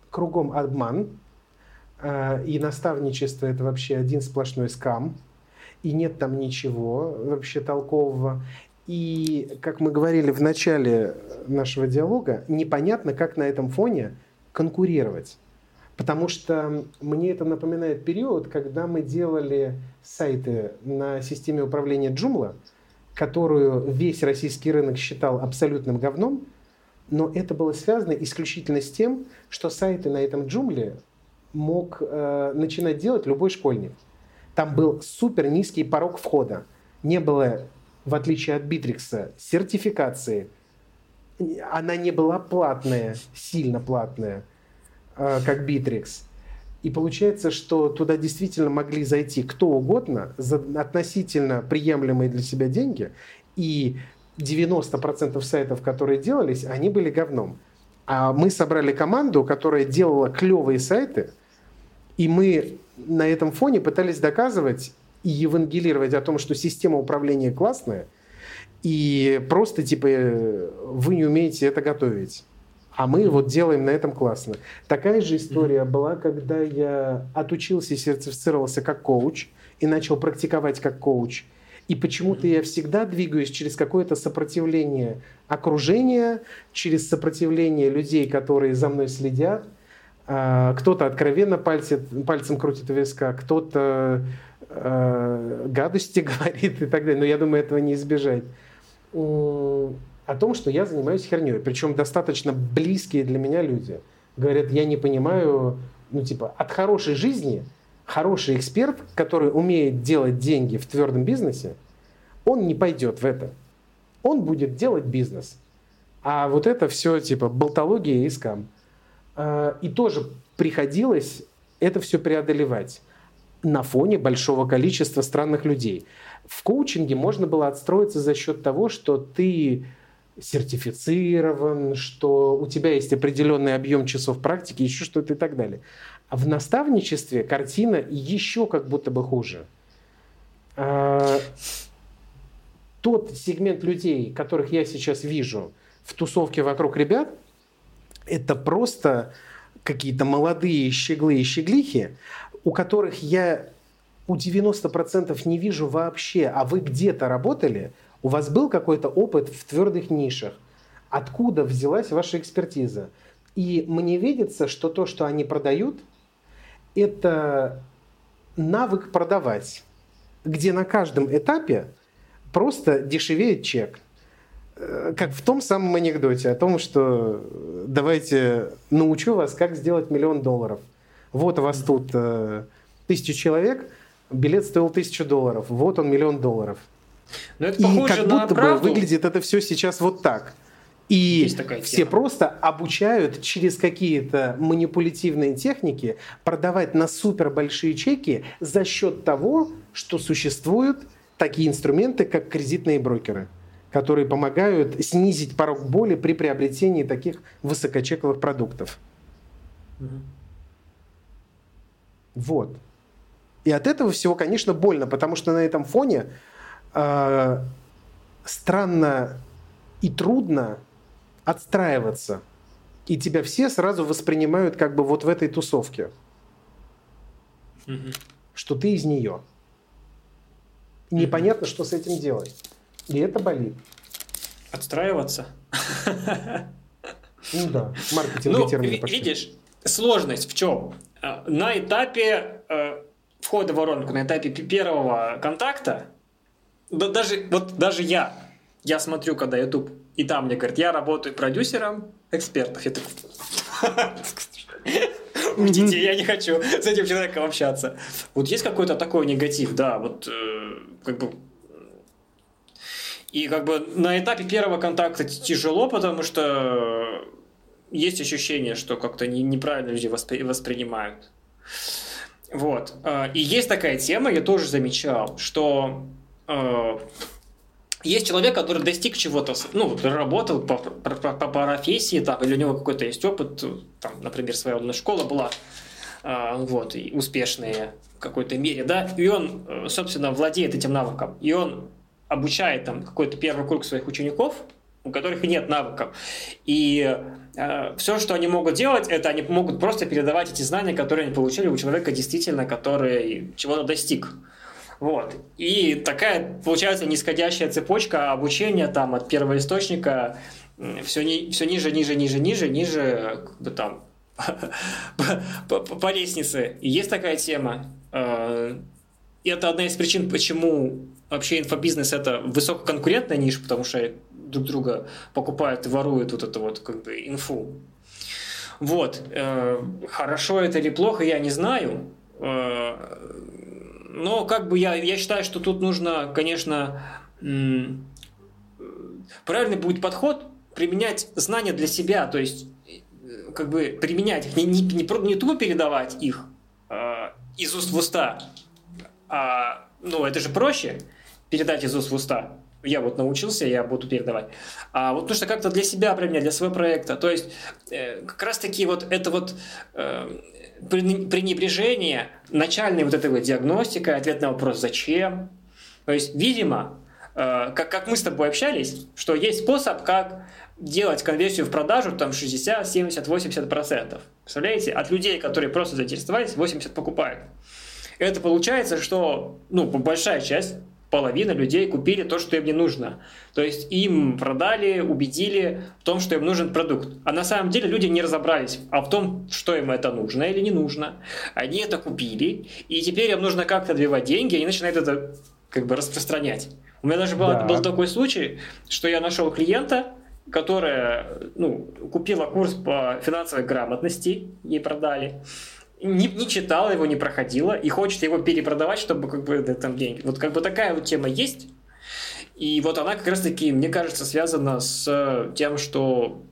кругом 0.09 0.51
обман, 0.51 1.09
э, 2.01 2.45
и 2.45 2.59
наставничество 2.59 3.47
это 3.47 3.63
вообще 3.63 3.97
один 3.97 4.21
сплошной 4.21 4.69
скам, 4.69 5.15
и 5.83 5.93
нет 5.93 6.19
там 6.19 6.39
ничего 6.39 7.17
вообще 7.23 7.59
толкового. 7.59 8.41
И, 8.87 9.57
как 9.61 9.79
мы 9.79 9.91
говорили 9.91 10.31
в 10.31 10.41
начале 10.41 11.15
нашего 11.47 11.87
диалога, 11.87 12.43
непонятно, 12.47 13.13
как 13.13 13.37
на 13.37 13.43
этом 13.43 13.69
фоне 13.69 14.15
конкурировать. 14.51 15.37
Потому 15.97 16.27
что 16.27 16.85
мне 16.99 17.31
это 17.31 17.45
напоминает 17.45 18.05
период, 18.05 18.47
когда 18.47 18.87
мы 18.87 19.01
делали 19.01 19.79
сайты 20.01 20.71
на 20.83 21.21
системе 21.21 21.63
управления 21.63 22.09
Joomla, 22.09 22.55
которую 23.13 23.91
весь 23.91 24.23
российский 24.23 24.71
рынок 24.71 24.97
считал 24.97 25.39
абсолютным 25.41 25.97
говном, 25.97 26.45
но 27.11 27.29
это 27.35 27.53
было 27.53 27.73
связано 27.73 28.13
исключительно 28.13 28.81
с 28.81 28.89
тем, 28.89 29.25
что 29.49 29.69
сайты 29.69 30.09
на 30.09 30.21
этом 30.21 30.47
Joomla 30.47 30.95
мог 31.53 31.97
э, 32.01 32.53
начинать 32.55 32.97
делать 32.97 33.27
любой 33.27 33.49
школьник. 33.49 33.91
Там 34.55 34.75
был 34.75 35.01
супер 35.01 35.49
низкий 35.49 35.83
порог 35.83 36.17
входа. 36.17 36.65
Не 37.03 37.19
было, 37.19 37.67
в 38.05 38.15
отличие 38.15 38.55
от 38.55 38.63
Битрикса, 38.63 39.33
сертификации. 39.37 40.49
Она 41.71 41.95
не 41.95 42.11
была 42.11 42.39
платная, 42.39 43.15
сильно 43.33 43.79
платная, 43.79 44.43
э, 45.17 45.39
как 45.45 45.65
Битрикс. 45.65 46.25
И 46.83 46.89
получается, 46.89 47.51
что 47.51 47.89
туда 47.89 48.17
действительно 48.17 48.69
могли 48.69 49.03
зайти 49.03 49.43
кто 49.43 49.67
угодно 49.67 50.33
за 50.37 50.55
относительно 50.79 51.61
приемлемые 51.61 52.29
для 52.29 52.41
себя 52.41 52.67
деньги. 52.67 53.11
И 53.55 53.97
90% 54.37 55.39
сайтов, 55.41 55.81
которые 55.81 56.19
делались, 56.19 56.65
они 56.65 56.89
были 56.89 57.09
говном. 57.09 57.59
А 58.07 58.33
мы 58.33 58.49
собрали 58.49 58.91
команду, 58.91 59.43
которая 59.43 59.85
делала 59.85 60.29
клевые 60.29 60.79
сайты, 60.79 61.31
и 62.17 62.27
мы 62.27 62.77
на 62.97 63.27
этом 63.27 63.51
фоне 63.51 63.79
пытались 63.79 64.19
доказывать 64.19 64.93
и 65.23 65.29
евангелировать 65.29 66.13
о 66.13 66.21
том, 66.21 66.39
что 66.39 66.55
система 66.55 66.97
управления 66.97 67.51
классная, 67.51 68.07
и 68.83 69.41
просто 69.49 69.83
типа 69.83 70.07
вы 70.07 71.15
не 71.15 71.25
умеете 71.25 71.67
это 71.67 71.81
готовить. 71.81 72.43
А 72.95 73.07
мы 73.07 73.29
вот 73.29 73.47
делаем 73.47 73.85
на 73.85 73.91
этом 73.91 74.11
классно. 74.11 74.55
Такая 74.87 75.21
же 75.21 75.37
история 75.37 75.85
была, 75.85 76.17
когда 76.17 76.59
я 76.59 77.25
отучился 77.33 77.93
и 77.93 77.97
сертифицировался 77.97 78.81
как 78.81 79.01
коуч 79.01 79.47
и 79.79 79.87
начал 79.87 80.17
практиковать 80.17 80.79
как 80.79 80.99
коуч– 80.99 81.45
и 81.91 81.95
почему-то 81.95 82.47
я 82.47 82.61
всегда 82.61 83.03
двигаюсь 83.03 83.49
через 83.49 83.75
какое-то 83.75 84.15
сопротивление 84.15 85.17
окружения, 85.49 86.41
через 86.71 87.09
сопротивление 87.09 87.89
людей, 87.89 88.29
которые 88.29 88.75
за 88.75 88.87
мной 88.87 89.09
следят. 89.09 89.67
А, 90.25 90.73
кто-то 90.75 91.05
откровенно 91.05 91.57
пальцем, 91.57 91.99
пальцем 92.25 92.55
крутит 92.55 92.85
в 92.85 92.93
виска, 92.93 93.33
кто-то 93.33 94.23
э, 94.69 95.65
гадости 95.67 96.19
говорит 96.39 96.81
и 96.81 96.85
так 96.85 97.03
далее. 97.03 97.19
Но 97.19 97.25
я 97.25 97.37
думаю, 97.37 97.61
этого 97.61 97.79
не 97.79 97.95
избежать. 97.95 98.43
О 99.13 100.35
том, 100.39 100.53
что 100.53 100.69
я 100.69 100.85
занимаюсь 100.85 101.25
херней. 101.25 101.59
Причем 101.59 101.93
достаточно 101.93 102.53
близкие 102.53 103.23
для 103.23 103.37
меня 103.37 103.61
люди. 103.61 103.99
Говорят, 104.37 104.71
я 104.71 104.85
не 104.85 104.97
понимаю, 104.97 105.77
ну 106.11 106.23
типа, 106.23 106.53
от 106.57 106.71
хорошей 106.71 107.15
жизни– 107.15 107.63
хороший 108.11 108.57
эксперт, 108.57 108.97
который 109.15 109.49
умеет 109.53 110.01
делать 110.01 110.37
деньги 110.37 110.77
в 110.77 110.85
твердом 110.85 111.23
бизнесе, 111.23 111.75
он 112.43 112.67
не 112.67 112.75
пойдет 112.75 113.21
в 113.21 113.25
это. 113.25 113.51
Он 114.21 114.41
будет 114.41 114.75
делать 114.75 115.05
бизнес. 115.05 115.57
А 116.21 116.49
вот 116.49 116.67
это 116.67 116.87
все 116.89 117.19
типа 117.19 117.47
болтология 117.47 118.25
и 118.25 118.29
скам. 118.29 118.67
А, 119.35 119.77
и 119.81 119.87
тоже 119.87 120.29
приходилось 120.57 121.43
это 121.79 121.99
все 121.99 122.19
преодолевать 122.19 123.01
на 123.63 123.81
фоне 123.81 124.17
большого 124.17 124.67
количества 124.67 125.21
странных 125.21 125.65
людей. 125.65 126.05
В 126.51 126.63
коучинге 126.63 127.15
можно 127.15 127.47
было 127.47 127.69
отстроиться 127.69 128.19
за 128.19 128.35
счет 128.35 128.61
того, 128.61 128.89
что 128.89 129.17
ты 129.17 129.85
сертифицирован, 130.37 131.95
что 131.95 132.57
у 132.57 132.67
тебя 132.67 132.93
есть 132.93 133.13
определенный 133.13 133.73
объем 133.73 134.05
часов 134.05 134.41
практики, 134.41 134.83
еще 134.83 135.05
что-то 135.05 135.33
и 135.33 135.37
так 135.37 135.55
далее. 135.55 135.79
А 136.27 136.35
в 136.35 136.45
наставничестве 136.45 137.43
картина 137.43 138.03
еще 138.09 138.67
как 138.67 138.89
будто 138.89 139.11
бы 139.11 139.23
хуже. 139.23 139.65
А, 140.75 141.39
тот 142.99 143.31
сегмент 143.31 143.81
людей, 143.85 144.33
которых 144.33 144.73
я 144.73 144.83
сейчас 144.83 145.23
вижу 145.23 145.71
в 146.03 146.13
тусовке 146.13 146.63
вокруг 146.63 146.97
ребят, 146.97 147.33
это 148.25 148.55
просто 148.55 149.33
какие-то 149.83 150.25
молодые 150.25 150.91
щеглы 150.91 151.35
и 151.35 151.43
щеглихи, 151.43 152.17
у 152.65 152.71
которых 152.71 153.23
я 153.23 153.69
у 154.31 154.35
90% 154.37 155.41
не 155.43 155.57
вижу 155.57 155.87
вообще, 155.87 156.47
а 156.47 156.63
вы 156.63 156.79
где-то 156.79 157.27
работали, 157.27 157.91
у 158.21 158.29
вас 158.29 158.49
был 158.49 158.69
какой-то 158.69 159.09
опыт 159.09 159.49
в 159.49 159.65
твердых 159.65 160.09
нишах, 160.09 160.53
откуда 161.09 161.65
взялась 161.65 162.11
ваша 162.11 162.39
экспертиза. 162.39 163.09
И 163.57 163.83
мне 163.89 164.17
видится, 164.17 164.69
что 164.69 164.87
то, 164.87 165.05
что 165.05 165.25
они 165.25 165.43
продают– 165.43 165.99
это 166.95 167.83
навык 168.55 169.11
продавать, 169.11 169.83
где 170.45 170.71
на 170.71 170.85
каждом 170.85 171.25
этапе 171.35 171.87
просто 172.53 172.99
дешевеет 172.99 173.63
чек. 173.63 173.99
Э, 174.77 175.13
как 175.17 175.31
в 175.31 175.41
том 175.41 175.61
самом 175.61 175.93
анекдоте 175.95 176.51
о 176.51 176.55
том, 176.55 176.79
что 176.79 177.45
давайте 177.85 178.71
научу 178.91 179.35
вас, 179.35 179.55
как 179.55 179.75
сделать 179.75 180.09
миллион 180.09 180.41
долларов. 180.41 180.79
Вот 181.33 181.59
у 181.59 181.63
вас 181.63 181.83
тут 181.83 182.11
э, 182.13 182.63
тысяча 183.07 183.33
человек, 183.33 183.91
билет 184.31 184.65
стоил 184.65 184.89
тысячу 184.89 185.25
долларов, 185.25 185.65
вот 185.69 185.99
он 185.99 186.09
миллион 186.09 186.39
долларов. 186.39 186.79
Но 187.59 187.67
это 187.67 187.81
И 187.81 188.07
как 188.07 188.27
будто 188.27 188.55
правду. 188.55 188.83
бы 188.83 188.89
выглядит 188.89 189.25
это 189.25 189.41
все 189.41 189.61
сейчас 189.61 190.01
вот 190.01 190.21
так. 190.21 190.53
И 191.09 191.53
все 191.83 192.05
просто 192.05 192.47
обучают 192.47 193.41
через 193.41 193.75
какие-то 193.75 194.55
манипулятивные 194.59 195.55
техники 195.55 196.17
продавать 196.45 196.93
на 196.93 197.07
супер 197.07 197.49
большие 197.49 197.95
чеки 197.95 198.45
за 198.61 198.85
счет 198.85 199.25
того, 199.25 199.71
что 199.91 200.17
существуют 200.19 200.99
такие 201.37 201.67
инструменты, 201.67 202.23
как 202.23 202.47
кредитные 202.47 202.99
брокеры 202.99 203.47
которые 203.91 204.25
помогают 204.25 205.03
снизить 205.03 205.55
порог 205.55 205.85
боли 205.85 206.15
при 206.15 206.33
приобретении 206.33 207.03
таких 207.03 207.41
высокочековых 207.61 208.39
продуктов. 208.39 208.97
Угу. 209.99 210.09
Вот. 212.35 212.77
И 213.63 213.71
от 213.71 213.87
этого 213.87 214.11
всего, 214.11 214.35
конечно, 214.35 214.73
больно, 214.73 215.07
потому 215.07 215.35
что 215.35 215.53
на 215.53 215.59
этом 215.59 215.85
фоне 215.85 216.27
э, 216.93 217.63
странно 218.43 219.37
и 220.01 220.09
трудно 220.09 220.79
отстраиваться. 221.45 222.41
И 223.07 223.17
тебя 223.17 223.43
все 223.43 223.69
сразу 223.69 224.05
воспринимают 224.05 224.77
как 224.77 224.95
бы 224.95 225.03
вот 225.03 225.23
в 225.23 225.29
этой 225.29 225.47
тусовке. 225.47 226.09
Угу. 227.87 228.13
Что 228.53 228.75
ты 228.75 228.93
из 228.93 229.05
нее. 229.05 229.41
И 231.09 231.15
непонятно, 231.15 231.67
что 231.67 231.83
с 231.83 231.93
этим 231.93 232.19
делать. 232.19 232.55
И 233.07 233.19
это 233.19 233.39
болит. 233.39 233.73
Отстраиваться? 234.71 235.47
Ну 237.53 237.69
да, 237.69 237.93
маркетинговые 238.13 238.63
ну, 238.63 238.69
термины 238.69 238.97
пошли. 238.99 239.17
Видишь, 239.17 239.51
сложность 239.83 240.49
в 240.49 240.53
чем? 240.53 240.93
Э, 241.21 241.41
на 241.47 241.77
этапе 241.77 242.61
э, 242.69 243.03
входа 243.41 243.73
в 243.73 243.75
воронку, 243.75 244.13
на 244.13 244.23
этапе 244.23 244.49
первого 244.49 245.39
контакта, 245.41 246.07
да, 246.89 247.09
даже, 247.09 247.47
вот 247.49 247.77
даже 247.77 248.03
я, 248.03 248.33
я 248.83 248.99
смотрю, 248.99 249.35
когда 249.35 249.57
YouTube, 249.57 249.89
и 250.15 250.23
там 250.23 250.45
мне 250.45 250.55
говорят, 250.55 250.77
я 250.77 250.91
работаю 250.91 251.33
продюсером 251.33 252.11
экспертов. 252.31 252.83
Я 252.83 252.91
такой... 252.91 253.11
Уйдите, 255.57 256.01
я 256.01 256.15
не 256.15 256.23
хочу 256.23 256.61
с 256.61 256.85
этим 256.85 257.05
человеком 257.05 257.43
общаться. 257.43 257.97
Вот 258.33 258.47
есть 258.47 258.63
какой-то 258.63 258.95
такой 258.95 259.25
негатив, 259.25 259.73
да, 259.73 259.99
вот 259.99 260.27
э, 260.27 260.73
как 261.03 261.17
бы 261.17 261.33
и 263.31 263.47
как 263.47 263.63
бы 263.63 263.79
на 263.95 264.19
этапе 264.19 264.43
первого 264.43 264.79
контакта 264.79 265.23
тяжело, 265.23 265.87
потому 265.87 266.21
что 266.21 267.25
есть 267.89 268.19
ощущение, 268.19 268.75
что 268.75 268.97
как-то 268.97 269.25
не, 269.27 269.41
неправильно 269.41 269.91
люди 269.91 270.07
воспри, 270.07 270.43
воспринимают. 270.43 271.31
Вот. 272.51 272.95
А, 273.03 273.31
и 273.33 273.39
есть 273.39 273.69
такая 273.69 273.97
тема, 273.97 274.31
я 274.31 274.41
тоже 274.41 274.67
замечал, 274.67 275.37
что 275.37 276.05
э, 276.47 276.99
есть 278.03 278.27
человек, 278.27 278.55
который 278.55 278.83
достиг 278.83 279.15
чего-то, 279.15 279.53
ну, 279.73 279.97
работал 280.03 280.61
по, 280.61 280.77
по, 280.77 281.33
по, 281.33 281.47
профессии, 281.47 282.19
там, 282.19 282.41
или 282.43 282.55
у 282.55 282.57
него 282.57 282.73
какой-то 282.73 283.05
есть 283.05 283.23
опыт, 283.23 283.63
там, 283.99 284.11
например, 284.21 284.55
своя 284.55 284.93
школа 284.93 285.23
была, 285.23 285.49
э, 286.23 286.55
вот, 286.57 286.95
и 286.95 287.11
успешная 287.13 287.93
в 288.17 288.19
какой-то 288.19 288.57
мере, 288.57 288.83
да, 288.83 289.09
и 289.17 289.27
он, 289.27 289.63
э, 289.67 289.87
собственно, 289.87 290.31
владеет 290.31 290.75
этим 290.75 290.91
навыком, 290.91 291.37
и 291.39 291.53
он 291.53 291.87
обучает 292.27 292.85
там 292.85 293.03
какой-то 293.03 293.37
первый 293.37 293.67
круг 293.67 293.85
своих 293.85 294.07
учеников, 294.07 294.55
у 295.03 295.11
которых 295.11 295.43
нет 295.43 295.69
навыков. 295.69 296.15
И 296.65 297.17
э, 297.55 297.95
все, 297.97 298.19
что 298.19 298.33
они 298.33 298.47
могут 298.47 298.75
делать, 298.75 299.07
это 299.07 299.29
они 299.29 299.41
могут 299.41 299.79
просто 299.79 300.05
передавать 300.05 300.51
эти 300.51 300.61
знания, 300.61 300.93
которые 300.93 301.25
они 301.25 301.35
получили 301.35 301.67
у 301.67 301.77
человека 301.77 302.11
действительно, 302.11 302.65
который 302.65 303.53
чего-то 303.55 303.83
достиг. 303.83 304.27
Вот. 304.99 305.35
И 305.57 305.95
такая 305.95 306.59
получается 306.63 307.07
нисходящая 307.07 307.71
цепочка 307.71 308.31
обучения 308.31 308.87
там 308.87 309.15
от 309.15 309.27
первого 309.27 309.57
источника 309.57 310.37
все, 311.03 311.23
ни, 311.23 311.49
все 311.51 311.65
ниже, 311.65 311.91
ниже, 311.91 312.15
ниже, 312.15 312.39
ниже, 312.39 312.69
ниже, 312.69 313.41
как 313.45 313.61
бы 313.61 313.71
там 313.71 314.03
по, 315.67 316.11
лестнице. 316.11 316.77
Есть 316.81 317.09
такая 317.09 317.35
тема. 317.35 317.91
Э, 318.11 318.77
и 319.43 319.49
это 319.49 319.69
одна 319.69 319.85
из 319.85 319.95
причин, 319.95 320.29
почему 320.29 321.07
вообще 321.29 321.59
инфобизнес 321.59 322.13
это 322.13 322.39
высококонкурентная 322.39 323.37
ниша, 323.37 323.61
потому 323.61 323.83
что 323.83 324.11
друг 324.51 324.65
друга 324.65 325.07
покупают 325.33 325.85
и 325.85 325.89
воруют 325.89 326.31
вот 326.31 326.43
эту 326.43 326.59
вот 326.59 326.79
как 326.79 327.03
бы 327.03 327.15
инфу. 327.27 327.73
Вот. 328.79 329.21
Э, 329.31 329.81
хорошо 330.09 330.59
это 330.59 330.79
или 330.79 330.89
плохо, 330.89 331.23
я 331.23 331.39
не 331.39 331.49
знаю. 331.49 332.11
Э, 332.39 332.95
но 334.09 334.45
как 334.45 334.67
бы 334.69 334.77
я, 334.77 334.95
я 334.95 335.17
считаю, 335.17 335.43
что 335.43 335.59
тут 335.59 335.81
нужно, 335.81 336.31
конечно, 336.35 337.01
правильный 339.45 339.77
будет 339.77 340.01
подход 340.01 340.45
применять 340.75 341.29
знания 341.35 341.73
для 341.73 341.87
себя, 341.87 342.27
то 342.27 342.37
есть 342.37 342.67
э, 342.87 343.51
как 343.53 343.69
бы 343.69 343.97
применять 344.01 344.47
их, 344.47 344.57
не, 344.57 344.65
не, 344.65 344.81
не, 344.81 345.27
не 345.27 345.35
тупо 345.35 345.55
передавать 345.55 346.21
их 346.21 346.45
из 347.57 347.75
уст 347.75 347.91
в 347.91 347.97
уста, 347.97 348.39
а, 349.29 349.85
ну 350.01 350.25
это 350.25 350.39
же 350.39 350.49
проще, 350.49 350.99
передать 351.49 351.83
из 351.83 351.95
уст 351.95 352.11
в 352.11 352.13
уста. 352.15 352.57
Я 352.83 353.01
вот 353.01 353.17
научился, 353.17 353.65
я 353.65 353.83
буду 353.83 354.07
передавать. 354.07 354.49
А 354.91 355.13
вот 355.13 355.29
нужно 355.29 355.47
как-то 355.47 355.69
для 355.69 355.83
себя 355.83 356.13
применять, 356.15 356.43
для 356.43 356.51
своего 356.51 356.73
проекта. 356.73 357.15
То 357.15 357.29
есть 357.29 357.51
э, 357.89 358.21
как 358.21 358.41
раз-таки 358.41 358.85
вот 358.85 359.05
это 359.09 359.29
вот 359.29 359.55
э, 359.93 360.39
пренебрежение 360.89 362.27
начальной 362.49 363.03
вот 363.03 363.13
этой 363.13 363.29
вот 363.29 363.41
диагностикой, 363.41 364.15
ответ 364.15 364.41
на 364.41 364.51
вопрос 364.51 364.79
«зачем?». 364.79 365.49
То 366.05 366.11
есть, 366.11 366.35
видимо, 366.35 366.99
э, 367.35 367.71
как, 367.75 367.89
как 367.89 368.07
мы 368.07 368.17
с 368.17 368.23
тобой 368.23 368.49
общались, 368.49 369.07
что 369.15 369.35
есть 369.35 369.59
способ, 369.63 370.03
как 370.03 370.45
делать 370.77 371.21
конверсию 371.21 371.67
в 371.67 371.69
продажу 371.69 372.11
там 372.11 372.33
60, 372.33 372.87
70, 372.87 373.27
80 373.27 373.69
процентов. 373.69 374.23
Представляете? 374.43 374.91
От 374.91 375.11
людей, 375.11 375.39
которые 375.39 375.69
просто 375.69 375.95
заинтересовались, 375.95 376.55
80 376.55 376.93
покупают. 376.93 377.39
Это 378.17 378.41
получается, 378.41 378.99
что 378.99 379.59
ну, 379.69 379.85
большая 379.85 380.41
часть 380.41 380.75
половина 381.11 381.51
людей 381.51 381.87
купили 381.87 382.23
то, 382.23 382.39
что 382.39 382.57
им 382.57 382.65
не 382.65 382.73
нужно. 382.73 383.19
То 383.53 383.61
есть 383.61 383.91
им 383.91 384.37
продали, 384.37 385.01
убедили 385.01 385.83
в 385.99 386.03
том, 386.03 386.19
что 386.19 386.35
им 386.35 386.45
нужен 386.45 386.73
продукт. 386.73 387.09
А 387.25 387.33
на 387.33 387.43
самом 387.43 387.69
деле 387.69 387.87
люди 387.87 388.07
не 388.07 388.21
разобрались 388.21 388.79
а 388.89 389.01
в 389.01 389.09
том, 389.09 389.47
что 389.51 389.75
им 389.75 389.91
это 389.91 390.11
нужно 390.11 390.43
или 390.43 390.61
не 390.61 390.71
нужно. 390.71 391.17
Они 391.53 391.79
это 391.79 391.97
купили, 391.97 392.67
и 392.87 393.01
теперь 393.01 393.29
им 393.29 393.41
нужно 393.41 393.65
как-то 393.65 393.91
отбивать 393.91 394.23
деньги, 394.23 394.55
и 394.55 394.57
они 394.57 394.65
начинают 394.65 394.97
это 394.97 395.35
как 395.69 395.85
бы 395.85 395.95
распространять. 395.95 396.69
У 397.03 397.07
меня 397.07 397.17
даже 397.17 397.35
был, 397.35 397.47
да. 397.47 397.65
был 397.65 397.81
такой 397.81 398.07
случай, 398.07 398.59
что 398.87 399.07
я 399.09 399.19
нашел 399.19 399.51
клиента, 399.51 400.13
которая 400.49 401.51
ну, 401.55 401.89
купила 402.11 402.45
курс 402.45 402.73
по 402.73 403.19
финансовой 403.21 403.65
грамотности, 403.65 404.47
ей 404.63 404.79
продали 404.79 405.41
не, 406.01 406.27
не 406.27 406.47
читала 406.47 406.91
его, 406.91 407.05
не 407.05 407.15
проходила 407.15 407.73
и 407.73 407.89
хочет 407.89 408.23
его 408.23 408.39
перепродавать, 408.39 408.99
чтобы 408.99 409.29
как 409.29 409.43
бы 409.43 409.59
да, 409.59 409.73
там 409.75 409.97
деньги. 409.97 410.21
Вот 410.23 410.39
как 410.39 410.53
бы 410.53 410.61
такая 410.61 410.93
вот 410.93 411.05
тема 411.05 411.27
есть. 411.27 411.67
И 412.55 412.81
вот 412.81 412.97
она 412.97 413.15
как 413.15 413.27
раз-таки, 413.27 413.71
мне 413.71 413.89
кажется, 413.89 414.25
связана 414.25 414.79
с 414.79 415.51
тем, 415.55 415.77
что 415.77 416.43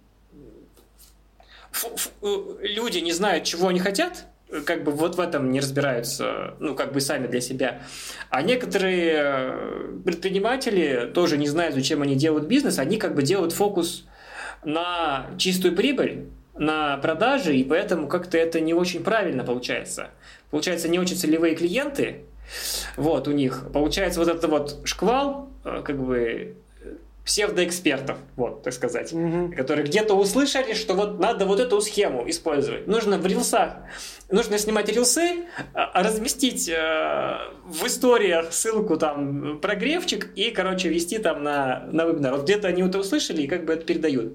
э, 2.22 2.28
люди 2.62 3.00
не 3.00 3.12
знают, 3.12 3.43
чего 3.43 3.68
они 3.68 3.80
хотят, 3.80 4.26
как 4.66 4.84
бы 4.84 4.91
вот 4.91 5.16
в 5.16 5.20
этом 5.20 5.52
не 5.52 5.60
разбираются, 5.60 6.56
ну, 6.60 6.74
как 6.74 6.93
бы 6.93 7.02
сами 7.02 7.28
для 7.28 7.41
себя. 7.41 7.84
А 8.30 8.41
некоторые 8.41 9.14
э, 9.16 10.00
предприниматели 10.04 11.12
тоже 11.14 11.38
не 11.38 11.47
знают, 11.47 11.76
зачем 11.76 12.02
они 12.02 12.16
делают 12.16 12.47
бизнес, 12.47 12.80
они 12.80 12.97
как 12.97 13.14
бы 13.14 13.22
делают 13.22 13.54
фокус 13.54 14.06
на 14.64 15.28
чистую 15.38 15.76
прибыль, 15.76 16.30
на 16.60 16.97
продажи, 16.97 17.55
и 17.55 17.64
поэтому 17.64 18.07
как-то 18.07 18.38
это 18.38 18.60
не 18.60 18.74
очень 18.74 19.03
правильно 19.03 19.43
получается. 19.43 20.10
Получается, 20.51 20.89
не 20.89 20.99
очень 20.99 21.16
целевые 21.16 21.55
клиенты, 21.55 22.26
вот 22.97 23.28
у 23.28 23.32
них. 23.32 23.66
Получается 23.74 24.20
вот 24.20 24.30
этот 24.30 24.49
вот 24.49 24.78
шквал, 24.84 25.49
э, 25.64 25.82
как 25.84 25.97
бы 25.97 26.55
псевдоэкспертов, 27.30 28.18
вот, 28.36 28.64
так 28.64 28.74
сказать, 28.74 29.14
угу. 29.14 29.53
которые 29.55 29.86
где-то 29.86 30.16
услышали, 30.16 30.74
что 30.74 30.95
вот 30.95 31.20
надо 31.20 31.45
вот 31.45 31.60
эту 31.60 31.80
схему 31.80 32.28
использовать. 32.28 32.88
Нужно 32.88 33.20
в 33.20 33.26
рилсах, 33.28 33.74
нужно 34.32 34.57
снимать 34.57 34.89
рилсы, 34.89 35.45
а, 35.76 36.01
разместить 36.01 36.68
э, 36.68 37.38
в 37.66 37.86
историях 37.86 38.51
ссылку 38.51 38.97
там 38.97 39.60
прогревчик 39.60 40.32
и, 40.36 40.49
короче, 40.49 40.89
вести 40.89 41.20
там 41.20 41.43
на, 41.43 41.88
на 41.91 42.05
вебинар. 42.05 42.34
Вот 42.34 42.45
где-то 42.45 42.68
они 42.68 42.82
это 42.82 42.97
услышали 42.97 43.43
и 43.43 43.47
как 43.47 43.64
бы 43.64 43.74
это 43.74 43.86
передают. 43.86 44.34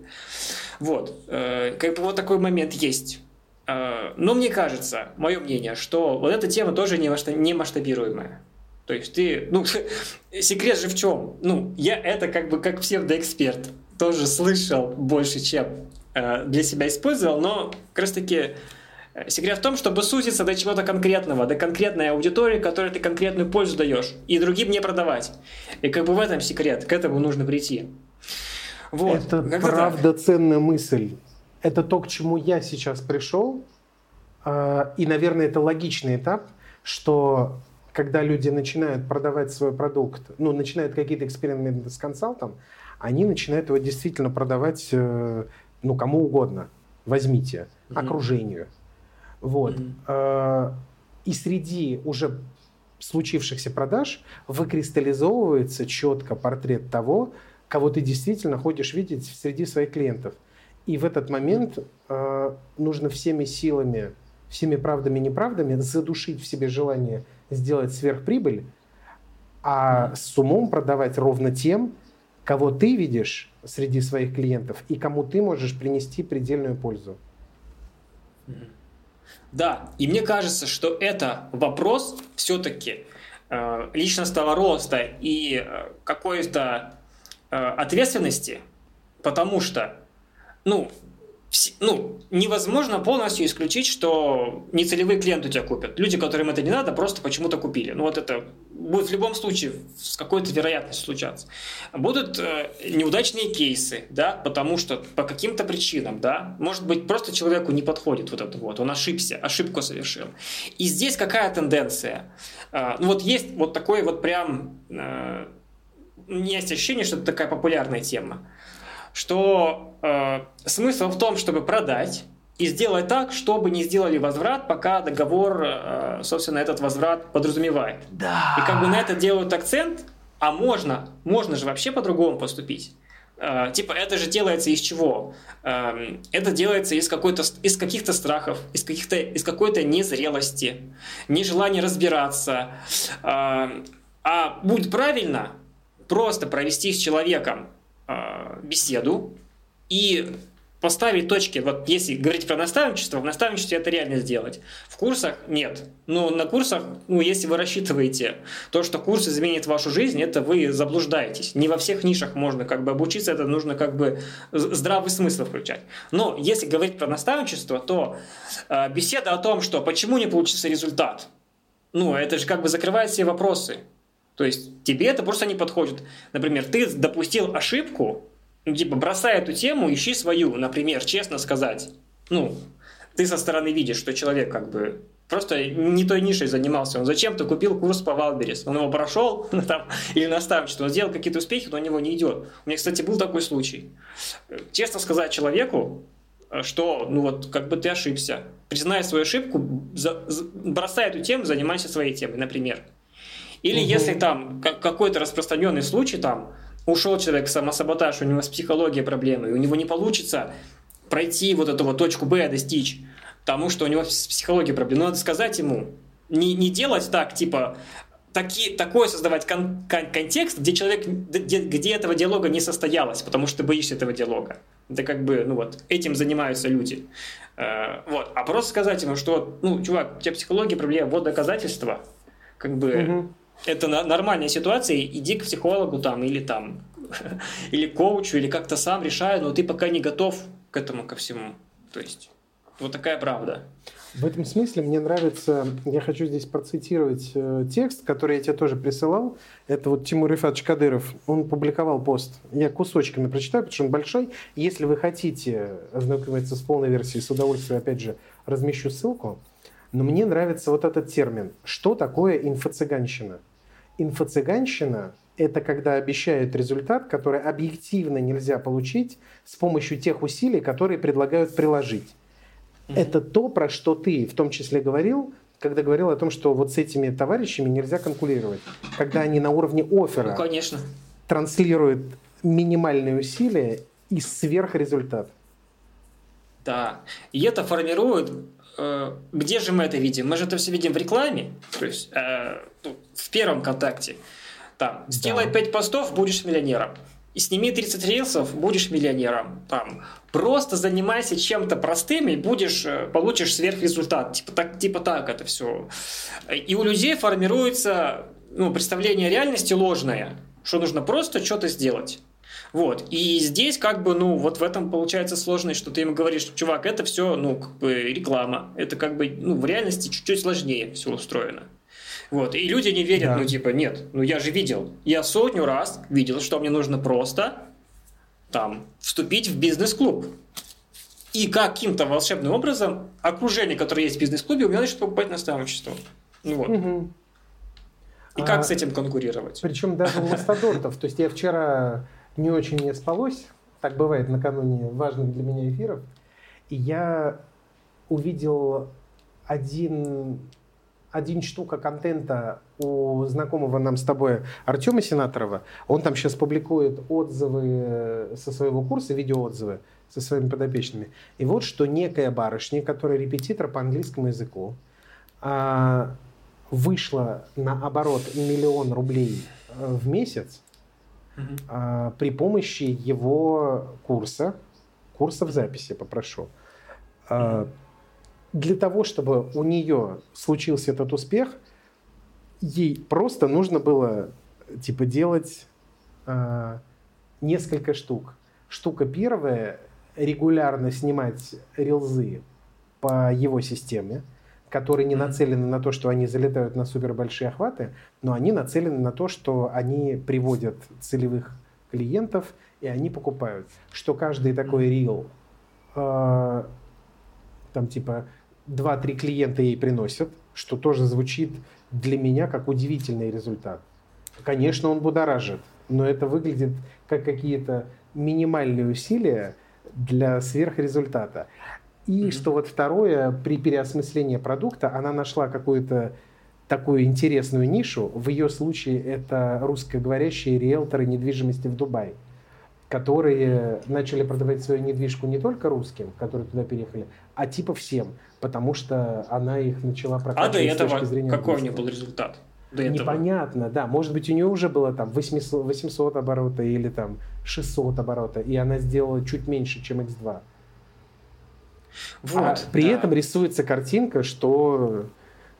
Вот, 0.80 1.24
э, 1.28 1.76
как 1.78 1.96
бы 1.96 2.02
вот 2.02 2.16
такой 2.16 2.38
момент 2.38 2.72
есть. 2.72 3.20
Э, 3.66 4.12
но 4.16 4.34
мне 4.34 4.50
кажется, 4.50 5.08
мое 5.16 5.40
мнение, 5.40 5.74
что 5.74 6.18
вот 6.18 6.32
эта 6.32 6.46
тема 6.46 6.72
тоже 6.72 6.98
не, 6.98 7.54
масштабируемая. 7.54 8.42
То 8.86 8.94
есть 8.94 9.14
ты, 9.14 9.48
ну, 9.50 9.64
секрет 10.40 10.78
же 10.78 10.88
в 10.88 10.94
чем? 10.94 11.36
Ну, 11.42 11.74
я 11.76 11.98
это 11.98 12.28
как 12.28 12.50
бы 12.50 12.60
как 12.60 12.80
псевдоэксперт 12.80 13.70
тоже 13.98 14.26
слышал 14.26 14.88
больше, 14.88 15.40
чем 15.40 15.88
э, 16.14 16.44
для 16.46 16.62
себя 16.62 16.88
использовал, 16.88 17.40
но 17.40 17.72
как 17.92 18.02
раз 18.02 18.12
таки 18.12 18.54
секрет 19.28 19.58
в 19.58 19.60
том, 19.60 19.76
чтобы 19.76 20.02
сузиться 20.02 20.44
до 20.44 20.54
чего-то 20.54 20.82
конкретного, 20.82 21.46
до 21.46 21.54
конкретной 21.54 22.10
аудитории, 22.10 22.58
которой 22.58 22.90
ты 22.90 22.98
конкретную 22.98 23.48
пользу 23.48 23.76
даешь, 23.76 24.12
и 24.26 24.38
другим 24.38 24.70
не 24.70 24.80
продавать. 24.80 25.32
И 25.82 25.88
как 25.88 26.04
бы 26.04 26.14
в 26.14 26.20
этом 26.20 26.40
секрет, 26.40 26.84
к 26.84 26.92
этому 26.92 27.20
нужно 27.20 27.44
прийти. 27.44 27.88
Вот. 28.96 29.16
Это 29.16 29.42
Как-то 29.42 29.66
правда 29.66 30.12
так. 30.12 30.22
ценная 30.22 30.58
мысль. 30.58 31.16
Это 31.62 31.82
то, 31.82 32.00
к 32.00 32.08
чему 32.08 32.36
я 32.36 32.60
сейчас 32.60 33.00
пришел. 33.00 33.64
А, 34.44 34.94
и, 34.96 35.06
наверное, 35.06 35.46
это 35.46 35.60
логичный 35.60 36.16
этап, 36.16 36.48
что 36.82 37.60
когда 37.92 38.22
люди 38.22 38.48
начинают 38.48 39.08
продавать 39.08 39.52
свой 39.52 39.72
продукт, 39.72 40.22
ну, 40.38 40.52
начинают 40.52 40.94
какие-то 40.94 41.26
эксперименты 41.26 41.90
с 41.90 41.96
консалтом, 41.96 42.54
они 42.98 43.24
начинают 43.24 43.68
его 43.68 43.78
действительно 43.78 44.30
продавать, 44.30 44.88
э, 44.92 45.44
ну, 45.82 45.96
кому 45.96 46.24
угодно. 46.24 46.68
Возьмите. 47.06 47.68
Mm-hmm. 47.88 48.00
Окружению. 48.00 48.66
Вот. 49.40 49.76
Mm-hmm. 49.76 50.74
И 51.26 51.32
среди 51.32 52.00
уже 52.04 52.40
случившихся 52.98 53.70
продаж 53.70 54.22
выкристаллизовывается 54.48 55.86
четко 55.86 56.34
портрет 56.34 56.90
того, 56.90 57.32
кого 57.74 57.90
ты 57.90 58.00
действительно 58.02 58.56
хочешь 58.56 58.94
видеть 58.94 59.26
среди 59.26 59.66
своих 59.66 59.90
клиентов. 59.90 60.34
И 60.86 60.96
в 60.96 61.04
этот 61.04 61.28
момент 61.28 61.80
э, 62.08 62.54
нужно 62.78 63.08
всеми 63.08 63.44
силами, 63.46 64.12
всеми 64.48 64.76
правдами 64.76 65.18
и 65.18 65.22
неправдами 65.22 65.74
задушить 65.80 66.40
в 66.40 66.46
себе 66.46 66.68
желание 66.68 67.24
сделать 67.50 67.92
сверхприбыль, 67.92 68.64
а 69.64 70.14
с 70.14 70.38
умом 70.38 70.70
продавать 70.70 71.18
ровно 71.18 71.52
тем, 71.52 71.96
кого 72.44 72.70
ты 72.70 72.94
видишь 72.94 73.50
среди 73.64 74.00
своих 74.00 74.36
клиентов 74.36 74.84
и 74.88 74.94
кому 74.94 75.24
ты 75.24 75.42
можешь 75.42 75.76
принести 75.76 76.22
предельную 76.22 76.76
пользу. 76.76 77.16
Да, 79.50 79.90
и 79.98 80.06
мне 80.06 80.22
кажется, 80.22 80.68
что 80.68 80.96
это 81.00 81.48
вопрос 81.50 82.22
все-таки 82.36 83.04
э, 83.50 83.90
личностного 83.94 84.54
роста 84.54 84.98
и 85.20 85.56
э, 85.56 85.88
какой-то 86.04 87.00
ответственности, 87.56 88.60
потому 89.22 89.60
что, 89.60 89.96
ну, 90.64 90.90
ну, 91.80 92.20
невозможно 92.30 92.98
полностью 92.98 93.46
исключить, 93.46 93.86
что 93.86 94.66
нецелевые 94.72 95.20
клиенты 95.20 95.48
у 95.48 95.50
тебя 95.50 95.62
купят. 95.62 95.98
Люди, 95.98 96.18
которым 96.18 96.50
это 96.50 96.62
не 96.62 96.70
надо, 96.70 96.92
просто 96.92 97.22
почему-то 97.22 97.58
купили. 97.58 97.92
Ну 97.92 98.02
вот 98.02 98.18
это 98.18 98.44
будет 98.70 99.08
в 99.08 99.12
любом 99.12 99.34
случае 99.34 99.72
с 99.96 100.16
какой-то 100.16 100.50
вероятностью 100.52 101.04
случаться. 101.04 101.46
Будут 101.92 102.38
э, 102.38 102.72
неудачные 102.90 103.52
кейсы, 103.52 104.04
да, 104.10 104.32
потому 104.32 104.78
что 104.78 105.04
по 105.14 105.22
каким-то 105.22 105.64
причинам, 105.64 106.20
да, 106.20 106.56
может 106.58 106.86
быть, 106.86 107.06
просто 107.06 107.32
человеку 107.32 107.72
не 107.72 107.82
подходит 107.82 108.30
вот 108.30 108.40
это 108.40 108.58
вот, 108.58 108.80
он 108.80 108.90
ошибся, 108.90 109.36
ошибку 109.36 109.80
совершил. 109.80 110.26
И 110.76 110.84
здесь 110.84 111.16
какая 111.16 111.54
тенденция? 111.54 112.32
Э, 112.72 112.96
ну 112.98 113.06
вот 113.08 113.22
есть 113.22 113.52
вот 113.52 113.72
такой 113.72 114.02
вот 114.02 114.22
прям... 114.22 114.80
Э, 114.90 115.46
есть 116.28 116.72
ощущение, 116.72 117.04
что 117.04 117.16
это 117.16 117.26
такая 117.26 117.48
популярная 117.48 118.00
тема 118.00 118.46
что 119.14 119.96
э, 120.02 120.40
смысл 120.66 121.08
в 121.08 121.16
том, 121.16 121.38
чтобы 121.38 121.64
продать 121.64 122.24
и 122.58 122.66
сделать 122.66 123.08
так, 123.08 123.32
чтобы 123.32 123.70
не 123.70 123.84
сделали 123.84 124.18
возврат, 124.18 124.68
пока 124.68 125.00
договор, 125.00 125.62
э, 125.64 126.20
собственно, 126.22 126.58
этот 126.58 126.80
возврат 126.80 127.32
подразумевает. 127.32 128.02
Да. 128.10 128.56
И 128.58 128.66
как 128.66 128.80
бы 128.80 128.88
на 128.88 129.00
это 129.00 129.14
делают 129.14 129.52
акцент, 129.52 130.04
а 130.40 130.50
можно, 130.50 131.08
можно 131.22 131.56
же 131.56 131.64
вообще 131.64 131.92
по-другому 131.92 132.38
поступить. 132.38 132.94
Uh, 133.36 133.72
типа 133.72 133.92
это 133.92 134.16
же 134.16 134.30
делается 134.30 134.70
из 134.70 134.80
чего? 134.80 135.34
Uh, 135.64 136.24
это 136.30 136.52
делается 136.52 136.94
из 136.94 137.08
какой-то 137.08 137.42
из 137.64 137.76
каких-то 137.76 138.12
страхов, 138.12 138.60
из 138.72 138.84
каких-то 138.84 139.16
из 139.16 139.42
какой-то 139.42 139.82
незрелости, 139.82 140.82
нежелания 141.26 141.82
разбираться. 141.82 142.70
Uh, 143.24 143.84
а 144.22 144.60
будет 144.62 144.92
правильно 144.92 145.50
просто 146.08 146.46
провести 146.46 146.92
с 146.92 146.98
человеком 146.98 147.68
э, 148.08 148.60
беседу 148.62 149.32
и 149.88 150.32
поставить 150.84 151.28
точки. 151.28 151.60
Вот 151.60 151.88
если 151.88 152.14
говорить 152.14 152.46
про 152.46 152.56
наставничество, 152.56 153.18
в 153.18 153.24
наставничестве 153.24 153.78
это 153.78 153.88
реально 153.88 154.16
сделать. 154.16 154.60
В 154.86 154.98
курсах 154.98 155.36
нет. 155.48 155.84
Но 156.06 156.28
на 156.28 156.44
курсах, 156.44 156.82
ну, 157.08 157.22
если 157.22 157.46
вы 157.46 157.56
рассчитываете 157.56 158.36
то, 158.70 158.82
что 158.82 158.98
курс 158.98 159.26
изменит 159.26 159.66
вашу 159.66 159.88
жизнь, 159.88 160.20
это 160.22 160.42
вы 160.42 160.70
заблуждаетесь. 160.72 161.54
Не 161.54 161.68
во 161.68 161.78
всех 161.78 162.04
нишах 162.04 162.34
можно 162.34 162.66
как 162.66 162.84
бы 162.84 162.90
обучиться, 162.90 163.32
это 163.32 163.44
нужно 163.44 163.76
как 163.76 163.96
бы 163.96 164.20
здравый 164.52 165.08
смысл 165.08 165.46
включать. 165.46 165.80
Но 166.10 166.36
если 166.38 166.66
говорить 166.66 166.98
про 166.98 167.06
наставничество, 167.06 167.78
то 167.78 168.18
э, 168.68 168.90
беседа 168.90 169.32
о 169.32 169.38
том, 169.38 169.62
что 169.62 169.80
почему 169.80 170.18
не 170.18 170.26
получится 170.26 170.68
результат, 170.68 171.28
ну, 171.94 172.14
это 172.14 172.36
же 172.36 172.44
как 172.44 172.60
бы 172.60 172.68
закрывает 172.68 173.08
все 173.08 173.24
вопросы. 173.24 173.78
То 174.36 174.44
есть 174.44 174.82
тебе 174.84 175.06
это 175.06 175.22
просто 175.22 175.46
не 175.46 175.54
подходит. 175.54 176.02
Например, 176.32 176.64
ты 176.64 176.86
допустил 176.86 177.54
ошибку, 177.54 178.24
ну, 178.64 178.74
типа, 178.74 178.96
бросай 178.96 179.38
эту 179.38 179.52
тему, 179.52 179.92
ищи 179.92 180.14
свою, 180.14 180.56
например, 180.56 181.04
честно 181.04 181.38
сказать. 181.38 181.90
Ну, 182.30 182.56
ты 183.16 183.26
со 183.26 183.36
стороны 183.36 183.72
видишь, 183.72 183.98
что 183.98 184.12
человек 184.12 184.50
как 184.50 184.70
бы 184.70 185.02
просто 185.28 185.64
не 185.64 186.04
той 186.04 186.20
нишей 186.20 186.46
занимался. 186.46 186.98
Он 186.98 187.04
зачем-то 187.04 187.44
купил 187.44 187.78
курс 187.78 188.00
по 188.00 188.14
Wildberries. 188.14 188.66
Он 188.66 188.76
его 188.76 188.90
прошел 188.90 189.44
там, 189.68 189.88
или 190.14 190.26
наставничество, 190.26 190.84
он 190.84 190.90
сделал 190.90 191.12
какие-то 191.12 191.38
успехи, 191.38 191.68
но 191.70 191.78
у 191.78 191.80
него 191.80 192.00
не 192.00 192.14
идет. 192.14 192.48
У 192.64 192.68
меня, 192.68 192.76
кстати, 192.76 193.02
был 193.02 193.18
такой 193.18 193.42
случай. 193.42 193.90
Честно 194.72 195.00
сказать 195.00 195.32
человеку, 195.32 196.02
что, 196.62 197.06
ну 197.10 197.20
вот, 197.20 197.48
как 197.50 197.68
бы 197.68 197.76
ты 197.76 197.88
ошибся. 197.88 198.44
Признай 198.68 199.04
свою 199.04 199.22
ошибку, 199.22 199.82
за, 199.94 200.24
за, 200.26 200.44
бросай 200.44 201.08
эту 201.08 201.20
тему, 201.20 201.44
занимайся 201.44 201.88
своей 201.88 202.14
темой, 202.14 202.38
например. 202.38 202.82
Или 203.64 203.80
угу. 203.80 203.88
если 203.88 204.14
там 204.14 204.60
какой-то 204.60 205.18
распространенный 205.18 205.82
случай, 205.82 206.18
там 206.18 206.52
ушел 206.86 207.18
человек 207.18 207.48
в 207.48 207.50
самосаботаж, 207.50 208.20
у 208.20 208.24
него 208.24 208.42
с 208.42 208.48
психологией 208.48 209.04
проблемы, 209.04 209.48
и 209.48 209.52
у 209.52 209.56
него 209.56 209.74
не 209.74 209.86
получится 209.86 210.52
пройти 211.08 211.54
вот 211.54 211.68
эту 211.68 211.82
вот 211.82 211.96
точку 211.96 212.26
Б, 212.26 212.48
достичь, 212.48 213.00
потому 213.40 213.70
что 213.70 213.86
у 213.86 213.88
него 213.88 214.04
с 214.04 214.26
психологией 214.26 214.76
проблемы. 214.76 215.04
Надо 215.04 215.16
сказать 215.16 215.58
ему, 215.58 215.92
не, 216.28 216.52
не 216.52 216.68
делать 216.68 217.10
так, 217.10 217.34
типа, 217.34 217.78
таки, 218.34 218.76
такое 218.76 219.08
создавать 219.08 219.46
кон, 219.46 219.86
кон, 219.88 220.12
контекст, 220.12 220.58
где 220.58 220.74
человек, 220.74 221.06
где, 221.06 221.60
где 221.60 221.94
этого 221.94 222.14
диалога 222.14 222.50
не 222.50 222.60
состоялось, 222.60 223.22
потому 223.22 223.46
что 223.46 223.58
ты 223.58 223.62
боишься 223.62 223.94
этого 223.94 224.12
диалога. 224.12 224.58
Это 224.90 225.04
как 225.04 225.24
бы, 225.24 225.42
ну 225.46 225.54
вот, 225.54 225.84
этим 225.88 226.14
занимаются 226.14 226.68
люди. 226.68 227.06
Э, 227.56 228.02
вот. 228.10 228.30
А 228.34 228.44
просто 228.44 228.70
сказать 228.70 229.02
ему, 229.02 229.16
что, 229.16 229.58
ну, 229.62 229.82
чувак, 229.82 230.16
у 230.18 230.20
тебя 230.20 230.34
психология 230.34 230.76
проблема, 230.76 231.08
вот 231.08 231.24
доказательства, 231.24 232.02
как 232.58 232.76
бы... 232.76 232.92
Угу 232.92 233.34
это 233.66 233.88
нормальная 233.88 234.48
ситуация, 234.48 235.00
иди 235.00 235.38
к 235.38 235.44
психологу 235.44 235.98
там 235.98 236.22
или 236.22 236.40
там, 236.40 236.82
или 237.70 237.86
коучу, 237.86 238.36
или 238.36 238.48
как-то 238.48 238.76
сам 238.76 239.02
решай, 239.02 239.40
но 239.40 239.52
ты 239.52 239.64
пока 239.64 239.88
не 239.88 240.00
готов 240.00 240.36
к 240.70 240.76
этому, 240.76 241.04
ко 241.04 241.16
всему. 241.16 241.54
То 241.92 242.00
есть, 242.00 242.30
вот 242.78 242.92
такая 242.92 243.18
правда. 243.18 243.64
В 244.14 244.24
этом 244.24 244.44
смысле 244.44 244.82
мне 244.82 245.00
нравится, 245.00 245.66
я 245.84 246.00
хочу 246.00 246.26
здесь 246.26 246.44
процитировать 246.44 247.32
э, 247.34 247.66
текст, 247.72 248.04
который 248.04 248.36
я 248.36 248.42
тебе 248.42 248.52
тоже 248.52 248.76
присылал. 248.76 249.36
Это 249.66 249.90
вот 249.90 250.06
Тимур 250.06 250.32
Ифатович 250.32 250.62
Кадыров, 250.62 251.14
он 251.26 251.48
публиковал 251.48 252.00
пост. 252.00 252.40
Я 252.52 252.70
кусочками 252.70 253.26
прочитаю, 253.26 253.64
потому 253.64 253.74
что 253.74 253.84
он 253.84 253.90
большой. 253.90 254.30
Если 254.54 254.84
вы 254.84 254.96
хотите 254.96 255.78
ознакомиться 255.92 256.54
с 256.54 256.60
полной 256.60 256.90
версией, 256.90 257.22
с 257.22 257.30
удовольствием, 257.30 257.78
опять 257.78 258.00
же, 258.00 258.16
размещу 258.46 258.88
ссылку. 258.88 259.40
Но 259.90 260.04
мне 260.04 260.26
нравится 260.26 260.70
вот 260.70 260.84
этот 260.84 261.12
термин. 261.12 261.52
Что 261.64 261.96
такое 261.96 262.38
инфо-цыганщина? 262.38 263.38
Инфо-цыганщина– 263.98 265.12
это 265.36 265.60
когда 265.60 265.94
обещают 265.94 266.54
результат, 266.54 267.08
который 267.08 267.40
объективно 267.40 268.18
нельзя 268.18 268.58
получить 268.58 269.18
с 269.44 269.56
помощью 269.56 269.98
тех 269.98 270.22
усилий, 270.22 270.60
которые 270.60 270.98
предлагают 270.98 271.54
приложить. 271.54 272.14
Mm-hmm. 272.88 272.94
Это 272.96 273.20
то, 273.20 273.48
про 273.48 273.68
что 273.68 273.94
ты 273.94 274.26
в 274.26 274.34
том 274.34 274.50
числе 274.50 274.80
говорил, 274.80 275.32
когда 275.58 275.82
говорил 275.82 276.10
о 276.10 276.16
том, 276.16 276.30
что 276.30 276.52
вот 276.54 276.72
с 276.72 276.78
этими 276.78 277.10
товарищами 277.10 277.68
нельзя 277.68 277.98
конкурировать. 277.98 278.60
Когда 278.98 279.22
они 279.22 279.40
на 279.40 279.50
уровне 279.50 279.82
оффера 279.82 280.30
ну, 280.30 280.36
конечно. 280.36 280.78
транслируют 281.26 282.02
минимальные 282.42 283.18
усилия 283.18 283.80
и 284.10 284.20
сверхрезультат. 284.20 285.30
Да, 286.64 287.00
и 287.32 287.42
это 287.42 287.64
формирует 287.64 288.30
где 289.32 289.60
же 289.60 289.72
мы 289.72 289.84
это 289.84 289.96
видим? 289.98 290.28
Мы 290.28 290.36
же 290.36 290.44
это 290.44 290.56
все 290.56 290.70
видим 290.70 290.92
в 290.92 290.96
рекламе, 290.96 291.52
то 291.78 291.86
есть 291.86 292.08
э, 292.12 292.58
ну, 292.82 292.96
в 293.14 293.30
первом 293.30 293.62
контакте. 293.62 294.16
Там, 294.78 295.04
сделай 295.08 295.44
да. 295.46 295.50
5 295.50 295.72
постов, 295.72 296.14
будешь 296.14 296.44
миллионером. 296.44 296.90
И 297.34 297.40
сними 297.40 297.72
30 297.72 298.06
рилсов, 298.06 298.54
будешь 298.54 298.90
миллионером. 298.90 299.64
Там, 299.68 300.04
просто 300.32 300.76
занимайся 300.76 301.36
чем-то 301.36 301.76
простым 301.76 302.28
и 302.28 302.36
будешь, 302.36 302.84
э, 302.86 303.08
получишь 303.12 303.54
сверхрезультат. 303.54 304.34
Типа 304.34 304.52
так, 304.52 304.78
типа 304.78 305.00
так 305.00 305.28
это 305.28 305.44
все. 305.44 305.88
И 306.50 306.74
у 306.74 306.82
людей 306.82 307.16
формируется 307.16 308.26
ну, 308.50 308.72
представление 308.72 309.30
реальности 309.30 309.72
ложное, 309.72 310.36
что 310.62 310.78
нужно 310.78 311.02
просто 311.02 311.44
что-то 311.44 311.68
сделать. 311.68 312.20
Вот. 312.74 313.06
И 313.10 313.38
здесь 313.38 313.78
как 313.78 314.02
бы, 314.02 314.14
ну, 314.14 314.36
вот 314.36 314.58
в 314.58 314.62
этом 314.64 314.90
получается 314.90 315.36
сложность, 315.36 315.78
что 315.78 315.92
ты 315.92 316.00
ему 316.00 316.12
говоришь, 316.12 316.50
чувак, 316.56 316.86
это 316.86 317.04
все, 317.04 317.36
ну, 317.36 317.54
как 317.54 317.76
бы 317.76 317.94
реклама. 318.02 318.72
Это 318.74 318.96
как 318.96 319.16
бы, 319.16 319.28
ну, 319.28 319.54
в 319.54 319.64
реальности 319.64 320.08
чуть-чуть 320.08 320.40
сложнее 320.40 320.92
все 320.92 321.12
устроено. 321.12 321.62
Вот. 322.32 322.56
И 322.56 322.66
люди 322.66 322.88
не 322.88 323.04
верят, 323.04 323.28
да. 323.28 323.36
ну, 323.36 323.44
типа, 323.44 323.68
нет, 323.68 324.02
ну, 324.12 324.22
я 324.22 324.40
же 324.40 324.50
видел. 324.50 324.90
Я 325.04 325.22
сотню 325.22 325.64
раз 325.64 326.00
видел, 326.10 326.40
что 326.40 326.58
мне 326.58 326.68
нужно 326.68 326.98
просто 326.98 327.58
там 328.50 328.84
вступить 328.98 329.46
в 329.46 329.56
бизнес-клуб. 329.56 330.26
И 331.32 331.46
каким-то 331.46 332.06
волшебным 332.06 332.52
образом 332.52 333.08
окружение, 333.22 333.76
которое 333.78 334.02
есть 334.02 334.16
в 334.16 334.20
бизнес-клубе, 334.20 334.64
у 334.64 334.68
меня 334.68 334.80
начнет 334.80 334.98
покупать 334.98 335.30
наставничество. 335.30 335.92
Ну 336.42 336.56
вот. 336.56 336.68
Мгм. 336.68 337.14
И 338.36 338.40
как 338.42 338.58
А, 338.58 338.62
с 338.64 338.72
этим 338.72 338.90
конкурировать? 338.90 339.60
Причем 339.62 339.96
даже 339.96 340.20
у 340.20 340.26
мастодонтов. 340.26 340.96
То 340.96 341.04
есть 341.04 341.20
я 341.20 341.28
вчера 341.28 342.08
не 342.36 342.50
очень 342.50 342.78
не 342.78 342.94
спалось, 342.94 343.46
так 343.80 343.96
бывает 343.96 344.28
накануне 344.28 344.90
важных 344.90 345.32
для 345.32 345.42
меня 345.42 345.70
эфиров, 345.70 346.00
и 346.68 346.76
я 346.76 347.40
увидел 348.08 348.88
один, 349.46 350.40
один 351.10 351.42
штука 351.42 351.76
контента 351.76 352.60
у 352.78 353.24
знакомого 353.26 353.78
нам 353.78 353.96
с 353.96 354.02
тобой 354.02 354.42
Артема 354.64 355.02
Сенаторова. 355.02 355.62
Он 355.86 356.02
там 356.02 356.16
сейчас 356.16 356.34
публикует 356.34 357.00
отзывы 357.08 358.30
со 358.36 358.52
своего 358.52 358.82
курса, 358.82 359.14
видеоотзывы 359.14 359.80
со 360.08 360.20
своими 360.20 360.48
подопечными. 360.48 361.10
И 361.38 361.44
вот 361.44 361.62
что 361.62 361.86
некая 361.86 362.30
барышня, 362.30 362.82
которая 362.82 363.18
репетитор 363.18 363.68
по 363.68 363.80
английскому 363.80 364.28
языку, 364.28 364.74
а, 365.40 366.14
вышла 366.70 367.44
на 367.56 367.86
оборот 367.86 368.22
миллион 368.34 368.92
рублей 368.92 369.44
э, 369.68 369.86
в 369.86 370.08
месяц 370.08 370.62
А, 371.68 372.12
при 372.18 372.30
помощи 372.30 372.84
его 372.84 373.96
курса, 374.06 374.54
курса 375.16 375.46
в 375.46 375.50
записи 375.50 375.94
попрошу. 375.94 376.48
А, 377.28 377.68
Для 378.52 378.76
того, 378.76 379.04
чтобы 379.04 379.50
у 379.54 379.64
нее 379.64 380.20
случился 380.32 380.92
этот 380.92 381.12
успех, 381.12 381.56
ей 382.60 383.04
просто 383.08 383.48
нужно 383.48 383.78
было 383.78 384.30
типа 384.82 385.06
делать 385.06 385.66
а, 386.26 386.80
несколько 387.40 387.94
штук. 387.94 388.34
Штука 388.68 389.04
первая 389.04 389.80
регулярно 390.16 390.90
снимать 390.90 391.56
рилзы 391.76 392.42
по 393.00 393.32
его 393.32 393.60
системе, 393.60 394.22
которые 394.74 395.06
не 395.06 395.14
нацелены 395.14 395.68
на 395.68 395.78
то, 395.78 395.92
что 395.92 396.08
они 396.08 396.26
залетают 396.26 396.74
на 396.74 396.84
супер 396.84 397.14
большие 397.14 397.46
охваты, 397.46 397.94
но 398.22 398.32
они 398.32 398.50
нацелены 398.50 398.98
на 398.98 399.12
то, 399.12 399.28
что 399.28 399.70
они 399.72 400.16
приводят 400.16 400.74
целевых 400.98 401.52
клиентов 401.92 402.52
и 402.80 402.88
они 402.88 403.08
покупают. 403.08 403.68
Что 403.92 404.14
каждый 404.14 404.52
такой 404.52 404.88
рил, 404.88 405.28
э, 405.94 406.64
там 407.72 407.86
типа 407.86 408.26
2-3 408.66 409.14
клиента 409.14 409.62
ей 409.62 409.76
приносят, 409.76 410.30
что 410.54 410.76
тоже 410.76 411.04
звучит 411.06 411.52
для 411.92 412.18
меня 412.18 412.48
как 412.48 412.66
удивительный 412.66 413.30
результат. 413.30 413.80
Конечно, 414.42 414.88
он 414.88 414.98
будоражит, 414.98 415.60
но 415.88 416.04
это 416.04 416.26
выглядит 416.26 416.72
как 417.06 417.22
какие-то 417.24 417.86
минимальные 418.14 418.88
усилия 418.88 419.54
для 419.94 420.40
сверхрезультата. 420.40 421.46
И 422.06 422.24
Мгм. 422.24 422.32
что 422.32 422.52
вот 422.52 422.66
второе, 422.66 423.32
при 423.32 423.56
переосмыслении 423.56 424.36
продукта 424.36 424.92
она 424.94 425.12
нашла 425.12 425.48
какую-то 425.48 426.12
такую 426.68 427.04
интересную 427.04 427.68
нишу. 427.68 428.10
В 428.14 428.28
ее 428.28 428.48
случае 428.48 429.02
это 429.02 429.58
русскоговорящие 429.62 430.58
риэлторы 430.58 431.06
недвижимости 431.06 431.68
в 431.68 431.76
Дубае, 431.76 432.14
которые 432.88 433.80
начали 433.86 434.22
продавать 434.22 434.62
свою 434.62 434.82
недвижку 434.82 435.26
не 435.26 435.38
только 435.38 435.68
русским, 435.68 436.12
которые 436.18 436.46
туда 436.46 436.64
переехали, 436.64 437.06
а 437.34 437.46
типа 437.46 437.74
всем, 437.74 438.08
потому 438.40 438.74
что 438.74 439.26
она 439.30 439.58
их 439.58 439.82
начала 439.82 440.16
А 440.16 440.18
до 440.18 440.24
прокачивать 440.24 440.70
с 440.70 440.74
этого 440.74 440.90
точки 440.90 441.04
зрения 441.06 441.30
какой 441.30 441.56
у 441.56 441.58
нее 441.58 441.72
был 441.72 441.86
результат? 441.88 442.36
До 442.72 442.82
этого. 442.82 443.02
Непонятно, 443.02 443.68
да. 443.70 443.86
Может 443.86 444.12
быть, 444.12 444.28
у 444.28 444.32
нее 444.32 444.46
уже 444.46 444.68
было 444.68 444.92
там 444.92 445.10
800, 445.10 445.64
800 445.64 446.16
оборота 446.16 446.62
или 446.64 446.88
там 446.88 447.18
600 447.44 447.98
оборота, 448.00 448.40
и 448.40 448.56
она 448.56 448.78
сделала 448.78 449.24
чуть 449.24 449.46
меньше, 449.46 449.82
чем 449.82 450.00
X2. 450.00 450.40
Вот, 452.22 452.42
а 452.42 452.56
при 452.72 452.84
да. 452.84 452.88
этом 452.90 453.12
рисуется 453.12 453.62
картинка, 453.62 454.22
что 454.22 455.06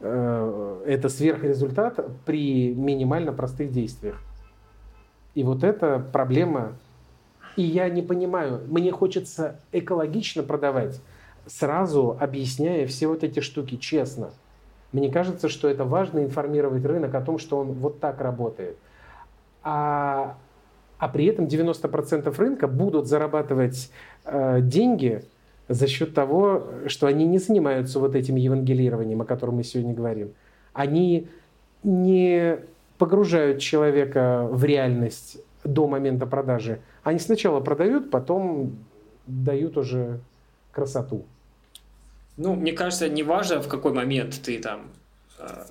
э, 0.01 0.83
это 0.87 1.09
сверхрезультат 1.09 2.01
при 2.25 2.75
минимально 2.75 3.33
простых 3.33 3.71
действиях. 3.71 4.21
И 5.35 5.43
вот 5.43 5.65
это 5.65 5.99
проблема. 6.13 6.73
И 7.57 7.63
я 7.63 7.89
не 7.89 8.03
понимаю, 8.03 8.63
мне 8.67 8.91
хочется 8.91 9.61
экологично 9.71 10.43
продавать, 10.43 11.01
сразу 11.47 12.17
объясняя 12.19 12.87
все 12.87 13.07
вот 13.07 13.23
эти 13.23 13.41
штуки 13.41 13.77
честно. 13.77 14.31
Мне 14.93 15.11
кажется, 15.11 15.49
что 15.49 15.69
это 15.69 15.85
важно 15.85 16.21
информировать 16.21 16.85
рынок 16.85 17.15
о 17.15 17.21
том, 17.21 17.39
что 17.39 17.59
он 17.59 17.73
вот 17.73 18.01
так 18.01 18.21
работает. 18.21 18.77
А, 19.63 20.37
а 20.99 21.09
при 21.09 21.27
этом 21.27 21.47
90% 21.47 22.33
рынка 22.39 22.69
будут 22.69 23.07
зарабатывать 23.07 23.91
э, 24.25 24.61
деньги 24.61 25.25
за 25.69 25.87
счет 25.87 26.15
того, 26.15 26.67
что 26.87 27.07
они 27.07 27.25
не 27.25 27.39
занимаются 27.39 27.99
вот 27.99 28.15
этим 28.15 28.37
евангелированием, 28.37 29.23
о 29.23 29.25
котором 29.25 29.57
мы 29.57 29.65
сегодня 29.65 29.95
говорим. 29.95 30.33
Они 30.73 31.29
не 31.83 32.59
погружают 32.99 33.61
человека 33.61 34.47
в 34.51 34.65
реальность 34.65 35.39
до 35.65 35.87
момента 35.87 36.27
продажи. 36.27 36.81
Они 37.03 37.19
сначала 37.19 37.61
продают, 37.61 38.11
потом 38.11 38.77
дают 39.27 39.77
уже 39.77 40.21
красоту. 40.73 41.25
Ну, 42.37 42.55
мне 42.55 42.73
кажется, 42.73 43.09
не 43.09 43.23
важно, 43.23 43.63
в 43.63 43.69
какой 43.69 43.93
момент 43.93 44.41
ты 44.43 44.59
там 44.59 44.91
э, 45.39 45.65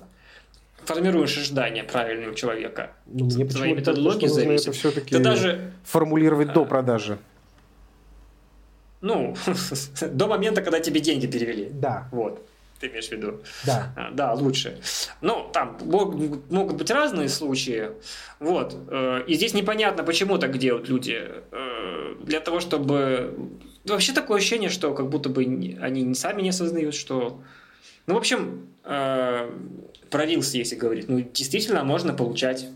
формируешь 0.84 1.36
ожидания 1.36 1.84
правильного 1.84 2.34
человека. 2.34 2.92
Ну, 3.06 3.26
мне 3.26 3.44
почему-то 3.44 3.74
методологии 3.74 4.72
все-таки 4.72 5.14
Ты 5.14 5.22
даже, 5.22 5.72
формулировать 5.84 6.52
до 6.52 6.64
продажи. 6.64 7.18
Ну, 9.04 9.34
до 10.12 10.26
момента, 10.26 10.62
когда 10.62 10.80
тебе 10.80 11.00
деньги 11.00 11.26
перевели. 11.26 11.68
Да, 11.72 12.08
Вот, 12.12 12.46
ты 12.80 12.88
имеешь 12.88 13.08
в 13.08 13.12
виду. 13.12 13.40
да. 13.66 13.92
А, 13.96 14.10
Да, 14.12 14.32
лучше. 14.34 14.78
Ну, 15.20 15.48
там 15.52 15.78
мог- 15.84 16.50
могут 16.50 16.76
быть 16.76 16.90
разные 16.90 17.28
случаи. 17.28 17.90
Вот. 18.40 18.74
э, 18.90 19.22
И 19.28 19.34
здесь 19.34 19.54
непонятно, 19.54 20.04
почему 20.04 20.38
так 20.38 20.56
делают 20.58 20.88
люди. 20.88 21.18
Э, 21.52 22.14
Для 22.24 22.40
того, 22.40 22.60
чтобы... 22.60 23.34
Вообще 23.84 24.12
такое 24.14 24.38
ощущение, 24.38 24.70
что 24.70 24.94
как 24.94 25.08
будто 25.08 25.28
бы 25.28 25.42
они 25.82 26.14
сами 26.14 26.42
не 26.42 26.48
осознают, 26.50 26.94
что... 26.94 27.40
Ну, 28.06 28.14
в 28.14 28.16
общем, 28.18 28.66
э, 28.84 29.50
про 30.10 30.24
Reels, 30.26 30.56
если 30.58 30.76
говорить, 30.76 31.08
ну, 31.08 31.20
действительно 31.20 31.84
можно 31.84 32.12
получать 32.14 32.66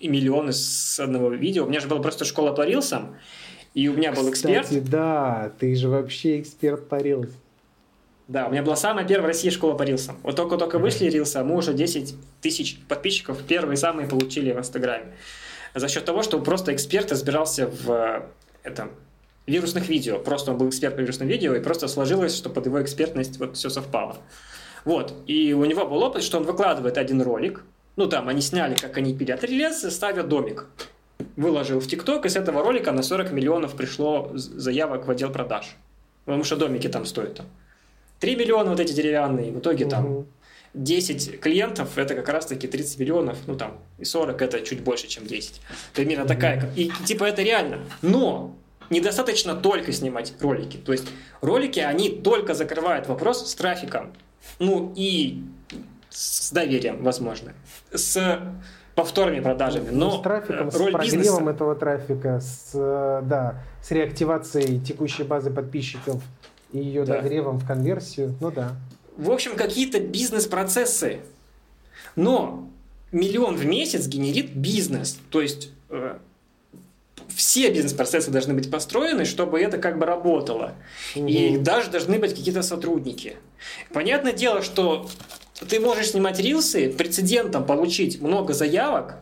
и 0.00 0.08
миллионы 0.08 0.52
с 0.52 0.98
одного 1.00 1.30
видео. 1.30 1.64
У 1.64 1.68
меня 1.68 1.80
же 1.80 1.86
была 1.88 2.00
просто 2.02 2.24
школа 2.24 2.52
по 2.52 2.62
рилсам, 2.66 3.16
и 3.74 3.88
у 3.88 3.94
меня 3.94 4.12
был 4.12 4.28
эксперт. 4.30 4.64
Кстати, 4.64 4.80
да, 4.80 5.52
ты 5.58 5.74
же 5.74 5.88
вообще 5.88 6.40
эксперт 6.40 6.88
по 6.88 6.96
Reels. 6.96 7.30
Да, 8.28 8.46
у 8.46 8.50
меня 8.50 8.62
была 8.62 8.76
самая 8.76 9.06
первая 9.06 9.24
в 9.24 9.26
России 9.28 9.50
школа 9.50 9.74
по 9.74 9.82
рилсам. 9.82 10.16
Вот 10.22 10.36
только-только 10.36 10.78
вышли 10.78 11.06
рилсы, 11.06 11.36
а 11.36 11.44
мы 11.44 11.56
уже 11.56 11.74
10 11.74 12.14
тысяч 12.40 12.78
подписчиков 12.88 13.42
первые 13.42 13.76
самые 13.76 14.08
получили 14.08 14.52
в 14.52 14.58
Инстаграме. 14.58 15.12
За 15.74 15.88
счет 15.88 16.04
того, 16.04 16.22
что 16.22 16.38
просто 16.40 16.74
эксперт 16.74 17.10
разбирался 17.10 17.66
в 17.66 18.24
этом 18.62 18.90
вирусных 19.46 19.88
видео. 19.88 20.18
Просто 20.18 20.52
он 20.52 20.58
был 20.58 20.68
эксперт 20.68 20.96
по 20.96 21.00
вирусным 21.00 21.28
видео, 21.28 21.54
и 21.54 21.60
просто 21.60 21.88
сложилось, 21.88 22.36
что 22.36 22.48
под 22.48 22.66
его 22.66 22.82
экспертность 22.82 23.38
вот 23.38 23.56
все 23.56 23.70
совпало. 23.70 24.16
Вот. 24.84 25.14
И 25.26 25.52
у 25.52 25.64
него 25.64 25.86
был 25.86 26.02
опыт, 26.02 26.22
что 26.22 26.38
он 26.38 26.44
выкладывает 26.44 26.98
один 26.98 27.22
ролик. 27.22 27.64
Ну, 27.96 28.06
там, 28.06 28.28
они 28.28 28.40
сняли, 28.40 28.74
как 28.74 28.96
они 28.96 29.14
пилят 29.14 29.44
релизы, 29.44 29.90
ставят 29.90 30.28
домик. 30.28 30.66
Выложил 31.36 31.80
в 31.80 31.86
ТикТок, 31.86 32.26
и 32.26 32.28
с 32.28 32.36
этого 32.36 32.62
ролика 32.62 32.92
на 32.92 33.02
40 33.02 33.32
миллионов 33.32 33.74
пришло 33.74 34.30
заявок 34.34 35.06
в 35.06 35.10
отдел 35.10 35.30
продаж. 35.30 35.76
Потому 36.24 36.44
что 36.44 36.56
домики 36.56 36.88
там 36.88 37.04
стоят 37.04 37.34
там. 37.34 37.46
3 38.20 38.36
миллиона 38.36 38.70
вот 38.70 38.80
эти 38.80 38.92
деревянные, 38.92 39.50
в 39.50 39.58
итоге 39.58 39.86
там 39.86 40.04
Мгм. 40.04 40.26
10 40.74 41.40
клиентов, 41.40 41.98
это 41.98 42.14
как 42.14 42.28
раз 42.28 42.46
таки 42.46 42.66
30 42.66 42.98
миллионов, 42.98 43.38
ну 43.46 43.56
там, 43.56 43.78
и 43.98 44.04
40 44.04 44.40
это 44.40 44.60
чуть 44.60 44.80
больше, 44.82 45.06
чем 45.06 45.26
10. 45.26 45.60
Примерно 45.92 46.26
такая, 46.26 46.72
и 46.76 46.90
типа 47.04 47.24
это 47.24 47.42
реально. 47.42 47.80
Но 48.00 48.56
недостаточно 48.90 49.54
только 49.54 49.92
снимать 49.92 50.34
ролики. 50.40 50.76
То 50.76 50.92
есть 50.92 51.08
ролики, 51.40 51.80
они 51.80 52.08
только 52.08 52.54
закрывают 52.54 53.06
вопрос 53.08 53.50
с 53.50 53.54
трафиком. 53.54 54.12
Ну 54.58 54.92
и 54.96 55.42
с 56.08 56.52
доверием, 56.52 57.02
возможно. 57.02 57.52
С 57.92 58.40
повторными 58.94 59.40
продажами. 59.40 59.90
Но 59.90 60.10
Ну, 60.10 60.18
с 60.18 60.22
трафиком, 60.22 60.68
э, 60.68 60.70
с 60.70 60.76
роль 60.76 60.92
прогревом 60.92 61.20
бизнеса... 61.22 61.50
этого 61.50 61.74
трафика, 61.74 62.40
с, 62.40 62.70
э, 62.74 63.22
да, 63.24 63.60
с 63.82 63.90
реактивацией 63.90 64.80
текущей 64.80 65.22
базы 65.22 65.50
подписчиков 65.50 66.22
и 66.72 66.78
ее 66.78 67.04
Да. 67.04 67.20
догревом 67.20 67.58
в 67.58 67.66
конверсию. 67.66 68.34
Ну 68.40 68.50
да. 68.50 68.72
В 69.16 69.30
общем, 69.30 69.56
какие-то 69.56 70.00
бизнес-процессы. 70.00 71.20
Но 72.16 72.68
миллион 73.12 73.56
в 73.56 73.64
месяц 73.64 74.06
генерит 74.06 74.54
бизнес. 74.54 75.18
То 75.30 75.40
есть 75.40 75.70
э, 75.90 76.16
все 77.28 77.70
бизнес-процессы 77.70 78.30
должны 78.30 78.54
быть 78.54 78.70
построены, 78.70 79.24
чтобы 79.24 79.60
это 79.60 79.78
как 79.78 79.98
бы 79.98 80.06
работало. 80.06 80.74
И 81.14 81.50
Мгм. 81.54 81.62
даже 81.62 81.90
должны 81.90 82.18
быть 82.18 82.34
какие-то 82.34 82.62
сотрудники. 82.62 83.36
Понятное 83.92 84.32
дело, 84.32 84.62
что 84.62 85.08
ты 85.68 85.80
можешь 85.80 86.10
снимать 86.10 86.38
рилсы, 86.40 86.90
прецедентом 86.90 87.64
получить 87.64 88.20
много 88.20 88.54
заявок, 88.54 89.16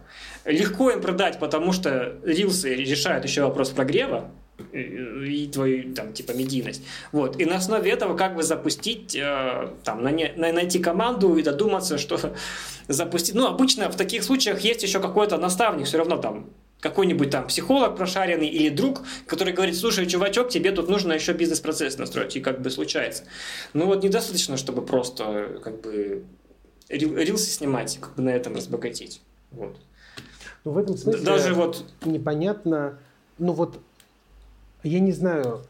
легко 0.45 0.91
им 0.91 1.01
продать, 1.01 1.38
потому 1.38 1.72
что 1.72 2.16
рилсы 2.24 2.74
решают 2.74 3.24
еще 3.24 3.43
вопрос 3.43 3.70
прогрева, 3.70 4.30
и 4.72 5.49
твою 5.53 5.95
там 5.95 6.12
типа 6.12 6.32
медийность. 6.32 6.82
Вот. 7.12 7.41
И 7.41 7.45
на 7.45 7.57
основе 7.57 7.91
этого 7.91 8.16
как 8.16 8.36
бы 8.36 8.43
запустить, 8.43 9.16
э, 9.16 9.70
там, 9.84 10.03
на, 10.03 10.11
на, 10.11 10.53
найти 10.53 10.78
команду 10.78 11.36
и 11.36 11.43
додуматься, 11.43 11.99
что 11.99 12.18
запустить. 12.88 13.34
Ну, 13.34 13.47
обычно 13.47 13.91
в 13.91 13.97
таких 13.97 14.22
случаях 14.22 14.61
есть 14.61 14.82
еще 14.82 15.01
какой-то 15.01 15.38
наставник, 15.38 15.86
все 15.86 15.99
равно 15.99 16.16
там 16.18 16.51
какой-нибудь 16.81 17.31
там 17.31 17.47
психолог 17.47 17.97
прошаренный 17.97 18.49
или 18.49 18.68
друг, 18.68 19.03
который 19.26 19.53
говорит, 19.53 19.76
слушай, 19.76 20.07
чувачок, 20.07 20.49
тебе 20.49 20.72
тут 20.72 20.89
нужно 20.89 21.12
еще 21.12 21.33
бизнес-процесс 21.33 21.99
настроить, 21.99 22.37
и 22.37 22.41
как 22.41 22.61
бы 22.61 22.70
случается. 22.70 23.24
Ну 23.72 23.87
вот 23.87 24.03
недостаточно, 24.03 24.57
чтобы 24.57 24.83
просто 24.83 25.61
как 25.62 25.81
бы 25.81 26.24
рилсы 26.89 27.51
снимать, 27.51 27.99
как 28.01 28.14
бы 28.14 28.22
на 28.22 28.31
этом 28.31 28.57
разбогатеть. 28.57 29.20
Вот. 29.51 29.76
Ну 30.64 30.72
в 30.72 30.78
этом 30.78 30.97
смысле 30.97 31.22
Даже 31.22 31.55
вот... 31.55 31.85
непонятно, 32.05 32.99
ну 33.39 33.53
вот 33.53 33.81
я 34.83 35.01
не 35.01 35.12
знаю, 35.12 35.64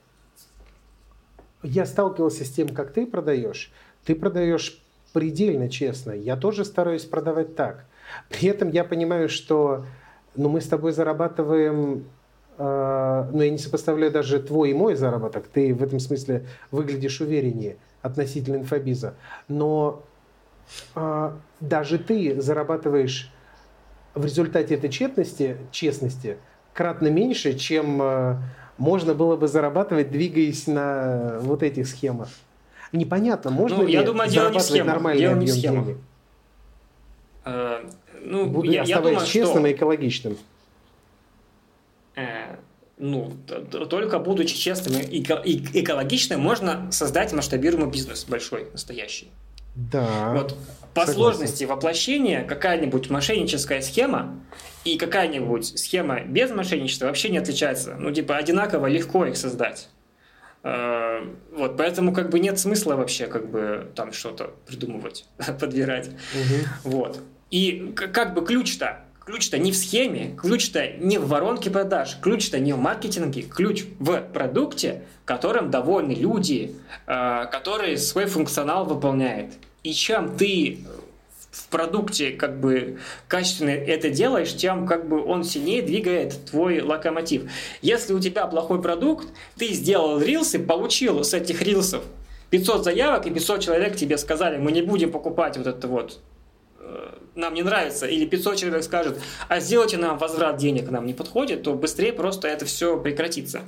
я 1.63 1.87
сталкивался 1.87 2.45
с 2.45 2.51
тем, 2.51 2.69
как 2.69 2.93
ты 2.93 3.07
продаешь. 3.07 3.73
Ты 4.05 4.15
продаешь 4.15 4.81
предельно 5.13 5.69
честно. 5.69 6.13
Я 6.13 6.37
тоже 6.37 6.65
стараюсь 6.65 7.05
продавать 7.05 7.57
так. 7.57 7.85
При 8.29 8.49
этом 8.49 8.71
я 8.71 8.85
понимаю, 8.85 9.29
что 9.29 9.85
ну, 10.35 10.49
мы 10.49 10.61
с 10.61 10.67
тобой 10.67 10.93
зарабатываем, 10.93 12.05
э, 12.59 13.29
ну, 13.33 13.43
я 13.43 13.51
не 13.51 13.59
сопоставляю 13.59 14.13
даже 14.13 14.41
твой 14.41 14.71
и 14.71 14.75
мой 14.75 14.95
заработок. 14.95 15.47
Ты 15.49 15.75
в 15.75 15.83
этом 15.83 16.01
смысле 16.01 16.47
выглядишь 16.71 17.21
увереннее 17.21 17.77
относительно 18.03 18.57
инфобиза. 18.57 19.15
Но 19.49 20.03
э, 20.95 21.33
даже 21.61 21.99
ты 21.99 22.41
зарабатываешь 22.41 23.33
в 24.15 24.25
результате 24.25 24.75
этой 24.75 24.91
честности, 24.91 25.57
честности 25.71 26.37
кратно 26.73 27.09
меньше, 27.09 27.59
чем 27.59 28.01
э, 28.03 28.37
можно 28.79 29.15
было 29.15 29.37
бы 29.37 29.49
зарабатывать, 29.49 30.11
двигаясь 30.11 30.67
на 30.67 31.39
вот 31.41 31.63
этих 31.63 31.87
схемах. 31.87 32.29
Непонятно, 32.93 33.51
можно 33.51 33.79
ну, 33.79 33.87
ли 33.87 33.93
я 33.93 34.03
думаю, 34.03 34.29
зарабатывать 34.29 34.85
нормальный 34.85 35.21
дело 35.21 35.35
объем 35.35 35.57
денег. 35.57 35.99
Ну, 38.23 38.47
Буду, 38.47 38.71
я, 38.71 38.83
оставаясь 38.83 38.89
я 38.89 39.01
думаю, 39.01 39.27
честным 39.27 39.63
что... 39.63 39.67
и 39.67 39.73
экологичным. 39.73 40.39
Э, 42.17 42.57
ну, 42.99 43.33
только 43.89 44.19
будучи 44.19 44.57
честным 44.57 45.01
и 45.01 45.23
экологичным, 45.23 46.41
можно 46.41 46.91
создать 46.93 47.33
масштабируемый 47.33 47.91
бизнес 47.91 48.25
большой, 48.25 48.69
настоящий. 48.73 49.29
Да. 49.75 50.33
Вот 50.35 50.57
по 50.95 51.07
согласен. 51.07 51.15
сложности 51.15 51.65
воплощения 51.65 52.45
какая-нибудь 52.45 53.09
мошенническая 53.11 53.81
схема 53.81 54.41
и 54.85 54.99
какая-нибудь 54.99 55.79
схема 55.79 56.23
без 56.23 56.51
мошенничества 56.51 57.07
вообще 57.07 57.29
не 57.31 57.39
отличается. 57.39 57.97
Ну, 57.99 58.11
типа, 58.11 58.37
одинаково 58.37 58.87
легко 58.87 59.25
их 59.25 59.37
создать. 59.37 59.89
Э, 60.63 61.25
вот, 61.53 61.77
поэтому 61.77 62.13
как 62.13 62.31
бы 62.31 62.39
нет 62.39 62.59
смысла 62.59 62.97
вообще 62.97 63.29
как 63.29 63.49
бы 63.49 63.91
там 63.95 64.13
что-то 64.13 64.53
придумывать, 64.67 65.27
подбирать. 65.61 66.09
Угу. 66.09 66.91
Вот. 66.91 67.21
И 67.51 67.93
как 67.95 68.35
бы 68.35 68.45
ключ-то, 68.45 69.01
ключ-то 69.25 69.59
не 69.59 69.73
в 69.73 69.77
схеме, 69.77 70.37
ключ-то 70.37 70.87
не 70.99 71.19
в 71.19 71.29
воронке 71.29 71.71
продаж, 71.71 72.17
ключ-то 72.21 72.59
не 72.59 72.73
в 72.73 72.79
маркетинге, 72.79 73.43
ключ 73.43 73.85
в 73.99 74.21
продукте, 74.33 75.03
которым 75.25 75.71
довольны 75.71 76.13
люди, 76.13 76.75
э, 77.07 77.47
который 77.51 77.97
свой 77.97 78.27
функционал 78.27 78.85
выполняет. 78.85 79.53
И 79.83 79.93
чем 79.93 80.37
ты 80.37 80.79
в 81.51 81.67
продукте 81.69 82.31
как 82.31 82.61
бы 82.61 82.99
качественно 83.27 83.71
это 83.71 84.11
делаешь, 84.11 84.55
тем 84.55 84.87
как 84.87 85.09
бы 85.09 85.25
он 85.25 85.43
сильнее 85.43 85.83
двигает 85.83 86.47
твой 86.47 86.81
локомотив. 86.81 87.51
Если 87.83 88.13
у 88.13 88.21
тебя 88.21 88.47
плохой 88.47 88.81
продукт, 88.81 89.29
ты 89.57 89.73
сделал 89.73 90.21
рилсы, 90.21 90.59
получил 90.59 91.25
с 91.25 91.35
этих 91.35 91.63
рилсов 91.63 92.05
500 92.51 92.85
заявок, 92.85 93.27
и 93.27 93.31
500 93.31 93.61
человек 93.61 93.97
тебе 93.97 94.19
сказали, 94.19 94.59
мы 94.59 94.73
не 94.73 94.83
будем 94.83 95.11
покупать 95.11 95.57
вот 95.57 95.67
это 95.67 95.89
вот 95.89 96.21
нам 97.35 97.55
не 97.55 97.63
нравится, 97.63 98.07
или 98.07 98.27
500 98.27 98.57
человек 98.57 98.83
скажет, 98.83 99.19
а 99.49 99.61
сделайте 99.61 99.97
нам 99.97 100.19
возврат 100.19 100.57
денег, 100.57 100.91
нам 100.91 101.07
не 101.07 101.15
подходит, 101.15 101.63
то 101.63 101.75
быстрее 101.75 102.13
просто 102.13 102.49
это 102.49 102.65
все 102.65 102.99
прекратится. 102.99 103.63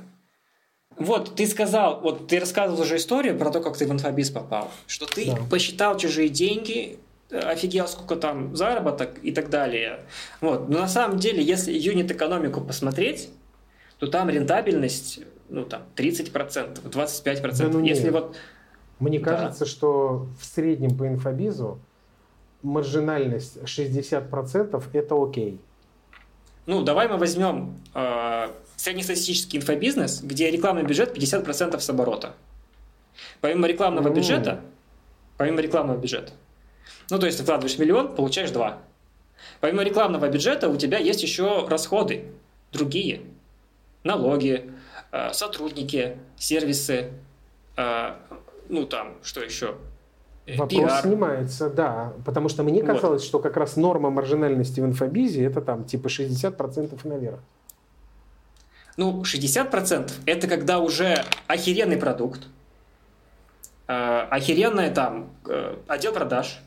Вот, 0.97 1.35
ты 1.35 1.47
сказал, 1.47 2.01
вот 2.01 2.27
ты 2.27 2.39
рассказывал 2.39 2.81
уже 2.81 2.97
историю 2.97 3.37
про 3.37 3.49
то, 3.49 3.61
как 3.61 3.77
ты 3.77 3.87
в 3.87 3.91
инфобиз 3.91 4.29
попал, 4.29 4.71
что 4.85 5.05
ты 5.05 5.25
да. 5.25 5.37
посчитал 5.49 5.97
чужие 5.97 6.29
деньги, 6.29 6.99
офигел, 7.31 7.87
сколько 7.87 8.15
там 8.15 8.55
заработок 8.55 9.17
и 9.23 9.31
так 9.31 9.49
далее. 9.49 10.01
Вот. 10.39 10.69
Но 10.69 10.79
на 10.79 10.87
самом 10.87 11.17
деле, 11.17 11.41
если 11.41 11.73
юнит-экономику 11.73 12.61
посмотреть, 12.61 13.29
то 13.97 14.07
там 14.07 14.29
рентабельность, 14.29 15.21
ну 15.49 15.65
там 15.65 15.83
30%, 15.95 16.83
25%. 16.83 17.57
Да, 17.57 17.67
ну, 17.69 17.83
если 17.83 18.05
нет. 18.05 18.13
вот... 18.13 18.35
Мне 18.99 19.19
да. 19.19 19.31
кажется, 19.31 19.65
что 19.65 20.27
в 20.39 20.45
среднем 20.45 20.95
по 20.95 21.07
инфобизу 21.07 21.79
маржинальность 22.63 23.57
60% 23.57 24.83
это 24.93 25.23
окей. 25.23 25.59
Ну, 26.65 26.81
давай 26.81 27.09
мы 27.09 27.17
возьмем 27.17 27.81
э, 27.93 28.47
среднестатистический 28.77 29.57
инфобизнес, 29.57 30.21
где 30.21 30.49
рекламный 30.49 30.83
бюджет 30.83 31.15
50% 31.15 31.77
с 31.79 31.89
оборота. 31.89 32.35
Помимо 33.41 33.67
рекламного 33.67 34.07
mm. 34.07 34.15
бюджета, 34.15 34.61
помимо 35.37 35.61
рекламного 35.61 35.97
бюджета, 35.97 36.31
ну, 37.09 37.19
то 37.19 37.25
есть 37.25 37.37
ты 37.37 37.43
вкладываешь 37.43 37.77
миллион, 37.77 38.15
получаешь 38.15 38.51
два. 38.51 38.79
Помимо 39.59 39.83
рекламного 39.83 40.29
бюджета 40.29 40.69
у 40.69 40.77
тебя 40.77 40.99
есть 40.99 41.21
еще 41.21 41.67
расходы 41.67 42.31
другие. 42.71 43.21
Налоги, 44.03 44.71
э, 45.11 45.33
сотрудники, 45.33 46.17
сервисы, 46.37 47.11
э, 47.75 48.15
ну 48.69 48.85
там, 48.85 49.17
что 49.21 49.41
еще? 49.41 49.75
Э, 50.45 50.57
Вопрос 50.57 50.91
PR. 50.91 51.01
снимается, 51.01 51.69
да. 51.69 52.13
Потому 52.25 52.49
что 52.49 52.63
мне 52.63 52.81
казалось, 52.83 53.21
вот. 53.21 53.27
что 53.27 53.39
как 53.39 53.57
раз 53.57 53.75
норма 53.75 54.09
маржинальности 54.09 54.79
в 54.79 54.85
инфобизе 54.85 55.45
это 55.45 55.61
там 55.61 55.85
типа 55.85 56.07
60% 56.07 56.99
и 57.03 57.07
наверх. 57.07 57.39
Ну, 58.97 59.23
60% 59.23 60.11
это 60.25 60.47
когда 60.47 60.79
уже 60.79 61.23
охеренный 61.47 61.97
продукт, 61.97 62.41
охеренный 63.87 64.91
там 64.91 65.31
отдел 65.87 66.13
продаж, 66.13 66.59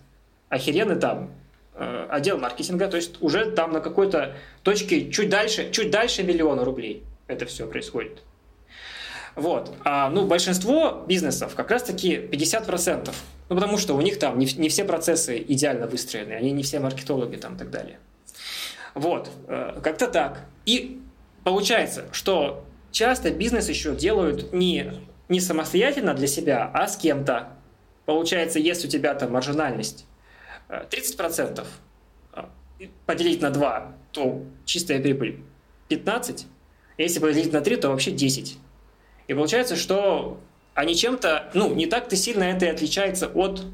охеренный 0.48 0.96
там 0.96 1.30
э, 1.74 2.06
отдел 2.10 2.38
маркетинга, 2.38 2.88
то 2.88 2.96
есть 2.96 3.22
уже 3.22 3.50
там 3.50 3.72
на 3.72 3.80
какой-то 3.80 4.36
точке 4.62 5.10
чуть 5.10 5.28
дальше, 5.28 5.70
чуть 5.70 5.90
дальше 5.90 6.22
миллиона 6.22 6.64
рублей 6.64 7.04
это 7.26 7.46
все 7.46 7.66
происходит. 7.66 8.22
Вот. 9.34 9.72
А, 9.84 10.08
ну, 10.08 10.26
большинство 10.26 11.04
бизнесов 11.06 11.54
как 11.54 11.70
раз-таки 11.70 12.16
50%. 12.16 13.12
Ну, 13.48 13.54
потому 13.54 13.78
что 13.78 13.94
у 13.94 14.00
них 14.00 14.18
там 14.18 14.38
не, 14.38 14.46
не 14.56 14.68
все 14.68 14.84
процессы 14.84 15.38
идеально 15.38 15.86
выстроены, 15.86 16.32
они 16.32 16.50
не 16.52 16.62
все 16.62 16.80
маркетологи 16.80 17.36
там 17.36 17.54
и 17.54 17.58
так 17.58 17.70
далее. 17.70 17.98
Вот. 18.94 19.30
Э, 19.46 19.78
как-то 19.82 20.08
так. 20.08 20.46
И 20.64 21.00
получается, 21.44 22.06
что 22.12 22.64
часто 22.90 23.30
бизнес 23.30 23.68
еще 23.68 23.94
делают 23.94 24.52
не, 24.52 24.92
не 25.28 25.40
самостоятельно 25.40 26.14
для 26.14 26.26
себя, 26.26 26.70
а 26.72 26.88
с 26.88 26.96
кем-то. 26.96 27.50
Получается, 28.04 28.58
есть 28.58 28.84
у 28.84 28.88
тебя 28.88 29.14
там 29.14 29.32
маржинальность 29.32 30.06
30% 30.68 31.64
а, 32.32 32.50
поделить 33.04 33.40
на 33.42 33.50
2, 33.50 33.96
то 34.12 34.42
чистая 34.64 35.00
прибыль 35.00 35.40
15. 35.88 36.46
Если 36.98 37.20
поделить 37.20 37.52
на 37.52 37.60
3, 37.60 37.76
то 37.76 37.88
вообще 37.90 38.10
10. 38.10 38.58
И 39.28 39.34
получается, 39.34 39.76
что 39.76 40.40
они 40.76 40.94
чем-то, 40.94 41.50
ну, 41.54 41.74
не 41.74 41.86
так-то 41.86 42.16
сильно 42.16 42.44
это 42.44 42.66
и 42.66 42.68
отличается 42.68 43.28
от 43.28 43.64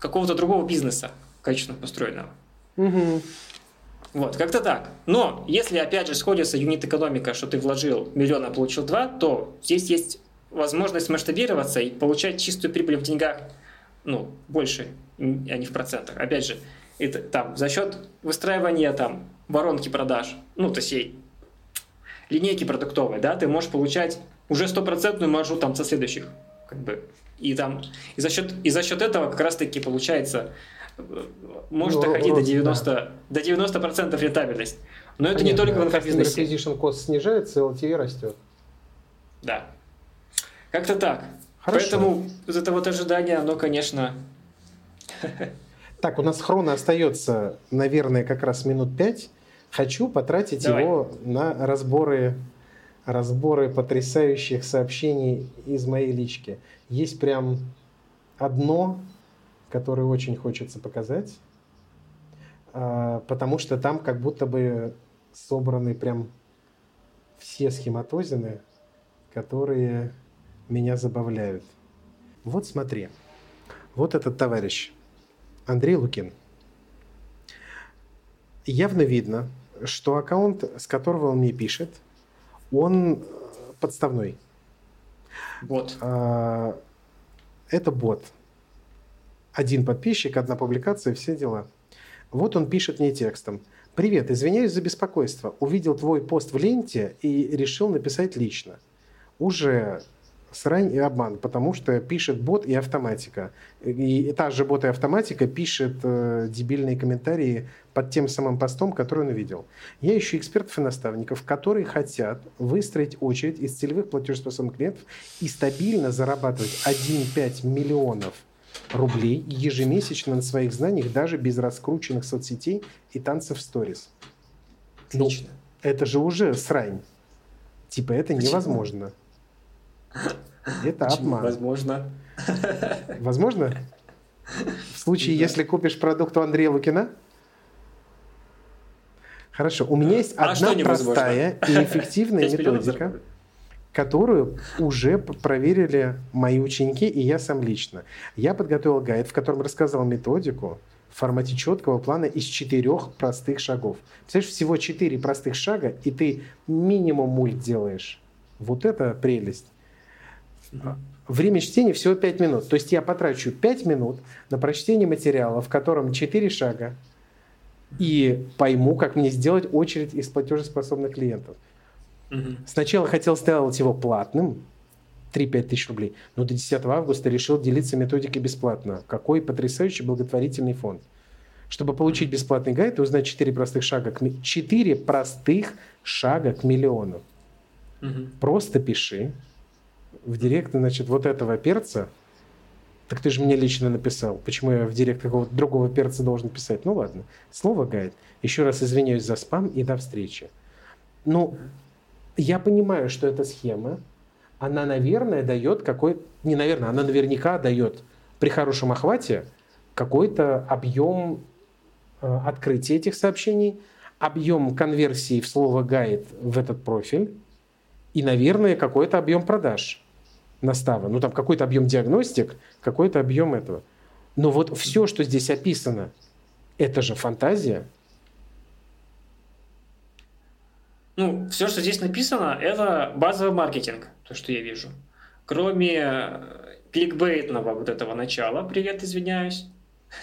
какого-то 0.00 0.34
другого 0.34 0.66
бизнеса, 0.66 1.12
качественно 1.40 1.78
построенного. 1.78 2.30
Угу. 2.76 3.22
Вот, 4.14 4.36
как-то 4.36 4.60
так. 4.60 4.90
Но 5.06 5.44
если, 5.46 5.78
опять 5.78 6.08
же, 6.08 6.16
сходится 6.16 6.58
юнит-экономика, 6.58 7.32
что 7.32 7.46
ты 7.46 7.60
вложил 7.60 8.10
миллион, 8.16 8.44
а 8.44 8.50
получил 8.50 8.84
два, 8.84 9.06
то 9.06 9.56
здесь 9.62 9.88
есть 9.88 10.20
возможность 10.50 11.08
масштабироваться 11.08 11.78
и 11.78 11.90
получать 11.90 12.40
чистую 12.40 12.74
прибыль 12.74 12.96
в 12.96 13.02
деньгах, 13.02 13.38
ну, 14.02 14.32
больше, 14.48 14.88
а 15.18 15.22
не 15.22 15.64
в 15.64 15.72
процентах. 15.72 16.16
Опять 16.16 16.44
же, 16.44 16.56
это 16.98 17.20
там 17.20 17.56
за 17.56 17.68
счет 17.68 17.98
выстраивания 18.22 18.92
там 18.92 19.28
воронки 19.46 19.88
продаж, 19.88 20.34
ну, 20.56 20.72
то 20.72 20.80
есть 20.80 21.12
линейки 22.30 22.64
продуктовой, 22.64 23.20
да, 23.20 23.36
ты 23.36 23.46
можешь 23.46 23.70
получать 23.70 24.18
уже 24.48 24.66
стопроцентную 24.66 25.30
маржу 25.30 25.54
там 25.56 25.76
со 25.76 25.84
следующих, 25.84 26.26
как 26.68 26.78
бы, 26.78 27.04
и 27.38 27.54
там, 27.54 27.82
и 28.16 28.20
за 28.20 28.28
счет, 28.30 28.54
и 28.62 28.70
за 28.70 28.82
счет 28.82 29.02
этого 29.02 29.30
как 29.30 29.40
раз-таки 29.40 29.80
получается, 29.80 30.52
может 31.70 32.00
ну, 32.00 32.06
доходить 32.06 32.32
рост, 32.32 32.40
до 32.40 32.46
90, 32.46 32.84
да. 32.84 33.10
до 33.30 33.42
90 33.42 33.80
процентов 33.80 34.22
рентабельность. 34.22 34.78
Но 35.18 35.28
это 35.28 35.38
Понятно. 35.38 35.52
не 35.52 35.56
только 35.56 35.80
в 35.80 35.84
инфобизнесе. 35.84 36.44
Acquisition 36.44 36.78
cost 36.78 36.94
снижается, 36.94 37.60
LTV 37.60 37.96
растет. 37.96 38.36
Да. 39.42 39.66
Как-то 40.70 40.96
так. 40.96 41.24
Хорошо. 41.60 41.86
Поэтому 41.90 42.30
вот 42.46 42.56
это 42.56 42.72
вот 42.72 42.86
ожидание, 42.86 43.36
оно, 43.36 43.56
конечно, 43.56 44.14
так, 46.00 46.18
у 46.18 46.22
нас 46.22 46.40
хрона 46.40 46.74
остается, 46.74 47.58
наверное, 47.70 48.24
как 48.24 48.42
раз 48.42 48.64
минут 48.64 48.96
пять. 48.96 49.30
Хочу 49.70 50.08
потратить 50.08 50.64
Давай. 50.64 50.84
его 50.84 51.10
на 51.24 51.66
разборы, 51.66 52.34
разборы 53.08 53.70
потрясающих 53.70 54.64
сообщений 54.64 55.50
из 55.64 55.86
моей 55.86 56.12
лички. 56.12 56.58
Есть 56.90 57.18
прям 57.18 57.56
одно, 58.36 59.00
которое 59.70 60.02
очень 60.02 60.36
хочется 60.36 60.78
показать, 60.78 61.38
а, 62.74 63.20
потому 63.20 63.56
что 63.56 63.78
там 63.78 63.98
как 63.98 64.20
будто 64.20 64.44
бы 64.44 64.94
собраны 65.32 65.94
прям 65.94 66.28
все 67.38 67.70
схематозины, 67.70 68.60
которые 69.32 70.12
меня 70.68 70.98
забавляют. 70.98 71.64
Вот 72.44 72.66
смотри, 72.66 73.08
вот 73.94 74.14
этот 74.14 74.36
товарищ, 74.36 74.92
Андрей 75.64 75.96
Лукин. 75.96 76.34
Явно 78.66 79.00
видно, 79.00 79.48
что 79.84 80.16
аккаунт, 80.16 80.62
с 80.76 80.86
которого 80.86 81.30
он 81.30 81.38
мне 81.38 81.52
пишет, 81.52 81.88
он 82.72 83.22
подставной. 83.80 84.36
Бот. 85.62 85.96
А, 86.00 86.78
это 87.68 87.90
бот. 87.90 88.24
Один 89.52 89.84
подписчик, 89.84 90.36
одна 90.36 90.56
публикация, 90.56 91.14
все 91.14 91.36
дела. 91.36 91.66
Вот 92.30 92.56
он 92.56 92.68
пишет 92.68 93.00
мне 93.00 93.12
текстом. 93.12 93.60
«Привет, 93.94 94.30
извиняюсь 94.30 94.72
за 94.72 94.80
беспокойство. 94.80 95.56
Увидел 95.58 95.96
твой 95.96 96.20
пост 96.20 96.52
в 96.52 96.56
ленте 96.56 97.16
и 97.20 97.56
решил 97.56 97.88
написать 97.88 98.36
лично. 98.36 98.78
Уже 99.40 100.02
срань 100.50 100.92
и 100.92 100.98
обман, 100.98 101.36
потому 101.36 101.74
что 101.74 102.00
пишет 102.00 102.40
бот 102.40 102.66
и 102.66 102.74
автоматика. 102.74 103.52
И 103.84 104.32
та 104.36 104.50
же 104.50 104.64
бот 104.64 104.84
и 104.84 104.88
автоматика 104.88 105.46
пишет 105.46 105.96
э, 106.02 106.48
дебильные 106.50 106.96
комментарии 106.96 107.68
под 107.94 108.10
тем 108.10 108.28
самым 108.28 108.58
постом, 108.58 108.92
который 108.92 109.24
он 109.24 109.28
увидел. 109.28 109.66
Я 110.00 110.16
ищу 110.16 110.36
экспертов 110.36 110.78
и 110.78 110.80
наставников, 110.80 111.42
которые 111.42 111.84
хотят 111.84 112.42
выстроить 112.58 113.16
очередь 113.20 113.58
из 113.58 113.74
целевых 113.76 114.10
платежеспособных 114.10 114.76
клиентов 114.76 115.02
и 115.40 115.48
стабильно 115.48 116.10
зарабатывать 116.10 116.82
1,5 116.86 117.66
миллионов 117.66 118.34
рублей 118.92 119.44
ежемесячно 119.48 120.36
на 120.36 120.42
своих 120.42 120.72
знаниях, 120.72 121.12
даже 121.12 121.36
без 121.36 121.58
раскрученных 121.58 122.24
соцсетей 122.24 122.82
и 123.12 123.20
танцев 123.20 123.58
в 123.58 123.60
сторис. 123.60 124.08
Отлично. 125.08 125.48
Ну, 125.50 125.90
это 125.90 126.06
же 126.06 126.18
уже 126.18 126.54
срань. 126.54 127.00
Типа 127.88 128.12
это 128.12 128.34
Почему? 128.34 128.50
невозможно. 128.50 129.12
Это 130.84 131.06
обман. 131.06 131.42
Возможно. 131.42 132.10
Возможно? 133.20 133.74
В 134.94 134.98
случае, 134.98 135.36
да. 135.36 135.42
если 135.42 135.62
купишь 135.62 135.98
продукт 135.98 136.36
у 136.36 136.40
Андрея 136.40 136.70
Лукина? 136.70 137.10
Хорошо. 139.50 139.86
У 139.88 139.96
меня 139.96 140.18
есть 140.18 140.34
а 140.36 140.52
одна 140.52 140.72
простая 140.84 141.58
и 141.66 141.72
эффективная 141.82 142.48
методика, 142.48 143.14
которую 143.92 144.58
уже 144.78 145.18
проверили 145.18 146.14
мои 146.32 146.60
ученики 146.60 147.08
и 147.08 147.20
я 147.20 147.38
сам 147.38 147.62
лично. 147.62 148.04
Я 148.36 148.54
подготовил 148.54 149.00
гайд, 149.00 149.26
в 149.26 149.32
котором 149.32 149.60
рассказал 149.62 150.04
методику 150.04 150.78
в 151.10 151.18
формате 151.18 151.56
четкого 151.56 151.98
плана 151.98 152.26
из 152.26 152.44
четырех 152.44 153.12
простых 153.14 153.58
шагов. 153.58 153.96
Представляешь, 154.20 154.54
всего 154.54 154.76
четыре 154.76 155.18
простых 155.18 155.56
шага, 155.56 155.94
и 156.04 156.12
ты 156.12 156.44
минимум 156.68 157.30
мульт 157.30 157.58
делаешь. 157.58 158.20
Вот 158.60 158.84
это 158.84 159.12
прелесть. 159.20 159.66
Время 161.26 161.60
чтения 161.60 161.92
всего 161.92 162.14
5 162.14 162.40
минут. 162.40 162.68
То 162.68 162.74
есть 162.74 162.90
я 162.90 163.02
потрачу 163.02 163.52
5 163.52 163.86
минут 163.86 164.20
на 164.50 164.58
прочтение 164.58 165.06
материала, 165.06 165.60
в 165.60 165.68
котором 165.68 166.12
4 166.12 166.48
шага, 166.48 166.94
и 167.98 168.46
пойму, 168.56 168.96
как 168.96 169.16
мне 169.16 169.30
сделать 169.30 169.68
очередь 169.72 170.14
из 170.14 170.28
платежеспособных 170.28 171.14
клиентов. 171.14 171.56
Угу. 172.30 172.56
Сначала 172.66 173.06
хотел 173.06 173.36
сделать 173.36 173.78
его 173.78 173.94
платным, 173.94 174.62
3-5 175.32 175.62
тысяч 175.64 175.88
рублей, 175.88 176.14
но 176.36 176.44
до 176.44 176.54
10 176.54 176.84
августа 176.86 177.28
решил 177.28 177.60
делиться 177.60 177.96
методикой 177.96 178.40
бесплатно. 178.40 179.02
Какой 179.06 179.42
потрясающий 179.42 180.02
благотворительный 180.02 180.72
фонд. 180.72 181.02
Чтобы 181.68 181.94
получить 181.94 182.30
бесплатный 182.30 182.72
гайд 182.72 182.98
и 182.98 183.02
узнать 183.02 183.26
4 183.26 183.52
простых 183.52 183.82
шага 183.82 184.10
к, 184.10 184.22
4 184.42 184.96
простых 184.96 185.74
шага 186.02 186.54
к 186.54 186.64
миллиону. 186.64 187.20
Угу. 188.00 188.28
Просто 188.40 188.80
пиши, 188.80 189.32
в 190.28 190.36
директ, 190.36 190.72
значит, 190.72 191.08
вот 191.08 191.26
этого 191.26 191.56
перца, 191.56 192.08
так 193.08 193.20
ты 193.20 193.30
же 193.30 193.42
мне 193.42 193.56
лично 193.56 193.88
написал. 193.88 194.36
Почему 194.36 194.70
я 194.72 194.84
в 194.84 194.92
директ 194.92 195.22
какого-то 195.22 195.54
другого 195.54 195.88
перца 195.88 196.22
должен 196.22 196.50
писать? 196.50 196.84
Ну 196.84 196.94
ладно. 196.94 197.22
Слово 197.50 197.86
гайд. 197.86 198.12
Еще 198.42 198.64
раз 198.64 198.82
извиняюсь 198.82 199.24
за 199.24 199.36
спам 199.36 199.66
и 199.68 199.82
до 199.82 199.96
встречи. 199.96 200.50
Ну, 201.24 201.56
я 202.36 202.58
понимаю, 202.58 203.08
что 203.08 203.26
эта 203.26 203.44
схема, 203.44 203.98
она, 204.58 204.84
наверное, 204.84 205.42
дает 205.42 205.82
какой... 205.82 206.20
Не 206.42 206.54
наверное, 206.54 206.90
она 206.90 207.02
наверняка 207.02 207.58
дает 207.58 208.02
при 208.38 208.50
хорошем 208.50 208.92
охвате 208.92 209.46
какой-то 209.94 210.66
объем 210.68 211.40
э, 212.20 212.40
открытия 212.44 212.96
этих 212.96 213.14
сообщений, 213.14 213.80
объем 214.18 214.76
конверсии 214.76 215.40
в 215.40 215.48
слово 215.48 215.82
гайд 215.82 216.26
в 216.40 216.58
этот 216.58 216.84
профиль 216.84 217.34
и, 218.12 218.22
наверное, 218.22 218.76
какой-то 218.76 219.16
объем 219.18 219.44
продаж 219.44 220.04
настава. 220.60 221.08
Ну, 221.08 221.20
там 221.20 221.32
какой-то 221.32 221.64
объем 221.64 221.86
диагностик, 221.86 222.56
какой-то 222.80 223.20
объем 223.20 223.54
этого. 223.54 223.82
Но 224.36 224.50
вот 224.50 224.76
все, 224.76 225.06
что 225.06 225.24
здесь 225.24 225.50
описано, 225.50 226.10
это 226.78 227.02
же 227.02 227.14
фантазия. 227.14 227.84
Ну, 231.16 231.48
все, 231.50 231.66
что 231.66 231.80
здесь 231.80 232.00
написано, 232.00 232.56
это 232.60 233.12
базовый 233.16 233.52
маркетинг, 233.52 234.08
то, 234.22 234.34
что 234.34 234.52
я 234.52 234.60
вижу. 234.60 234.88
Кроме 235.46 235.96
э, 235.96 236.42
кликбейтного 236.92 237.74
вот 237.74 237.88
этого 237.88 238.14
начала, 238.14 238.62
привет, 238.62 239.02
извиняюсь. 239.02 239.66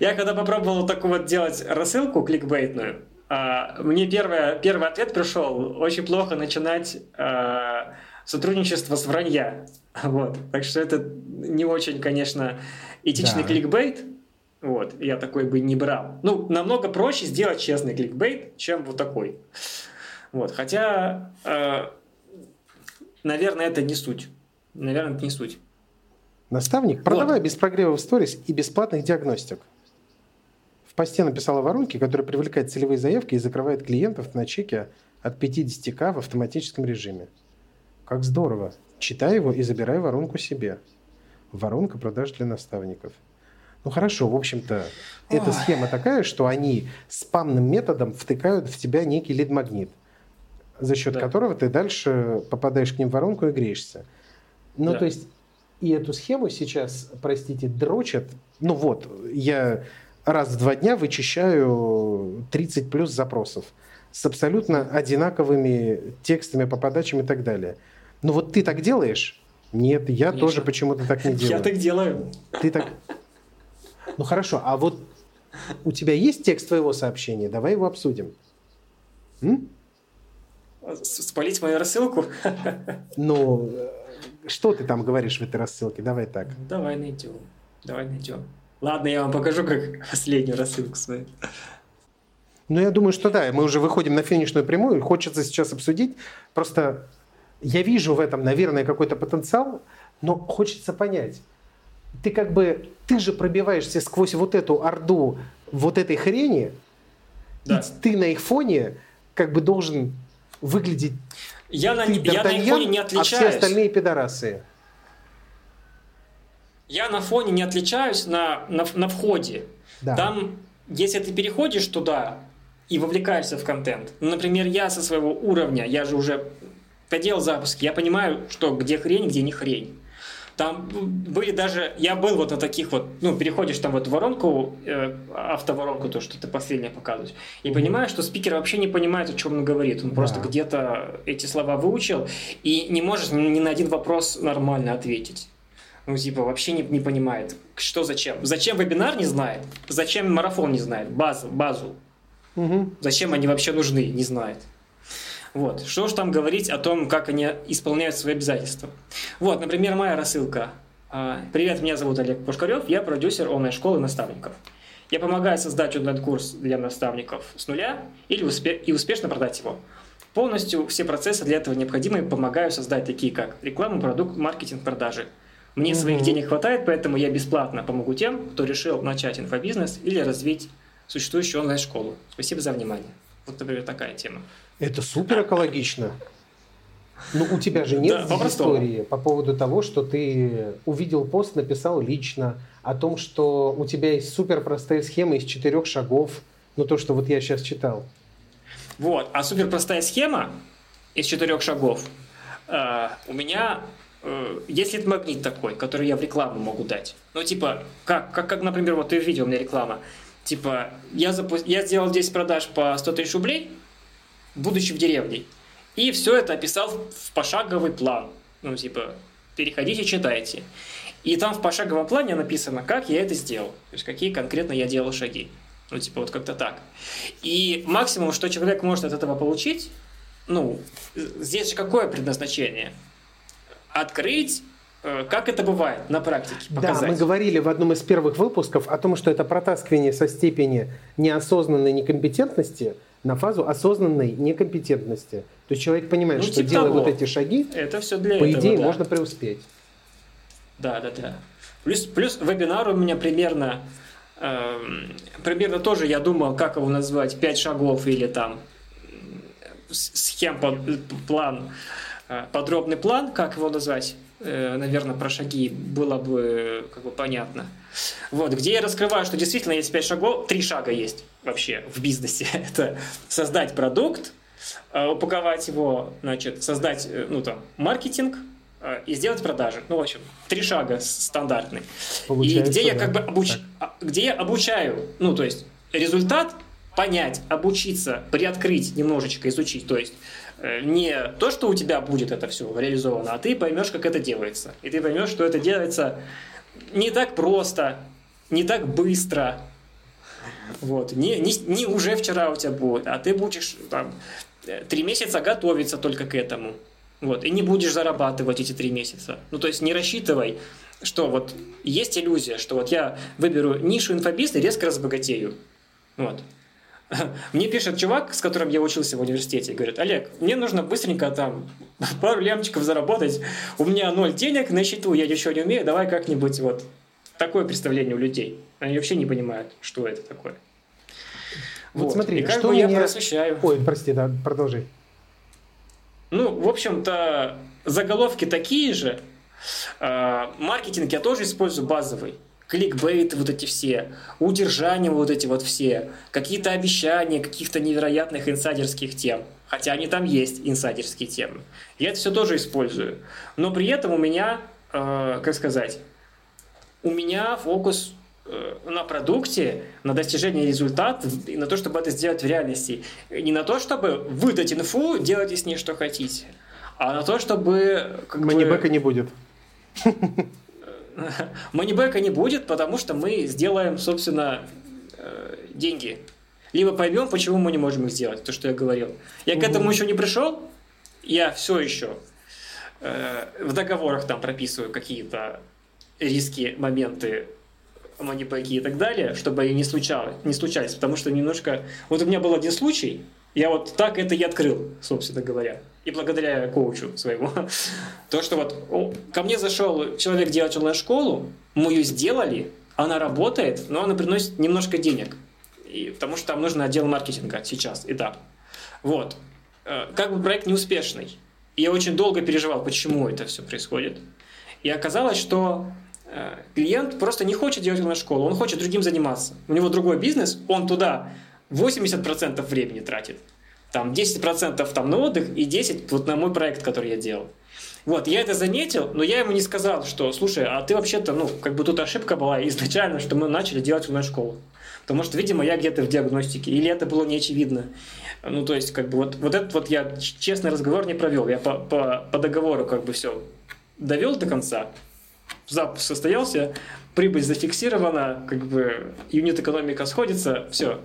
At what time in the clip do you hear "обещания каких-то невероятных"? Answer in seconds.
346.70-348.48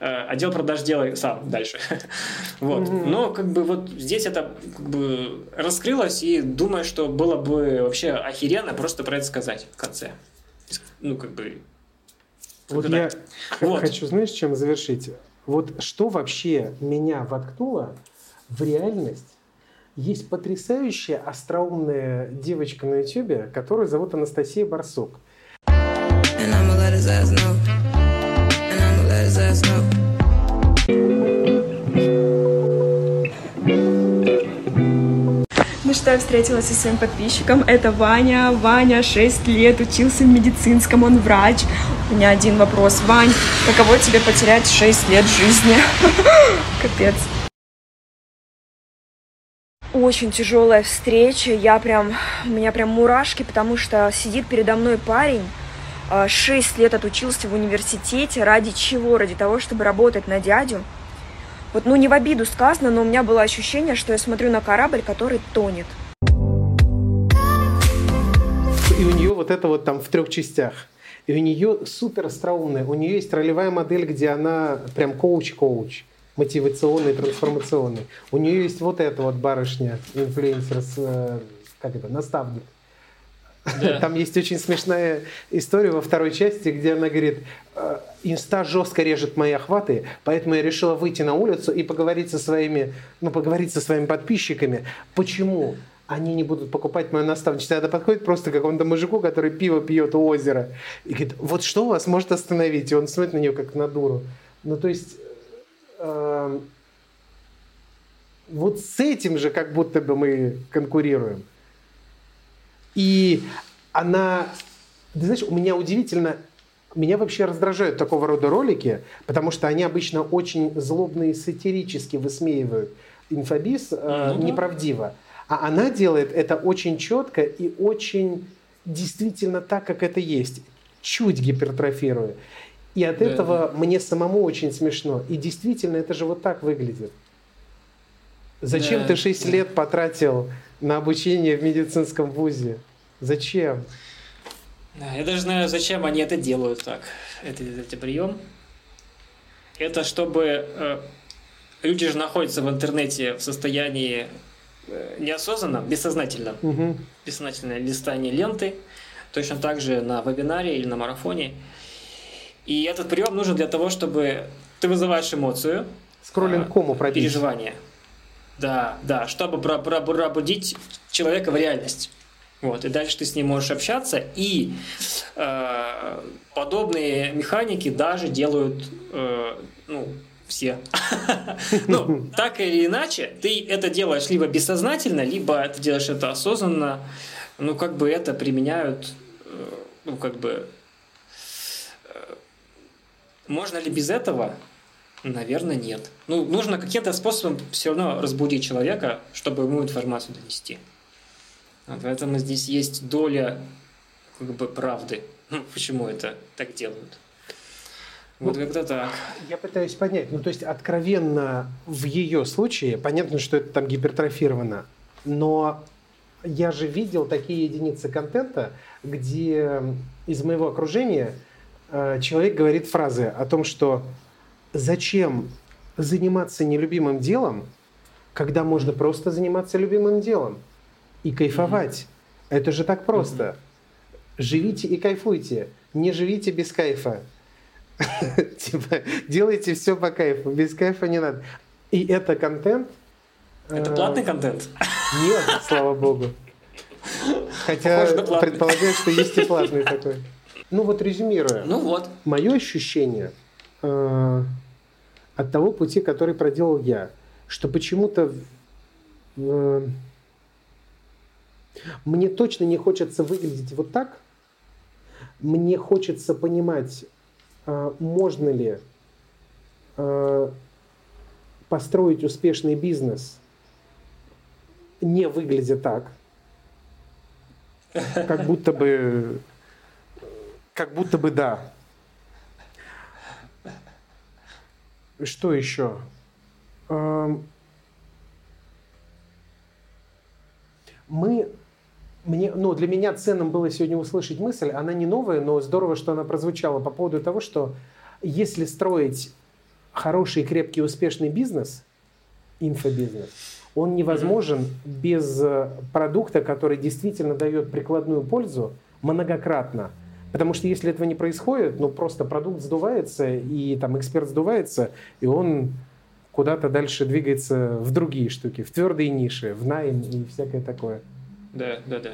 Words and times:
э, 0.00 0.06
отдел 0.06 0.52
продаж 0.52 0.82
делай 0.82 1.16
сам 1.16 1.50
дальше. 1.50 1.78
вот. 2.60 2.88
Но 2.88 3.32
как 3.32 3.48
бы 3.48 3.64
вот 3.64 3.90
здесь 3.90 4.26
это 4.26 4.52
как 4.76 4.88
бы 4.88 5.44
раскрылось, 5.56 6.22
и 6.22 6.40
думаю, 6.40 6.84
что 6.84 7.08
было 7.08 7.36
бы 7.36 7.82
вообще 7.82 8.12
охеренно 8.12 8.72
просто 8.74 9.04
про 9.04 9.16
это 9.18 9.26
сказать 9.26 9.66
в 9.72 9.76
конце. 9.76 10.12
Ну, 11.00 11.16
как 11.16 11.32
бы... 11.32 11.60
Вот 12.68 12.88
я 12.88 13.10
вот. 13.60 13.80
хочу, 13.80 14.06
знаешь, 14.06 14.30
чем 14.30 14.56
завершить? 14.56 15.10
Вот 15.46 15.82
что 15.82 16.08
вообще 16.08 16.74
меня 16.80 17.22
воткнуло 17.22 17.96
в 18.48 18.62
реальность 18.62 19.35
есть 19.96 20.28
потрясающая 20.28 21.16
остроумная 21.16 22.28
девочка 22.28 22.86
на 22.86 23.00
ютюбе, 23.00 23.50
которую 23.52 23.88
зовут 23.88 24.14
Анастасия 24.14 24.66
Барсук. 24.66 25.18
Ну 35.84 35.94
что, 35.94 36.10
я 36.10 36.18
встретилась 36.18 36.66
со 36.66 36.74
своим 36.74 36.98
подписчиком. 36.98 37.62
Это 37.66 37.90
Ваня. 37.90 38.52
Ваня 38.52 39.02
6 39.02 39.48
лет, 39.48 39.80
учился 39.80 40.24
в 40.24 40.28
медицинском, 40.28 41.04
он 41.04 41.18
врач. 41.18 41.62
У 42.10 42.14
меня 42.14 42.30
один 42.30 42.58
вопрос. 42.58 43.00
Вань, 43.06 43.32
каково 43.66 43.98
тебе 43.98 44.20
потерять 44.20 44.68
6 44.68 45.08
лет 45.08 45.24
жизни? 45.24 45.74
Капец. 46.82 47.14
Очень 49.96 50.30
тяжелая 50.30 50.82
встреча. 50.82 51.52
Я 51.52 51.78
прям, 51.78 52.12
у 52.44 52.50
меня 52.50 52.70
прям 52.70 52.90
мурашки, 52.90 53.42
потому 53.42 53.78
что 53.78 54.10
сидит 54.12 54.46
передо 54.46 54.76
мной 54.76 54.98
парень, 54.98 55.40
6 56.28 56.74
а, 56.76 56.82
лет 56.82 56.92
отучился 56.92 57.48
в 57.48 57.54
университете. 57.54 58.44
Ради 58.44 58.72
чего? 58.72 59.16
Ради 59.16 59.34
того, 59.34 59.58
чтобы 59.58 59.84
работать 59.84 60.28
на 60.28 60.38
дядю. 60.38 60.82
Вот, 61.72 61.86
ну, 61.86 61.96
не 61.96 62.08
в 62.08 62.12
обиду 62.12 62.44
сказано, 62.44 62.90
но 62.90 63.00
у 63.00 63.04
меня 63.04 63.22
было 63.22 63.40
ощущение, 63.40 63.94
что 63.94 64.12
я 64.12 64.18
смотрю 64.18 64.50
на 64.50 64.60
корабль, 64.60 65.00
который 65.00 65.40
тонет. 65.54 65.86
И 68.98 69.02
у 69.02 69.10
нее 69.12 69.32
вот 69.32 69.50
это 69.50 69.66
вот 69.66 69.86
там 69.86 70.00
в 70.00 70.08
трех 70.08 70.28
частях. 70.28 70.88
И 71.26 71.32
у 71.32 71.38
нее 71.38 71.78
супер 71.86 72.26
остроумная. 72.26 72.84
У 72.84 72.92
нее 72.92 73.14
есть 73.14 73.32
ролевая 73.32 73.70
модель, 73.70 74.04
где 74.04 74.28
она 74.28 74.78
прям 74.94 75.12
коуч-коуч 75.12 76.02
мотивационный, 76.36 77.14
трансформационный. 77.14 78.06
У 78.30 78.38
нее 78.38 78.62
есть 78.64 78.80
вот 78.80 79.00
эта 79.00 79.22
вот 79.22 79.36
барышня, 79.36 79.98
инфлюенсер, 80.14 80.80
с, 80.80 80.94
э, 80.96 81.38
как 81.80 81.96
это, 81.96 82.08
наставник. 82.08 82.62
Да. 83.80 83.98
Там 84.00 84.14
есть 84.14 84.36
очень 84.36 84.58
смешная 84.58 85.22
история 85.50 85.90
во 85.90 86.00
второй 86.00 86.30
части, 86.30 86.68
где 86.68 86.92
она 86.92 87.08
говорит, 87.08 87.40
«Э, 87.74 87.98
инста 88.22 88.64
жестко 88.64 89.02
режет 89.02 89.36
мои 89.36 89.52
охваты, 89.52 90.04
поэтому 90.24 90.54
я 90.54 90.62
решила 90.62 90.94
выйти 90.94 91.22
на 91.22 91.34
улицу 91.34 91.72
и 91.72 91.82
поговорить 91.82 92.30
со 92.30 92.38
своими, 92.38 92.94
ну, 93.20 93.30
поговорить 93.30 93.72
со 93.72 93.80
своими 93.80 94.06
подписчиками. 94.06 94.84
Почему? 95.14 95.76
они 96.08 96.34
не 96.34 96.44
будут 96.44 96.70
покупать 96.70 97.12
мою 97.12 97.24
наставничество. 97.26 97.78
Она 97.78 97.88
подходит 97.88 98.24
просто 98.24 98.50
к 98.50 98.52
какому-то 98.52 98.84
мужику, 98.84 99.18
который 99.18 99.50
пиво 99.50 99.80
пьет 99.80 100.14
у 100.14 100.24
озера. 100.24 100.68
И 101.04 101.10
говорит, 101.10 101.34
вот 101.38 101.64
что 101.64 101.86
вас 101.88 102.06
может 102.06 102.30
остановить? 102.30 102.92
И 102.92 102.94
он 102.94 103.08
смотрит 103.08 103.34
на 103.34 103.38
нее 103.38 103.50
как 103.50 103.74
на 103.74 103.88
дуру. 103.88 104.22
Ну, 104.62 104.76
то 104.76 104.86
есть, 104.86 105.16
э, 105.98 106.60
вот 108.48 108.80
с 108.80 109.00
этим 109.00 109.38
же 109.38 109.50
как 109.50 109.72
будто 109.72 110.00
бы 110.00 110.16
мы 110.16 110.58
конкурируем. 110.70 111.42
И 112.94 113.42
она, 113.92 114.48
ты 115.12 115.20
знаешь, 115.20 115.42
у 115.42 115.54
меня 115.54 115.76
удивительно, 115.76 116.36
меня 116.94 117.18
вообще 117.18 117.44
раздражают 117.44 117.98
такого 117.98 118.26
рода 118.26 118.48
ролики, 118.48 119.02
потому 119.26 119.50
что 119.50 119.66
они 119.66 119.82
обычно 119.82 120.22
очень 120.22 120.78
злобно 120.80 121.24
и 121.24 121.34
сатирически 121.34 122.16
высмеивают 122.16 122.90
инфобиз 123.30 123.88
э, 123.92 123.96
mm-hmm. 123.96 124.44
неправдиво. 124.44 125.14
А 125.48 125.66
она 125.66 125.90
делает 125.90 126.32
это 126.32 126.56
очень 126.56 126.98
четко 126.98 127.42
и 127.42 127.74
очень 127.78 128.46
действительно 128.84 129.60
так, 129.60 129.84
как 129.84 130.02
это 130.02 130.20
есть, 130.20 130.62
чуть 131.02 131.40
гипертрофируя. 131.40 132.34
И 132.96 133.04
от 133.04 133.18
да, 133.18 133.26
этого 133.26 133.70
да. 133.70 133.78
мне 133.78 134.00
самому 134.00 134.42
очень 134.42 134.72
смешно. 134.72 135.22
И 135.28 135.36
действительно, 135.36 135.98
это 135.98 136.14
же 136.14 136.24
вот 136.24 136.42
так 136.42 136.62
выглядит. 136.62 137.12
Зачем 138.62 139.02
да, 139.02 139.08
ты 139.08 139.16
6 139.16 139.44
да. 139.44 139.50
лет 139.50 139.74
потратил 139.74 140.50
на 140.80 140.96
обучение 140.96 141.58
в 141.58 141.62
медицинском 141.62 142.30
вузе? 142.30 142.78
Зачем? 143.20 143.84
Да, 144.94 145.12
я 145.12 145.24
даже 145.24 145.42
знаю, 145.42 145.68
зачем 145.68 146.06
они 146.06 146.22
это 146.22 146.38
делают 146.38 146.84
так. 146.84 147.02
Это, 147.44 147.62
это 147.62 147.98
прием. 147.98 148.38
Это 149.78 150.02
чтобы 150.02 150.66
э, 150.66 151.00
люди 151.82 152.08
же 152.08 152.16
находятся 152.16 152.62
в 152.62 152.70
интернете 152.70 153.34
в 153.34 153.42
состоянии 153.42 154.26
э, 154.88 155.16
неосознанном, 155.18 155.86
бессознательном, 155.86 156.56
угу. 156.62 156.96
бессознательное 157.26 157.78
листание 157.78 158.32
ленты, 158.32 158.74
точно 159.32 159.56
так 159.56 159.82
же 159.82 160.00
на 160.00 160.22
вебинаре 160.22 160.78
или 160.78 160.86
на 160.86 160.96
марафоне. 160.96 161.52
И 162.66 162.84
этот 162.84 163.08
прием 163.08 163.34
нужен 163.34 163.56
для 163.56 163.68
того, 163.68 163.90
чтобы 163.90 164.44
ты 164.80 164.88
вызываешь 164.88 165.32
эмоцию, 165.32 165.86
скроллинг 166.22 166.72
кому 166.72 166.94
пробить. 166.94 167.22
переживание. 167.22 167.74
Да, 168.58 168.98
да, 169.02 169.28
чтобы 169.28 169.58
пробудить 169.58 170.76
человека 171.10 171.50
в 171.50 171.56
реальность. 171.56 172.10
Вот, 172.62 172.84
и 172.84 172.88
дальше 172.88 173.18
ты 173.18 173.26
с 173.26 173.34
ним 173.34 173.48
можешь 173.48 173.70
общаться, 173.70 174.22
и 174.34 174.72
э, 175.36 176.20
подобные 176.54 177.32
механики 177.32 177.90
даже 177.90 178.28
делают 178.28 178.82
э, 179.12 179.56
ну, 179.88 180.08
все. 180.46 180.78
ну, 181.88 182.26
так 182.36 182.60
или 182.60 182.86
иначе, 182.86 183.32
ты 183.42 183.66
это 183.68 183.90
делаешь 183.90 184.30
либо 184.30 184.46
бессознательно, 184.46 185.22
либо 185.22 185.66
ты 185.68 185.80
делаешь 185.80 186.08
это 186.08 186.30
осознанно. 186.30 187.00
Ну, 187.58 187.74
как 187.74 187.96
бы 187.96 188.10
это 188.10 188.34
применяют, 188.34 189.12
э, 189.44 189.70
ну, 190.04 190.16
как 190.16 190.38
бы... 190.38 190.68
Можно 193.48 193.78
ли 193.78 193.90
без 193.90 194.10
этого? 194.10 194.54
Наверное, 195.22 195.76
нет. 195.76 196.10
Ну, 196.26 196.44
нужно 196.44 196.78
каким-то 196.78 197.12
способом 197.12 197.58
все 197.70 197.90
равно 197.90 198.20
разбудить 198.20 198.62
человека, 198.62 199.20
чтобы 199.32 199.64
ему 199.64 199.82
информацию 199.82 200.34
донести. 200.34 200.78
Поэтому 202.02 202.38
здесь 202.38 202.68
есть 202.68 203.08
доля 203.08 203.58
как 204.38 204.48
бы 204.54 204.66
правды. 204.66 205.22
Ну, 205.50 205.62
почему 205.72 206.08
это 206.08 206.34
так 206.56 206.74
делают? 206.74 207.18
Вот 208.38 208.56
ну, 208.56 208.64
как-то 208.64 208.84
так. 208.84 209.10
Я 209.48 209.56
пытаюсь 209.56 209.94
понять. 209.94 210.30
Ну, 210.30 210.38
то 210.40 210.48
есть, 210.48 210.62
откровенно 210.62 211.70
в 211.86 212.04
ее 212.04 212.44
случае, 212.44 212.98
понятно, 212.98 213.38
что 213.38 213.56
это 213.56 213.70
там 213.70 213.86
гипертрофировано, 213.86 214.84
но 215.24 215.84
я 216.44 216.70
же 216.70 216.86
видел 216.86 217.24
такие 217.24 217.64
единицы 217.64 218.08
контента, 218.08 218.72
где 219.02 219.82
из 220.26 220.42
моего 220.42 220.68
окружения 220.68 221.34
человек 221.90 222.54
говорит 222.54 222.86
фразы 222.86 223.24
о 223.24 223.44
том, 223.46 223.64
что 223.64 224.02
зачем 224.72 225.48
заниматься 225.96 226.64
нелюбимым 226.64 227.20
делом, 227.20 227.66
когда 228.34 228.64
можно 228.64 228.92
просто 228.92 229.30
заниматься 229.30 229.78
любимым 229.78 230.20
делом 230.20 230.58
и 231.22 231.32
кайфовать. 231.32 232.00
Mm-hmm. 232.00 232.56
Это 232.56 232.72
же 232.72 232.84
так 232.84 233.04
просто. 233.04 233.44
Mm-hmm. 233.44 233.56
Живите 234.38 234.88
и 234.88 234.96
кайфуйте. 234.98 235.68
Не 235.94 236.12
живите 236.12 236.50
без 236.50 236.72
кайфа. 236.72 237.22
Типа, 238.58 239.00
делайте 239.26 239.74
все 239.74 239.96
по 239.96 240.10
кайфу. 240.10 240.50
Без 240.50 240.74
кайфа 240.74 241.08
не 241.08 241.18
надо. 241.18 241.42
И 241.90 242.04
это 242.06 242.36
контент. 242.36 242.88
Это 243.70 243.90
платный 243.92 244.22
э, 244.22 244.26
контент? 244.26 244.68
Нет, 245.22 245.62
слава 245.66 245.94
богу. 245.94 246.26
Хотя 247.66 248.06
предполагаю, 248.38 248.92
что 248.92 249.10
есть 249.10 249.38
и 249.38 249.44
платный 249.44 249.82
такой. 249.82 250.16
Ну 250.70 250.82
вот 250.82 251.02
резюмируя. 251.02 251.64
Ну 251.64 251.80
вот. 251.80 252.08
Мое 252.24 252.54
ощущение, 252.54 253.32
э, 253.82 254.42
от 255.36 255.52
того 255.52 255.72
пути, 255.72 256.00
который 256.00 256.34
проделал 256.34 256.78
я, 256.80 257.10
что 257.46 257.68
почему-то 257.68 258.32
э, 259.36 259.88
мне 262.04 262.28
точно 262.28 262.64
не 262.64 262.76
хочется 262.76 263.22
выглядеть 263.22 263.72
вот 263.72 263.92
так. 263.92 264.18
Мне 265.40 265.76
хочется 265.76 266.34
понимать, 266.34 267.04
э, 267.66 267.92
можно 267.98 268.48
ли 268.48 268.78
э, 269.96 270.50
построить 271.68 272.24
успешный 272.24 272.74
бизнес, 272.74 273.38
не 275.00 275.28
выглядя 275.28 275.76
так, 275.76 276.10
как 277.92 278.46
будто 278.46 278.72
бы, 278.72 279.40
как 280.76 280.92
будто 280.92 281.16
бы 281.16 281.30
да. 281.30 281.58
Что 285.24 285.54
еще? 285.54 285.96
Эм, 286.90 287.46
мы 291.08 291.48
мне, 292.26 292.52
ну, 292.52 292.74
для 292.74 292.86
меня 292.86 293.14
ценным 293.14 293.50
было 293.50 293.70
сегодня 293.70 293.96
услышать 293.96 294.38
мысль, 294.38 294.68
она 294.68 294.92
не 294.92 295.06
новая, 295.06 295.40
но 295.40 295.60
здорово, 295.62 295.96
что 295.96 296.12
она 296.12 296.24
прозвучала 296.24 296.78
по 296.78 296.90
поводу 296.90 297.20
того, 297.20 297.40
что 297.40 297.74
если 298.20 298.66
строить 298.66 299.32
хороший, 299.92 300.44
крепкий, 300.44 300.82
успешный 300.82 301.30
бизнес, 301.30 301.84
инфобизнес, 302.60 303.30
он 303.74 303.94
невозможен 303.96 304.66
без 304.84 305.40
э, 305.40 305.70
продукта, 305.92 306.42
который 306.42 306.76
действительно 306.76 307.34
дает 307.34 307.70
прикладную 307.70 308.22
пользу 308.22 308.74
многократно. 309.02 309.90
Потому 310.36 310.52
что 310.52 310.68
если 310.68 310.90
этого 310.90 311.06
не 311.06 311.14
происходит, 311.14 311.80
ну 311.80 311.88
просто 311.88 312.26
продукт 312.26 312.60
сдувается, 312.60 313.26
и 313.26 313.74
там 313.80 313.96
эксперт 313.96 314.28
сдувается, 314.28 314.90
и 315.22 315.26
он 315.26 315.72
куда-то 316.30 316.68
дальше 316.68 317.06
двигается 317.06 317.78
в 317.78 317.90
другие 317.90 318.28
штуки, 318.28 318.62
в 318.62 318.70
твердые 318.70 319.08
ниши, 319.08 319.54
в 319.54 319.66
найм 319.66 320.02
и 320.02 320.26
всякое 320.26 320.60
такое. 320.60 321.00
Да, 321.54 321.78
да, 321.86 322.00
да. 322.00 322.12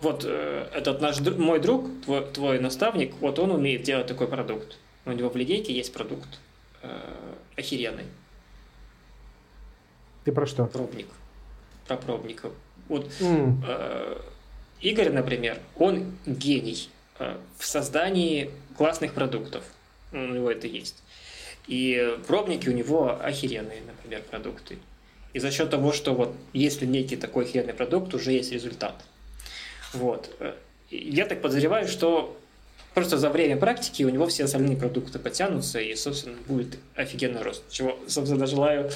Вот 0.00 0.24
э, 0.26 0.66
этот 0.74 1.00
наш 1.00 1.20
мой 1.20 1.60
друг, 1.60 1.86
твой, 2.04 2.26
твой 2.32 2.58
наставник, 2.58 3.14
вот 3.20 3.38
он 3.38 3.52
умеет 3.52 3.84
делать 3.84 4.08
такой 4.08 4.26
продукт. 4.26 4.78
У 5.06 5.12
него 5.12 5.30
в 5.30 5.36
линейке 5.36 5.72
есть 5.72 5.92
продукт 5.92 6.40
э, 6.82 6.88
охеренный. 7.56 8.06
Ты 10.24 10.32
про 10.32 10.46
что? 10.46 10.66
Пробник. 10.66 11.06
Про 11.86 11.98
пробников. 11.98 12.52
Вот 12.88 13.06
mm. 13.20 13.62
э, 13.64 14.18
Игорь, 14.82 15.10
например, 15.10 15.58
он 15.78 16.18
гений 16.26 16.90
э, 17.18 17.36
в 17.56 17.64
создании 17.64 18.50
классных 18.76 19.14
продуктов. 19.14 19.62
У 20.12 20.16
него 20.16 20.50
это 20.50 20.66
есть. 20.66 20.96
И 21.68 22.18
пробники 22.26 22.68
у 22.68 22.72
него 22.72 23.18
охеренные, 23.22 23.82
например, 23.86 24.22
продукты. 24.28 24.78
И 25.32 25.38
за 25.38 25.50
счет 25.50 25.70
того, 25.70 25.92
что 25.92 26.14
вот 26.14 26.34
если 26.52 26.84
некий 26.84 27.16
такой 27.16 27.46
херный 27.46 27.72
продукт, 27.72 28.12
уже 28.12 28.32
есть 28.32 28.52
результат. 28.52 28.94
Вот. 29.92 30.30
Я 30.90 31.26
так 31.26 31.40
подозреваю, 31.40 31.86
что 31.86 32.36
просто 32.92 33.16
за 33.16 33.30
время 33.30 33.56
практики 33.56 34.02
у 34.02 34.10
него 34.10 34.26
все 34.26 34.44
остальные 34.44 34.76
продукты 34.76 35.18
подтянутся 35.18 35.80
и, 35.80 35.94
собственно, 35.94 36.36
будет 36.48 36.78
офигенный 36.96 37.42
рост. 37.42 37.62
Чего, 37.70 37.96
собственно, 38.08 38.46
желаю 38.46 38.90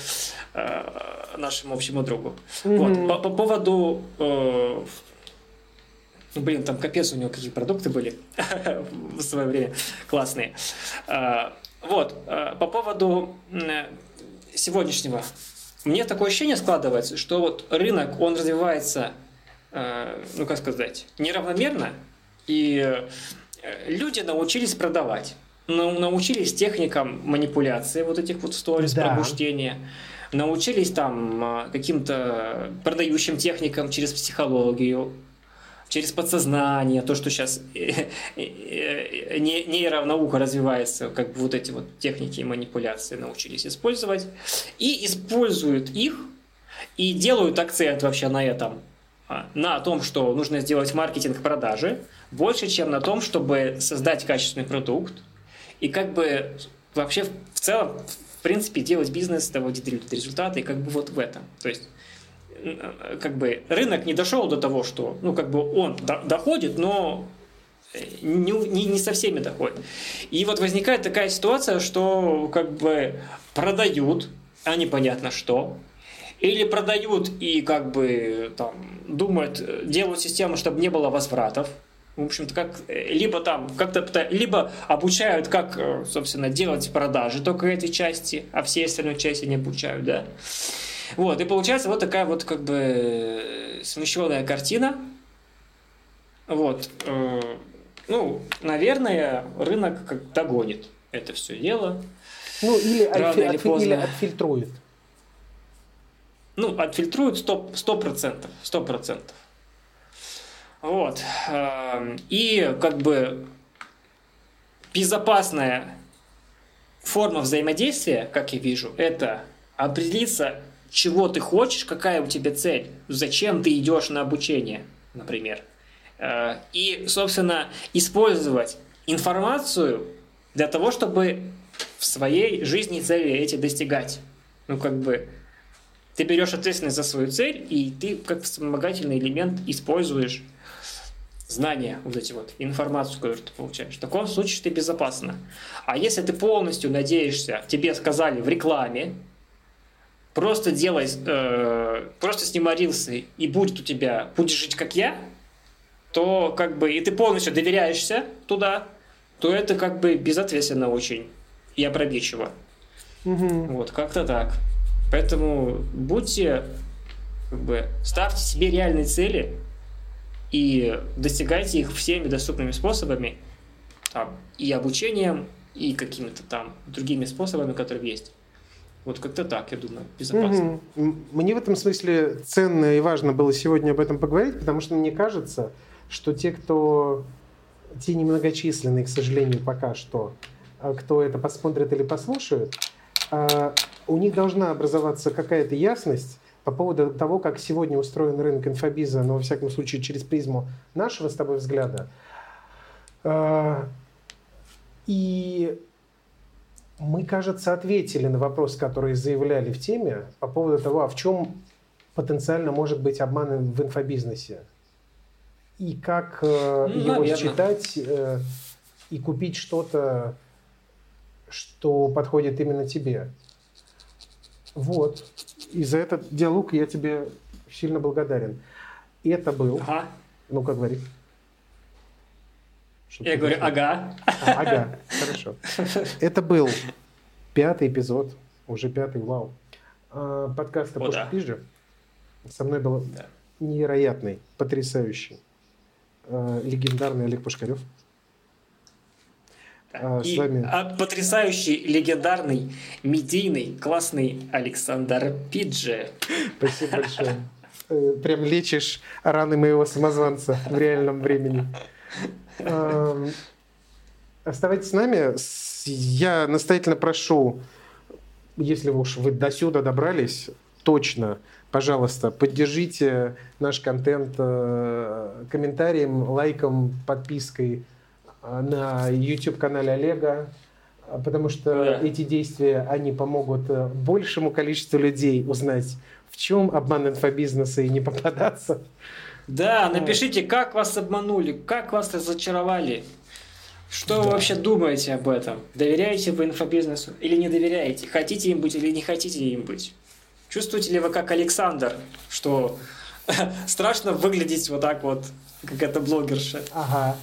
э, 0.52 1.36
нашему 1.38 1.74
общему 1.74 2.02
другу. 2.02 2.34
Mm-hmm. 2.64 2.76
Вот. 2.76 3.08
По, 3.08 3.30
по 3.30 3.36
поводу... 3.36 4.02
Э, 4.18 4.84
блин, 6.40 6.62
там 6.62 6.78
капец 6.78 7.12
у 7.12 7.16
него 7.16 7.28
какие 7.30 7.50
продукты 7.50 7.90
были 7.90 8.18
в 9.16 9.22
свое 9.22 9.46
время 9.46 9.74
классные. 10.08 10.54
Э, 11.06 11.50
вот. 11.82 12.14
Э, 12.26 12.54
по 12.58 12.66
поводу 12.66 13.36
сегодняшнего 14.54 15.22
мне 15.86 16.04
такое 16.04 16.28
ощущение 16.28 16.56
складывается, 16.56 17.16
что 17.16 17.40
вот 17.40 17.64
рынок, 17.70 18.20
он 18.20 18.34
развивается, 18.34 19.12
э, 19.70 20.24
ну 20.36 20.44
как 20.44 20.58
сказать, 20.58 21.06
неравномерно, 21.18 21.90
и 22.48 22.82
э, 22.84 23.08
люди 23.86 24.20
научились 24.20 24.74
продавать, 24.74 25.36
научились 25.68 26.54
техникам 26.54 27.20
манипуляции 27.24 28.02
вот 28.02 28.18
этих 28.18 28.38
вот 28.38 28.54
сторис, 28.54 28.94
да. 28.94 29.06
пробуждения, 29.06 29.78
научились 30.32 30.90
там 30.90 31.66
э, 31.66 31.68
каким-то 31.70 32.72
продающим 32.82 33.36
техникам 33.36 33.88
через 33.88 34.12
психологию, 34.12 35.12
через 35.88 36.12
подсознание, 36.12 37.02
то, 37.02 37.14
что 37.14 37.30
сейчас 37.30 37.60
э, 37.74 38.06
э, 38.36 38.42
э, 38.42 39.38
нейронаука 39.38 40.38
развивается, 40.38 41.08
как 41.08 41.32
бы 41.32 41.40
вот 41.40 41.54
эти 41.54 41.70
вот 41.70 41.98
техники 41.98 42.40
манипуляции 42.42 43.16
научились 43.16 43.66
использовать, 43.66 44.26
и 44.78 45.06
используют 45.06 45.90
их, 45.90 46.16
и 46.96 47.12
делают 47.12 47.58
акцент 47.58 48.02
вообще 48.02 48.28
на 48.28 48.44
этом, 48.44 48.80
а, 49.28 49.48
на 49.54 49.80
том, 49.80 50.02
что 50.02 50.32
нужно 50.34 50.60
сделать 50.60 50.92
маркетинг 50.94 51.40
продажи, 51.40 52.00
больше, 52.30 52.66
чем 52.68 52.90
на 52.90 53.00
том, 53.00 53.20
чтобы 53.20 53.76
создать 53.80 54.24
качественный 54.24 54.66
продукт, 54.66 55.14
и 55.80 55.88
как 55.88 56.14
бы 56.14 56.56
вообще 56.94 57.24
в 57.54 57.60
целом, 57.60 57.98
в 58.38 58.42
принципе, 58.42 58.80
делать 58.80 59.10
бизнес, 59.10 59.48
доводить 59.48 59.86
результаты, 60.10 60.60
и 60.60 60.62
как 60.62 60.78
бы 60.78 60.90
вот 60.90 61.10
в 61.10 61.18
этом. 61.18 61.42
То 61.60 61.68
есть 61.68 61.88
как 63.20 63.36
бы 63.36 63.62
рынок 63.68 64.06
не 64.06 64.14
дошел 64.14 64.48
до 64.48 64.56
того, 64.56 64.82
что, 64.82 65.16
ну, 65.22 65.34
как 65.34 65.50
бы 65.50 65.60
он 65.60 65.96
до, 65.96 66.22
доходит, 66.24 66.78
но 66.78 67.26
не, 68.22 68.52
не, 68.52 68.84
не 68.84 68.98
со 68.98 69.12
всеми 69.12 69.40
доходит. 69.40 69.78
И 70.30 70.44
вот 70.44 70.60
возникает 70.60 71.02
такая 71.02 71.28
ситуация, 71.28 71.80
что 71.80 72.48
как 72.52 72.72
бы 72.72 73.14
продают, 73.54 74.28
а 74.64 74.76
непонятно 74.76 75.30
что, 75.30 75.76
или 76.40 76.64
продают 76.64 77.30
и 77.40 77.62
как 77.62 77.92
бы 77.92 78.52
там 78.56 78.74
думают, 79.08 79.88
делают 79.88 80.20
систему, 80.20 80.56
чтобы 80.56 80.80
не 80.80 80.88
было 80.88 81.08
возвратов. 81.08 81.68
В 82.16 82.24
общем-то, 82.24 82.54
как 82.54 82.80
либо 82.88 83.40
там 83.40 83.68
как-то 83.76 84.26
либо 84.30 84.72
обучают, 84.88 85.48
как, 85.48 85.78
собственно, 86.06 86.48
делать 86.48 86.90
продажи 86.90 87.42
только 87.42 87.66
этой 87.66 87.90
части, 87.90 88.46
а 88.52 88.62
все 88.62 88.86
остальные 88.86 89.16
части 89.16 89.44
не 89.44 89.56
обучают, 89.56 90.04
да. 90.04 90.24
Вот, 91.16 91.40
и 91.40 91.44
получается 91.44 91.88
вот 91.88 92.00
такая 92.00 92.24
вот 92.24 92.44
как 92.44 92.62
бы 92.62 93.80
смещенная 93.84 94.44
картина. 94.44 94.98
Вот. 96.46 96.88
Э, 97.04 97.40
ну, 98.08 98.42
наверное, 98.62 99.44
рынок 99.58 100.04
как 100.06 100.32
догонит 100.32 100.88
это 101.12 101.32
все 101.32 101.56
дело. 101.56 102.02
Ну, 102.62 102.78
или, 102.78 103.04
отфи- 103.06 103.38
или, 103.38 103.58
отфи- 103.58 103.82
или 103.82 103.92
отфильтрует. 103.94 104.68
Ну, 106.56 106.78
отфильтрует 106.78 107.36
сто 107.38 107.96
процентов. 107.98 108.50
Сто 108.62 108.82
процентов. 108.82 109.36
Вот. 110.80 111.20
Эм, 111.48 112.16
и 112.28 112.76
как 112.80 112.98
бы 112.98 113.46
безопасная 114.94 115.96
форма 117.02 117.40
взаимодействия, 117.40 118.28
как 118.32 118.52
я 118.52 118.58
вижу, 118.58 118.94
это 118.96 119.44
определиться 119.76 120.62
чего 120.96 121.28
ты 121.28 121.40
хочешь, 121.40 121.84
какая 121.84 122.22
у 122.22 122.26
тебя 122.26 122.54
цель, 122.54 122.86
зачем 123.06 123.62
ты 123.62 123.76
идешь 123.78 124.08
на 124.08 124.22
обучение, 124.22 124.82
например. 125.12 125.60
Э, 126.18 126.56
и, 126.72 127.04
собственно, 127.06 127.68
использовать 127.92 128.78
информацию 129.06 130.06
для 130.54 130.68
того, 130.68 130.90
чтобы 130.90 131.42
в 131.98 132.06
своей 132.06 132.64
жизни 132.64 133.02
цели 133.02 133.30
эти 133.30 133.56
достигать. 133.56 134.20
Ну, 134.68 134.78
как 134.78 134.98
бы, 134.98 135.28
ты 136.14 136.24
берешь 136.24 136.54
ответственность 136.54 136.96
за 136.96 137.02
свою 137.02 137.30
цель, 137.30 137.66
и 137.68 137.90
ты 137.90 138.16
как 138.16 138.44
вспомогательный 138.44 139.18
элемент 139.18 139.60
используешь 139.66 140.42
знания, 141.46 142.00
вот 142.04 142.16
эти 142.16 142.32
вот, 142.32 142.54
информацию, 142.58 143.16
которую 143.16 143.38
ты 143.38 143.52
получаешь. 143.54 143.96
В 143.96 144.00
таком 144.00 144.26
случае 144.26 144.62
ты 144.62 144.70
безопасно. 144.70 145.36
А 145.84 145.98
если 145.98 146.22
ты 146.22 146.32
полностью 146.32 146.90
надеешься, 146.90 147.62
тебе 147.68 147.94
сказали 147.94 148.40
в 148.40 148.48
рекламе, 148.48 149.12
просто 150.36 150.70
делай, 150.70 151.08
э, 151.08 152.08
просто 152.20 152.44
снимай 152.44 152.76
рилсы, 152.76 153.24
и 153.38 153.48
будет 153.48 153.80
у 153.80 153.82
тебя, 153.82 154.28
будешь 154.36 154.54
жить 154.54 154.74
как 154.74 154.94
я, 154.94 155.16
то 156.12 156.54
как 156.54 156.78
бы, 156.78 156.92
и 156.92 157.00
ты 157.00 157.10
полностью 157.10 157.54
доверяешься 157.54 158.26
туда, 158.46 158.86
то 159.40 159.50
это 159.50 159.76
как 159.76 159.98
бы 159.98 160.16
безответственно 160.16 160.90
очень 160.90 161.30
и 161.74 161.82
опрометчиво. 161.86 162.52
Угу. 163.24 163.48
Вот, 163.72 163.92
как-то 163.92 164.26
так. 164.26 164.52
Поэтому 165.10 165.78
будьте, 165.94 166.64
как 167.48 167.58
бы, 167.60 167.88
ставьте 168.04 168.42
себе 168.42 168.70
реальные 168.70 169.06
цели 169.06 169.54
и 170.52 171.00
достигайте 171.16 171.78
их 171.78 171.94
всеми 171.94 172.28
доступными 172.28 172.72
способами, 172.72 173.38
там, 174.12 174.36
и 174.58 174.70
обучением, 174.70 175.46
и 175.74 175.94
какими-то 175.94 176.42
там 176.42 176.74
другими 176.86 177.24
способами, 177.24 177.72
которые 177.72 178.10
есть. 178.10 178.32
Вот 179.06 179.20
как-то 179.20 179.44
так, 179.44 179.70
я 179.70 179.78
думаю, 179.78 180.04
безопасно. 180.18 180.80
Угу. 180.96 181.14
Мне 181.30 181.54
в 181.54 181.58
этом 181.58 181.76
смысле 181.76 182.40
ценно 182.44 182.96
и 182.96 183.00
важно 183.00 183.32
было 183.32 183.52
сегодня 183.52 183.92
об 183.92 184.00
этом 184.00 184.18
поговорить, 184.18 184.58
потому 184.58 184.80
что 184.80 184.96
мне 184.96 185.12
кажется, 185.12 185.70
что 186.08 186.32
те, 186.32 186.50
кто 186.50 187.24
те 188.04 188.14
немногочисленные, 188.16 189.04
к 189.04 189.08
сожалению, 189.08 189.60
пока 189.60 189.94
что, 189.94 190.32
а, 190.80 190.92
кто 190.92 191.22
это 191.22 191.38
посмотрит 191.38 191.92
или 191.92 192.02
послушает, 192.02 192.74
а, 193.30 193.74
у 194.08 194.16
них 194.16 194.34
должна 194.34 194.72
образоваться 194.72 195.30
какая-то 195.30 195.76
ясность 195.76 196.40
по 196.64 196.72
поводу 196.72 197.14
того, 197.14 197.38
как 197.38 197.60
сегодня 197.60 197.96
устроен 197.96 198.40
рынок 198.40 198.66
инфобиза, 198.66 199.22
но 199.22 199.34
во 199.34 199.40
всяком 199.40 199.70
случае 199.70 200.02
через 200.02 200.24
призму 200.24 200.68
нашего 200.94 201.28
с 201.28 201.34
тобой 201.34 201.58
взгляда. 201.58 202.08
А, 203.22 203.88
и 205.06 205.80
мы, 206.98 207.24
кажется, 207.24 207.72
ответили 207.72 208.26
на 208.26 208.38
вопрос, 208.38 208.76
который 208.76 209.14
заявляли 209.14 209.72
в 209.72 209.80
теме 209.80 210.26
по 210.40 210.48
поводу 210.48 210.82
того, 210.82 211.02
а 211.02 211.08
в 211.08 211.14
чем 211.14 211.62
потенциально 212.14 212.72
может 212.72 213.00
быть 213.00 213.20
обман 213.20 213.72
в 213.72 213.82
инфобизнесе. 213.82 214.60
И 215.78 215.94
как 215.94 216.38
э, 216.40 216.86
ну, 216.88 216.94
его 216.94 217.14
наверное. 217.20 217.36
считать 217.36 217.98
э, 217.98 218.40
и 219.10 219.18
купить 219.18 219.56
что-то, 219.56 220.34
что 221.50 222.08
подходит 222.08 222.58
именно 222.60 222.88
тебе. 222.88 223.28
Вот. 224.74 225.24
И 225.72 225.84
за 225.84 225.98
этот 225.98 226.34
диалог 226.34 226.72
я 226.72 226.86
тебе 226.86 227.28
сильно 227.70 228.00
благодарен. 228.00 228.58
Это 229.22 229.52
был... 229.52 229.80
Ага. 229.82 230.06
Ну-ка, 230.48 230.74
говори. 230.74 230.98
Я 233.20 233.36
говорю, 233.36 233.56
ага. 233.60 234.14
А, 234.26 234.60
ага, 234.60 234.98
хорошо. 235.08 235.56
Это 236.20 236.42
был 236.42 236.68
пятый 237.54 237.88
эпизод, 237.88 238.36
уже 238.66 238.88
пятый, 238.88 239.22
вау, 239.22 239.52
а, 240.10 240.52
подкаста 240.54 241.00
«Пуш 241.00 241.14
Пижи». 241.30 241.62
Со 242.48 242.64
мной 242.64 242.80
был 242.80 243.00
да. 243.16 243.26
невероятный, 243.60 244.38
потрясающий, 244.58 245.40
а, 246.28 246.60
легендарный 246.62 247.24
Олег 247.24 247.42
Пушкарев. 247.42 247.80
А, 249.92 250.20
И 250.20 250.34
с 250.34 250.38
вами... 250.38 250.68
а, 250.70 250.94
потрясающий, 250.96 251.78
легендарный, 251.86 252.74
медийный, 253.02 253.76
классный 253.80 254.48
Александр 254.52 255.34
Пиджи. 255.50 256.10
Спасибо 256.58 256.98
большое. 256.98 257.36
Э, 257.88 258.12
прям 258.22 258.44
лечишь 258.44 259.00
раны 259.22 259.56
моего 259.56 259.84
самозванца 259.86 260.58
в 260.68 260.76
реальном 260.76 261.20
времени. 261.20 261.66
Оставайтесь 264.44 264.90
с 264.90 264.92
нами. 264.92 265.34
Я 265.88 266.46
настоятельно 266.46 266.94
прошу, 266.96 267.60
если 268.56 268.90
уж 268.90 269.16
вы 269.16 269.32
до 269.32 269.50
сюда 269.50 269.82
добрались, 269.82 270.50
точно, 270.84 271.38
пожалуйста, 271.72 272.30
поддержите 272.30 273.34
наш 273.58 273.80
контент 273.80 274.36
э, 274.38 275.44
комментарием, 275.50 276.30
лайком, 276.30 276.94
подпиской 277.06 277.84
э, 278.42 278.60
на 278.60 279.08
YouTube-канале 279.08 279.92
Олега, 279.92 280.48
потому 281.24 281.48
что 281.48 281.84
да. 281.84 282.00
эти 282.00 282.22
действия, 282.22 282.86
они 282.88 283.10
помогут 283.10 283.68
э, 283.68 283.88
большему 283.88 284.52
количеству 284.52 284.98
людей 284.98 285.44
узнать, 285.46 285.96
в 286.30 286.36
чем 286.36 286.70
обман 286.70 287.08
инфобизнеса 287.08 287.82
и 287.82 287.88
не 287.88 288.00
попадаться. 288.00 288.80
Да, 289.46 289.88
напишите, 289.90 290.42
как 290.42 290.74
вас 290.74 290.96
обманули, 290.96 291.52
как 291.52 291.92
вас 291.92 292.12
разочаровали. 292.12 293.04
Что 293.88 294.16
да. 294.16 294.22
вы 294.22 294.30
вообще 294.32 294.56
думаете 294.56 295.14
об 295.14 295.28
этом? 295.28 295.60
Доверяете 295.74 296.32
вы 296.32 296.46
инфобизнесу 296.46 297.12
или 297.20 297.36
не 297.36 297.48
доверяете? 297.48 298.08
Хотите 298.08 298.50
им 298.50 298.60
быть 298.60 298.74
или 298.74 298.90
не 298.90 299.02
хотите 299.02 299.44
им 299.44 299.62
быть? 299.62 299.94
Чувствуете 300.48 300.92
ли 300.92 300.98
вы 300.98 301.10
как 301.10 301.30
Александр, 301.30 301.94
что 302.28 302.78
страшно 303.66 304.12
выглядеть 304.12 304.68
вот 304.68 304.80
так 304.80 305.04
вот, 305.04 305.24
как 305.64 305.82
эта 305.82 306.00
блогерша? 306.00 306.62
Ага. 306.72 307.16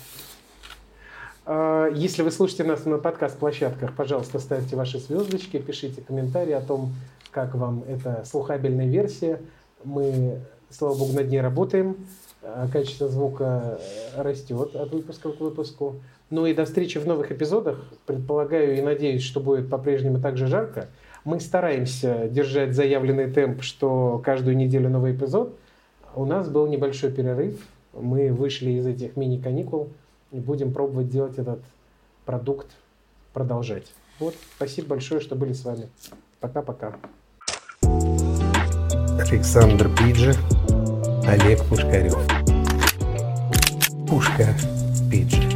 А, 1.45 1.89
если 1.89 2.21
вы 2.21 2.31
слушаете 2.31 2.63
нас 2.63 2.85
на 2.85 2.97
подкаст-площадках, 2.97 3.95
пожалуйста, 3.95 4.39
ставьте 4.39 4.77
ваши 4.77 4.99
звездочки, 4.99 5.57
пишите 5.57 6.01
комментарии 6.01 6.53
о 6.53 6.61
том, 6.61 6.93
как 7.31 7.55
вам 7.55 7.83
эта 7.87 8.23
слухабельная 8.25 8.87
версия. 8.87 9.41
Мы 9.83 10.39
слава 10.73 10.95
богу, 10.97 11.13
над 11.13 11.29
ней 11.29 11.41
работаем. 11.41 11.97
А 12.41 12.67
качество 12.67 13.07
звука 13.07 13.79
растет 14.17 14.75
от 14.75 14.91
выпуска 14.91 15.31
к 15.31 15.39
выпуску. 15.39 15.95
Ну 16.29 16.45
и 16.45 16.53
до 16.53 16.65
встречи 16.65 16.97
в 16.97 17.07
новых 17.07 17.31
эпизодах. 17.31 17.85
Предполагаю 18.05 18.77
и 18.77 18.81
надеюсь, 18.81 19.23
что 19.23 19.39
будет 19.39 19.69
по-прежнему 19.69 20.19
так 20.19 20.37
же 20.37 20.47
жарко. 20.47 20.87
Мы 21.23 21.39
стараемся 21.39 22.27
держать 22.29 22.75
заявленный 22.75 23.31
темп, 23.31 23.61
что 23.63 24.21
каждую 24.25 24.57
неделю 24.57 24.89
новый 24.89 25.15
эпизод. 25.15 25.55
У 26.15 26.25
нас 26.25 26.49
был 26.49 26.67
небольшой 26.67 27.11
перерыв. 27.11 27.59
Мы 27.93 28.33
вышли 28.33 28.71
из 28.71 28.85
этих 28.85 29.15
мини-каникул 29.15 29.89
и 30.31 30.39
будем 30.39 30.73
пробовать 30.73 31.09
делать 31.09 31.37
этот 31.37 31.59
продукт, 32.25 32.67
продолжать. 33.31 33.93
Вот, 34.19 34.35
спасибо 34.55 34.89
большое, 34.89 35.21
что 35.21 35.35
были 35.35 35.53
с 35.53 35.63
вами. 35.63 35.87
Пока-пока. 36.39 36.95
Александр 39.19 39.89
Пиджи, 39.95 40.33
Олег 41.25 41.63
Пушкарев. 41.65 42.17
Пушка 44.07 44.53
Пиджи. 45.09 45.52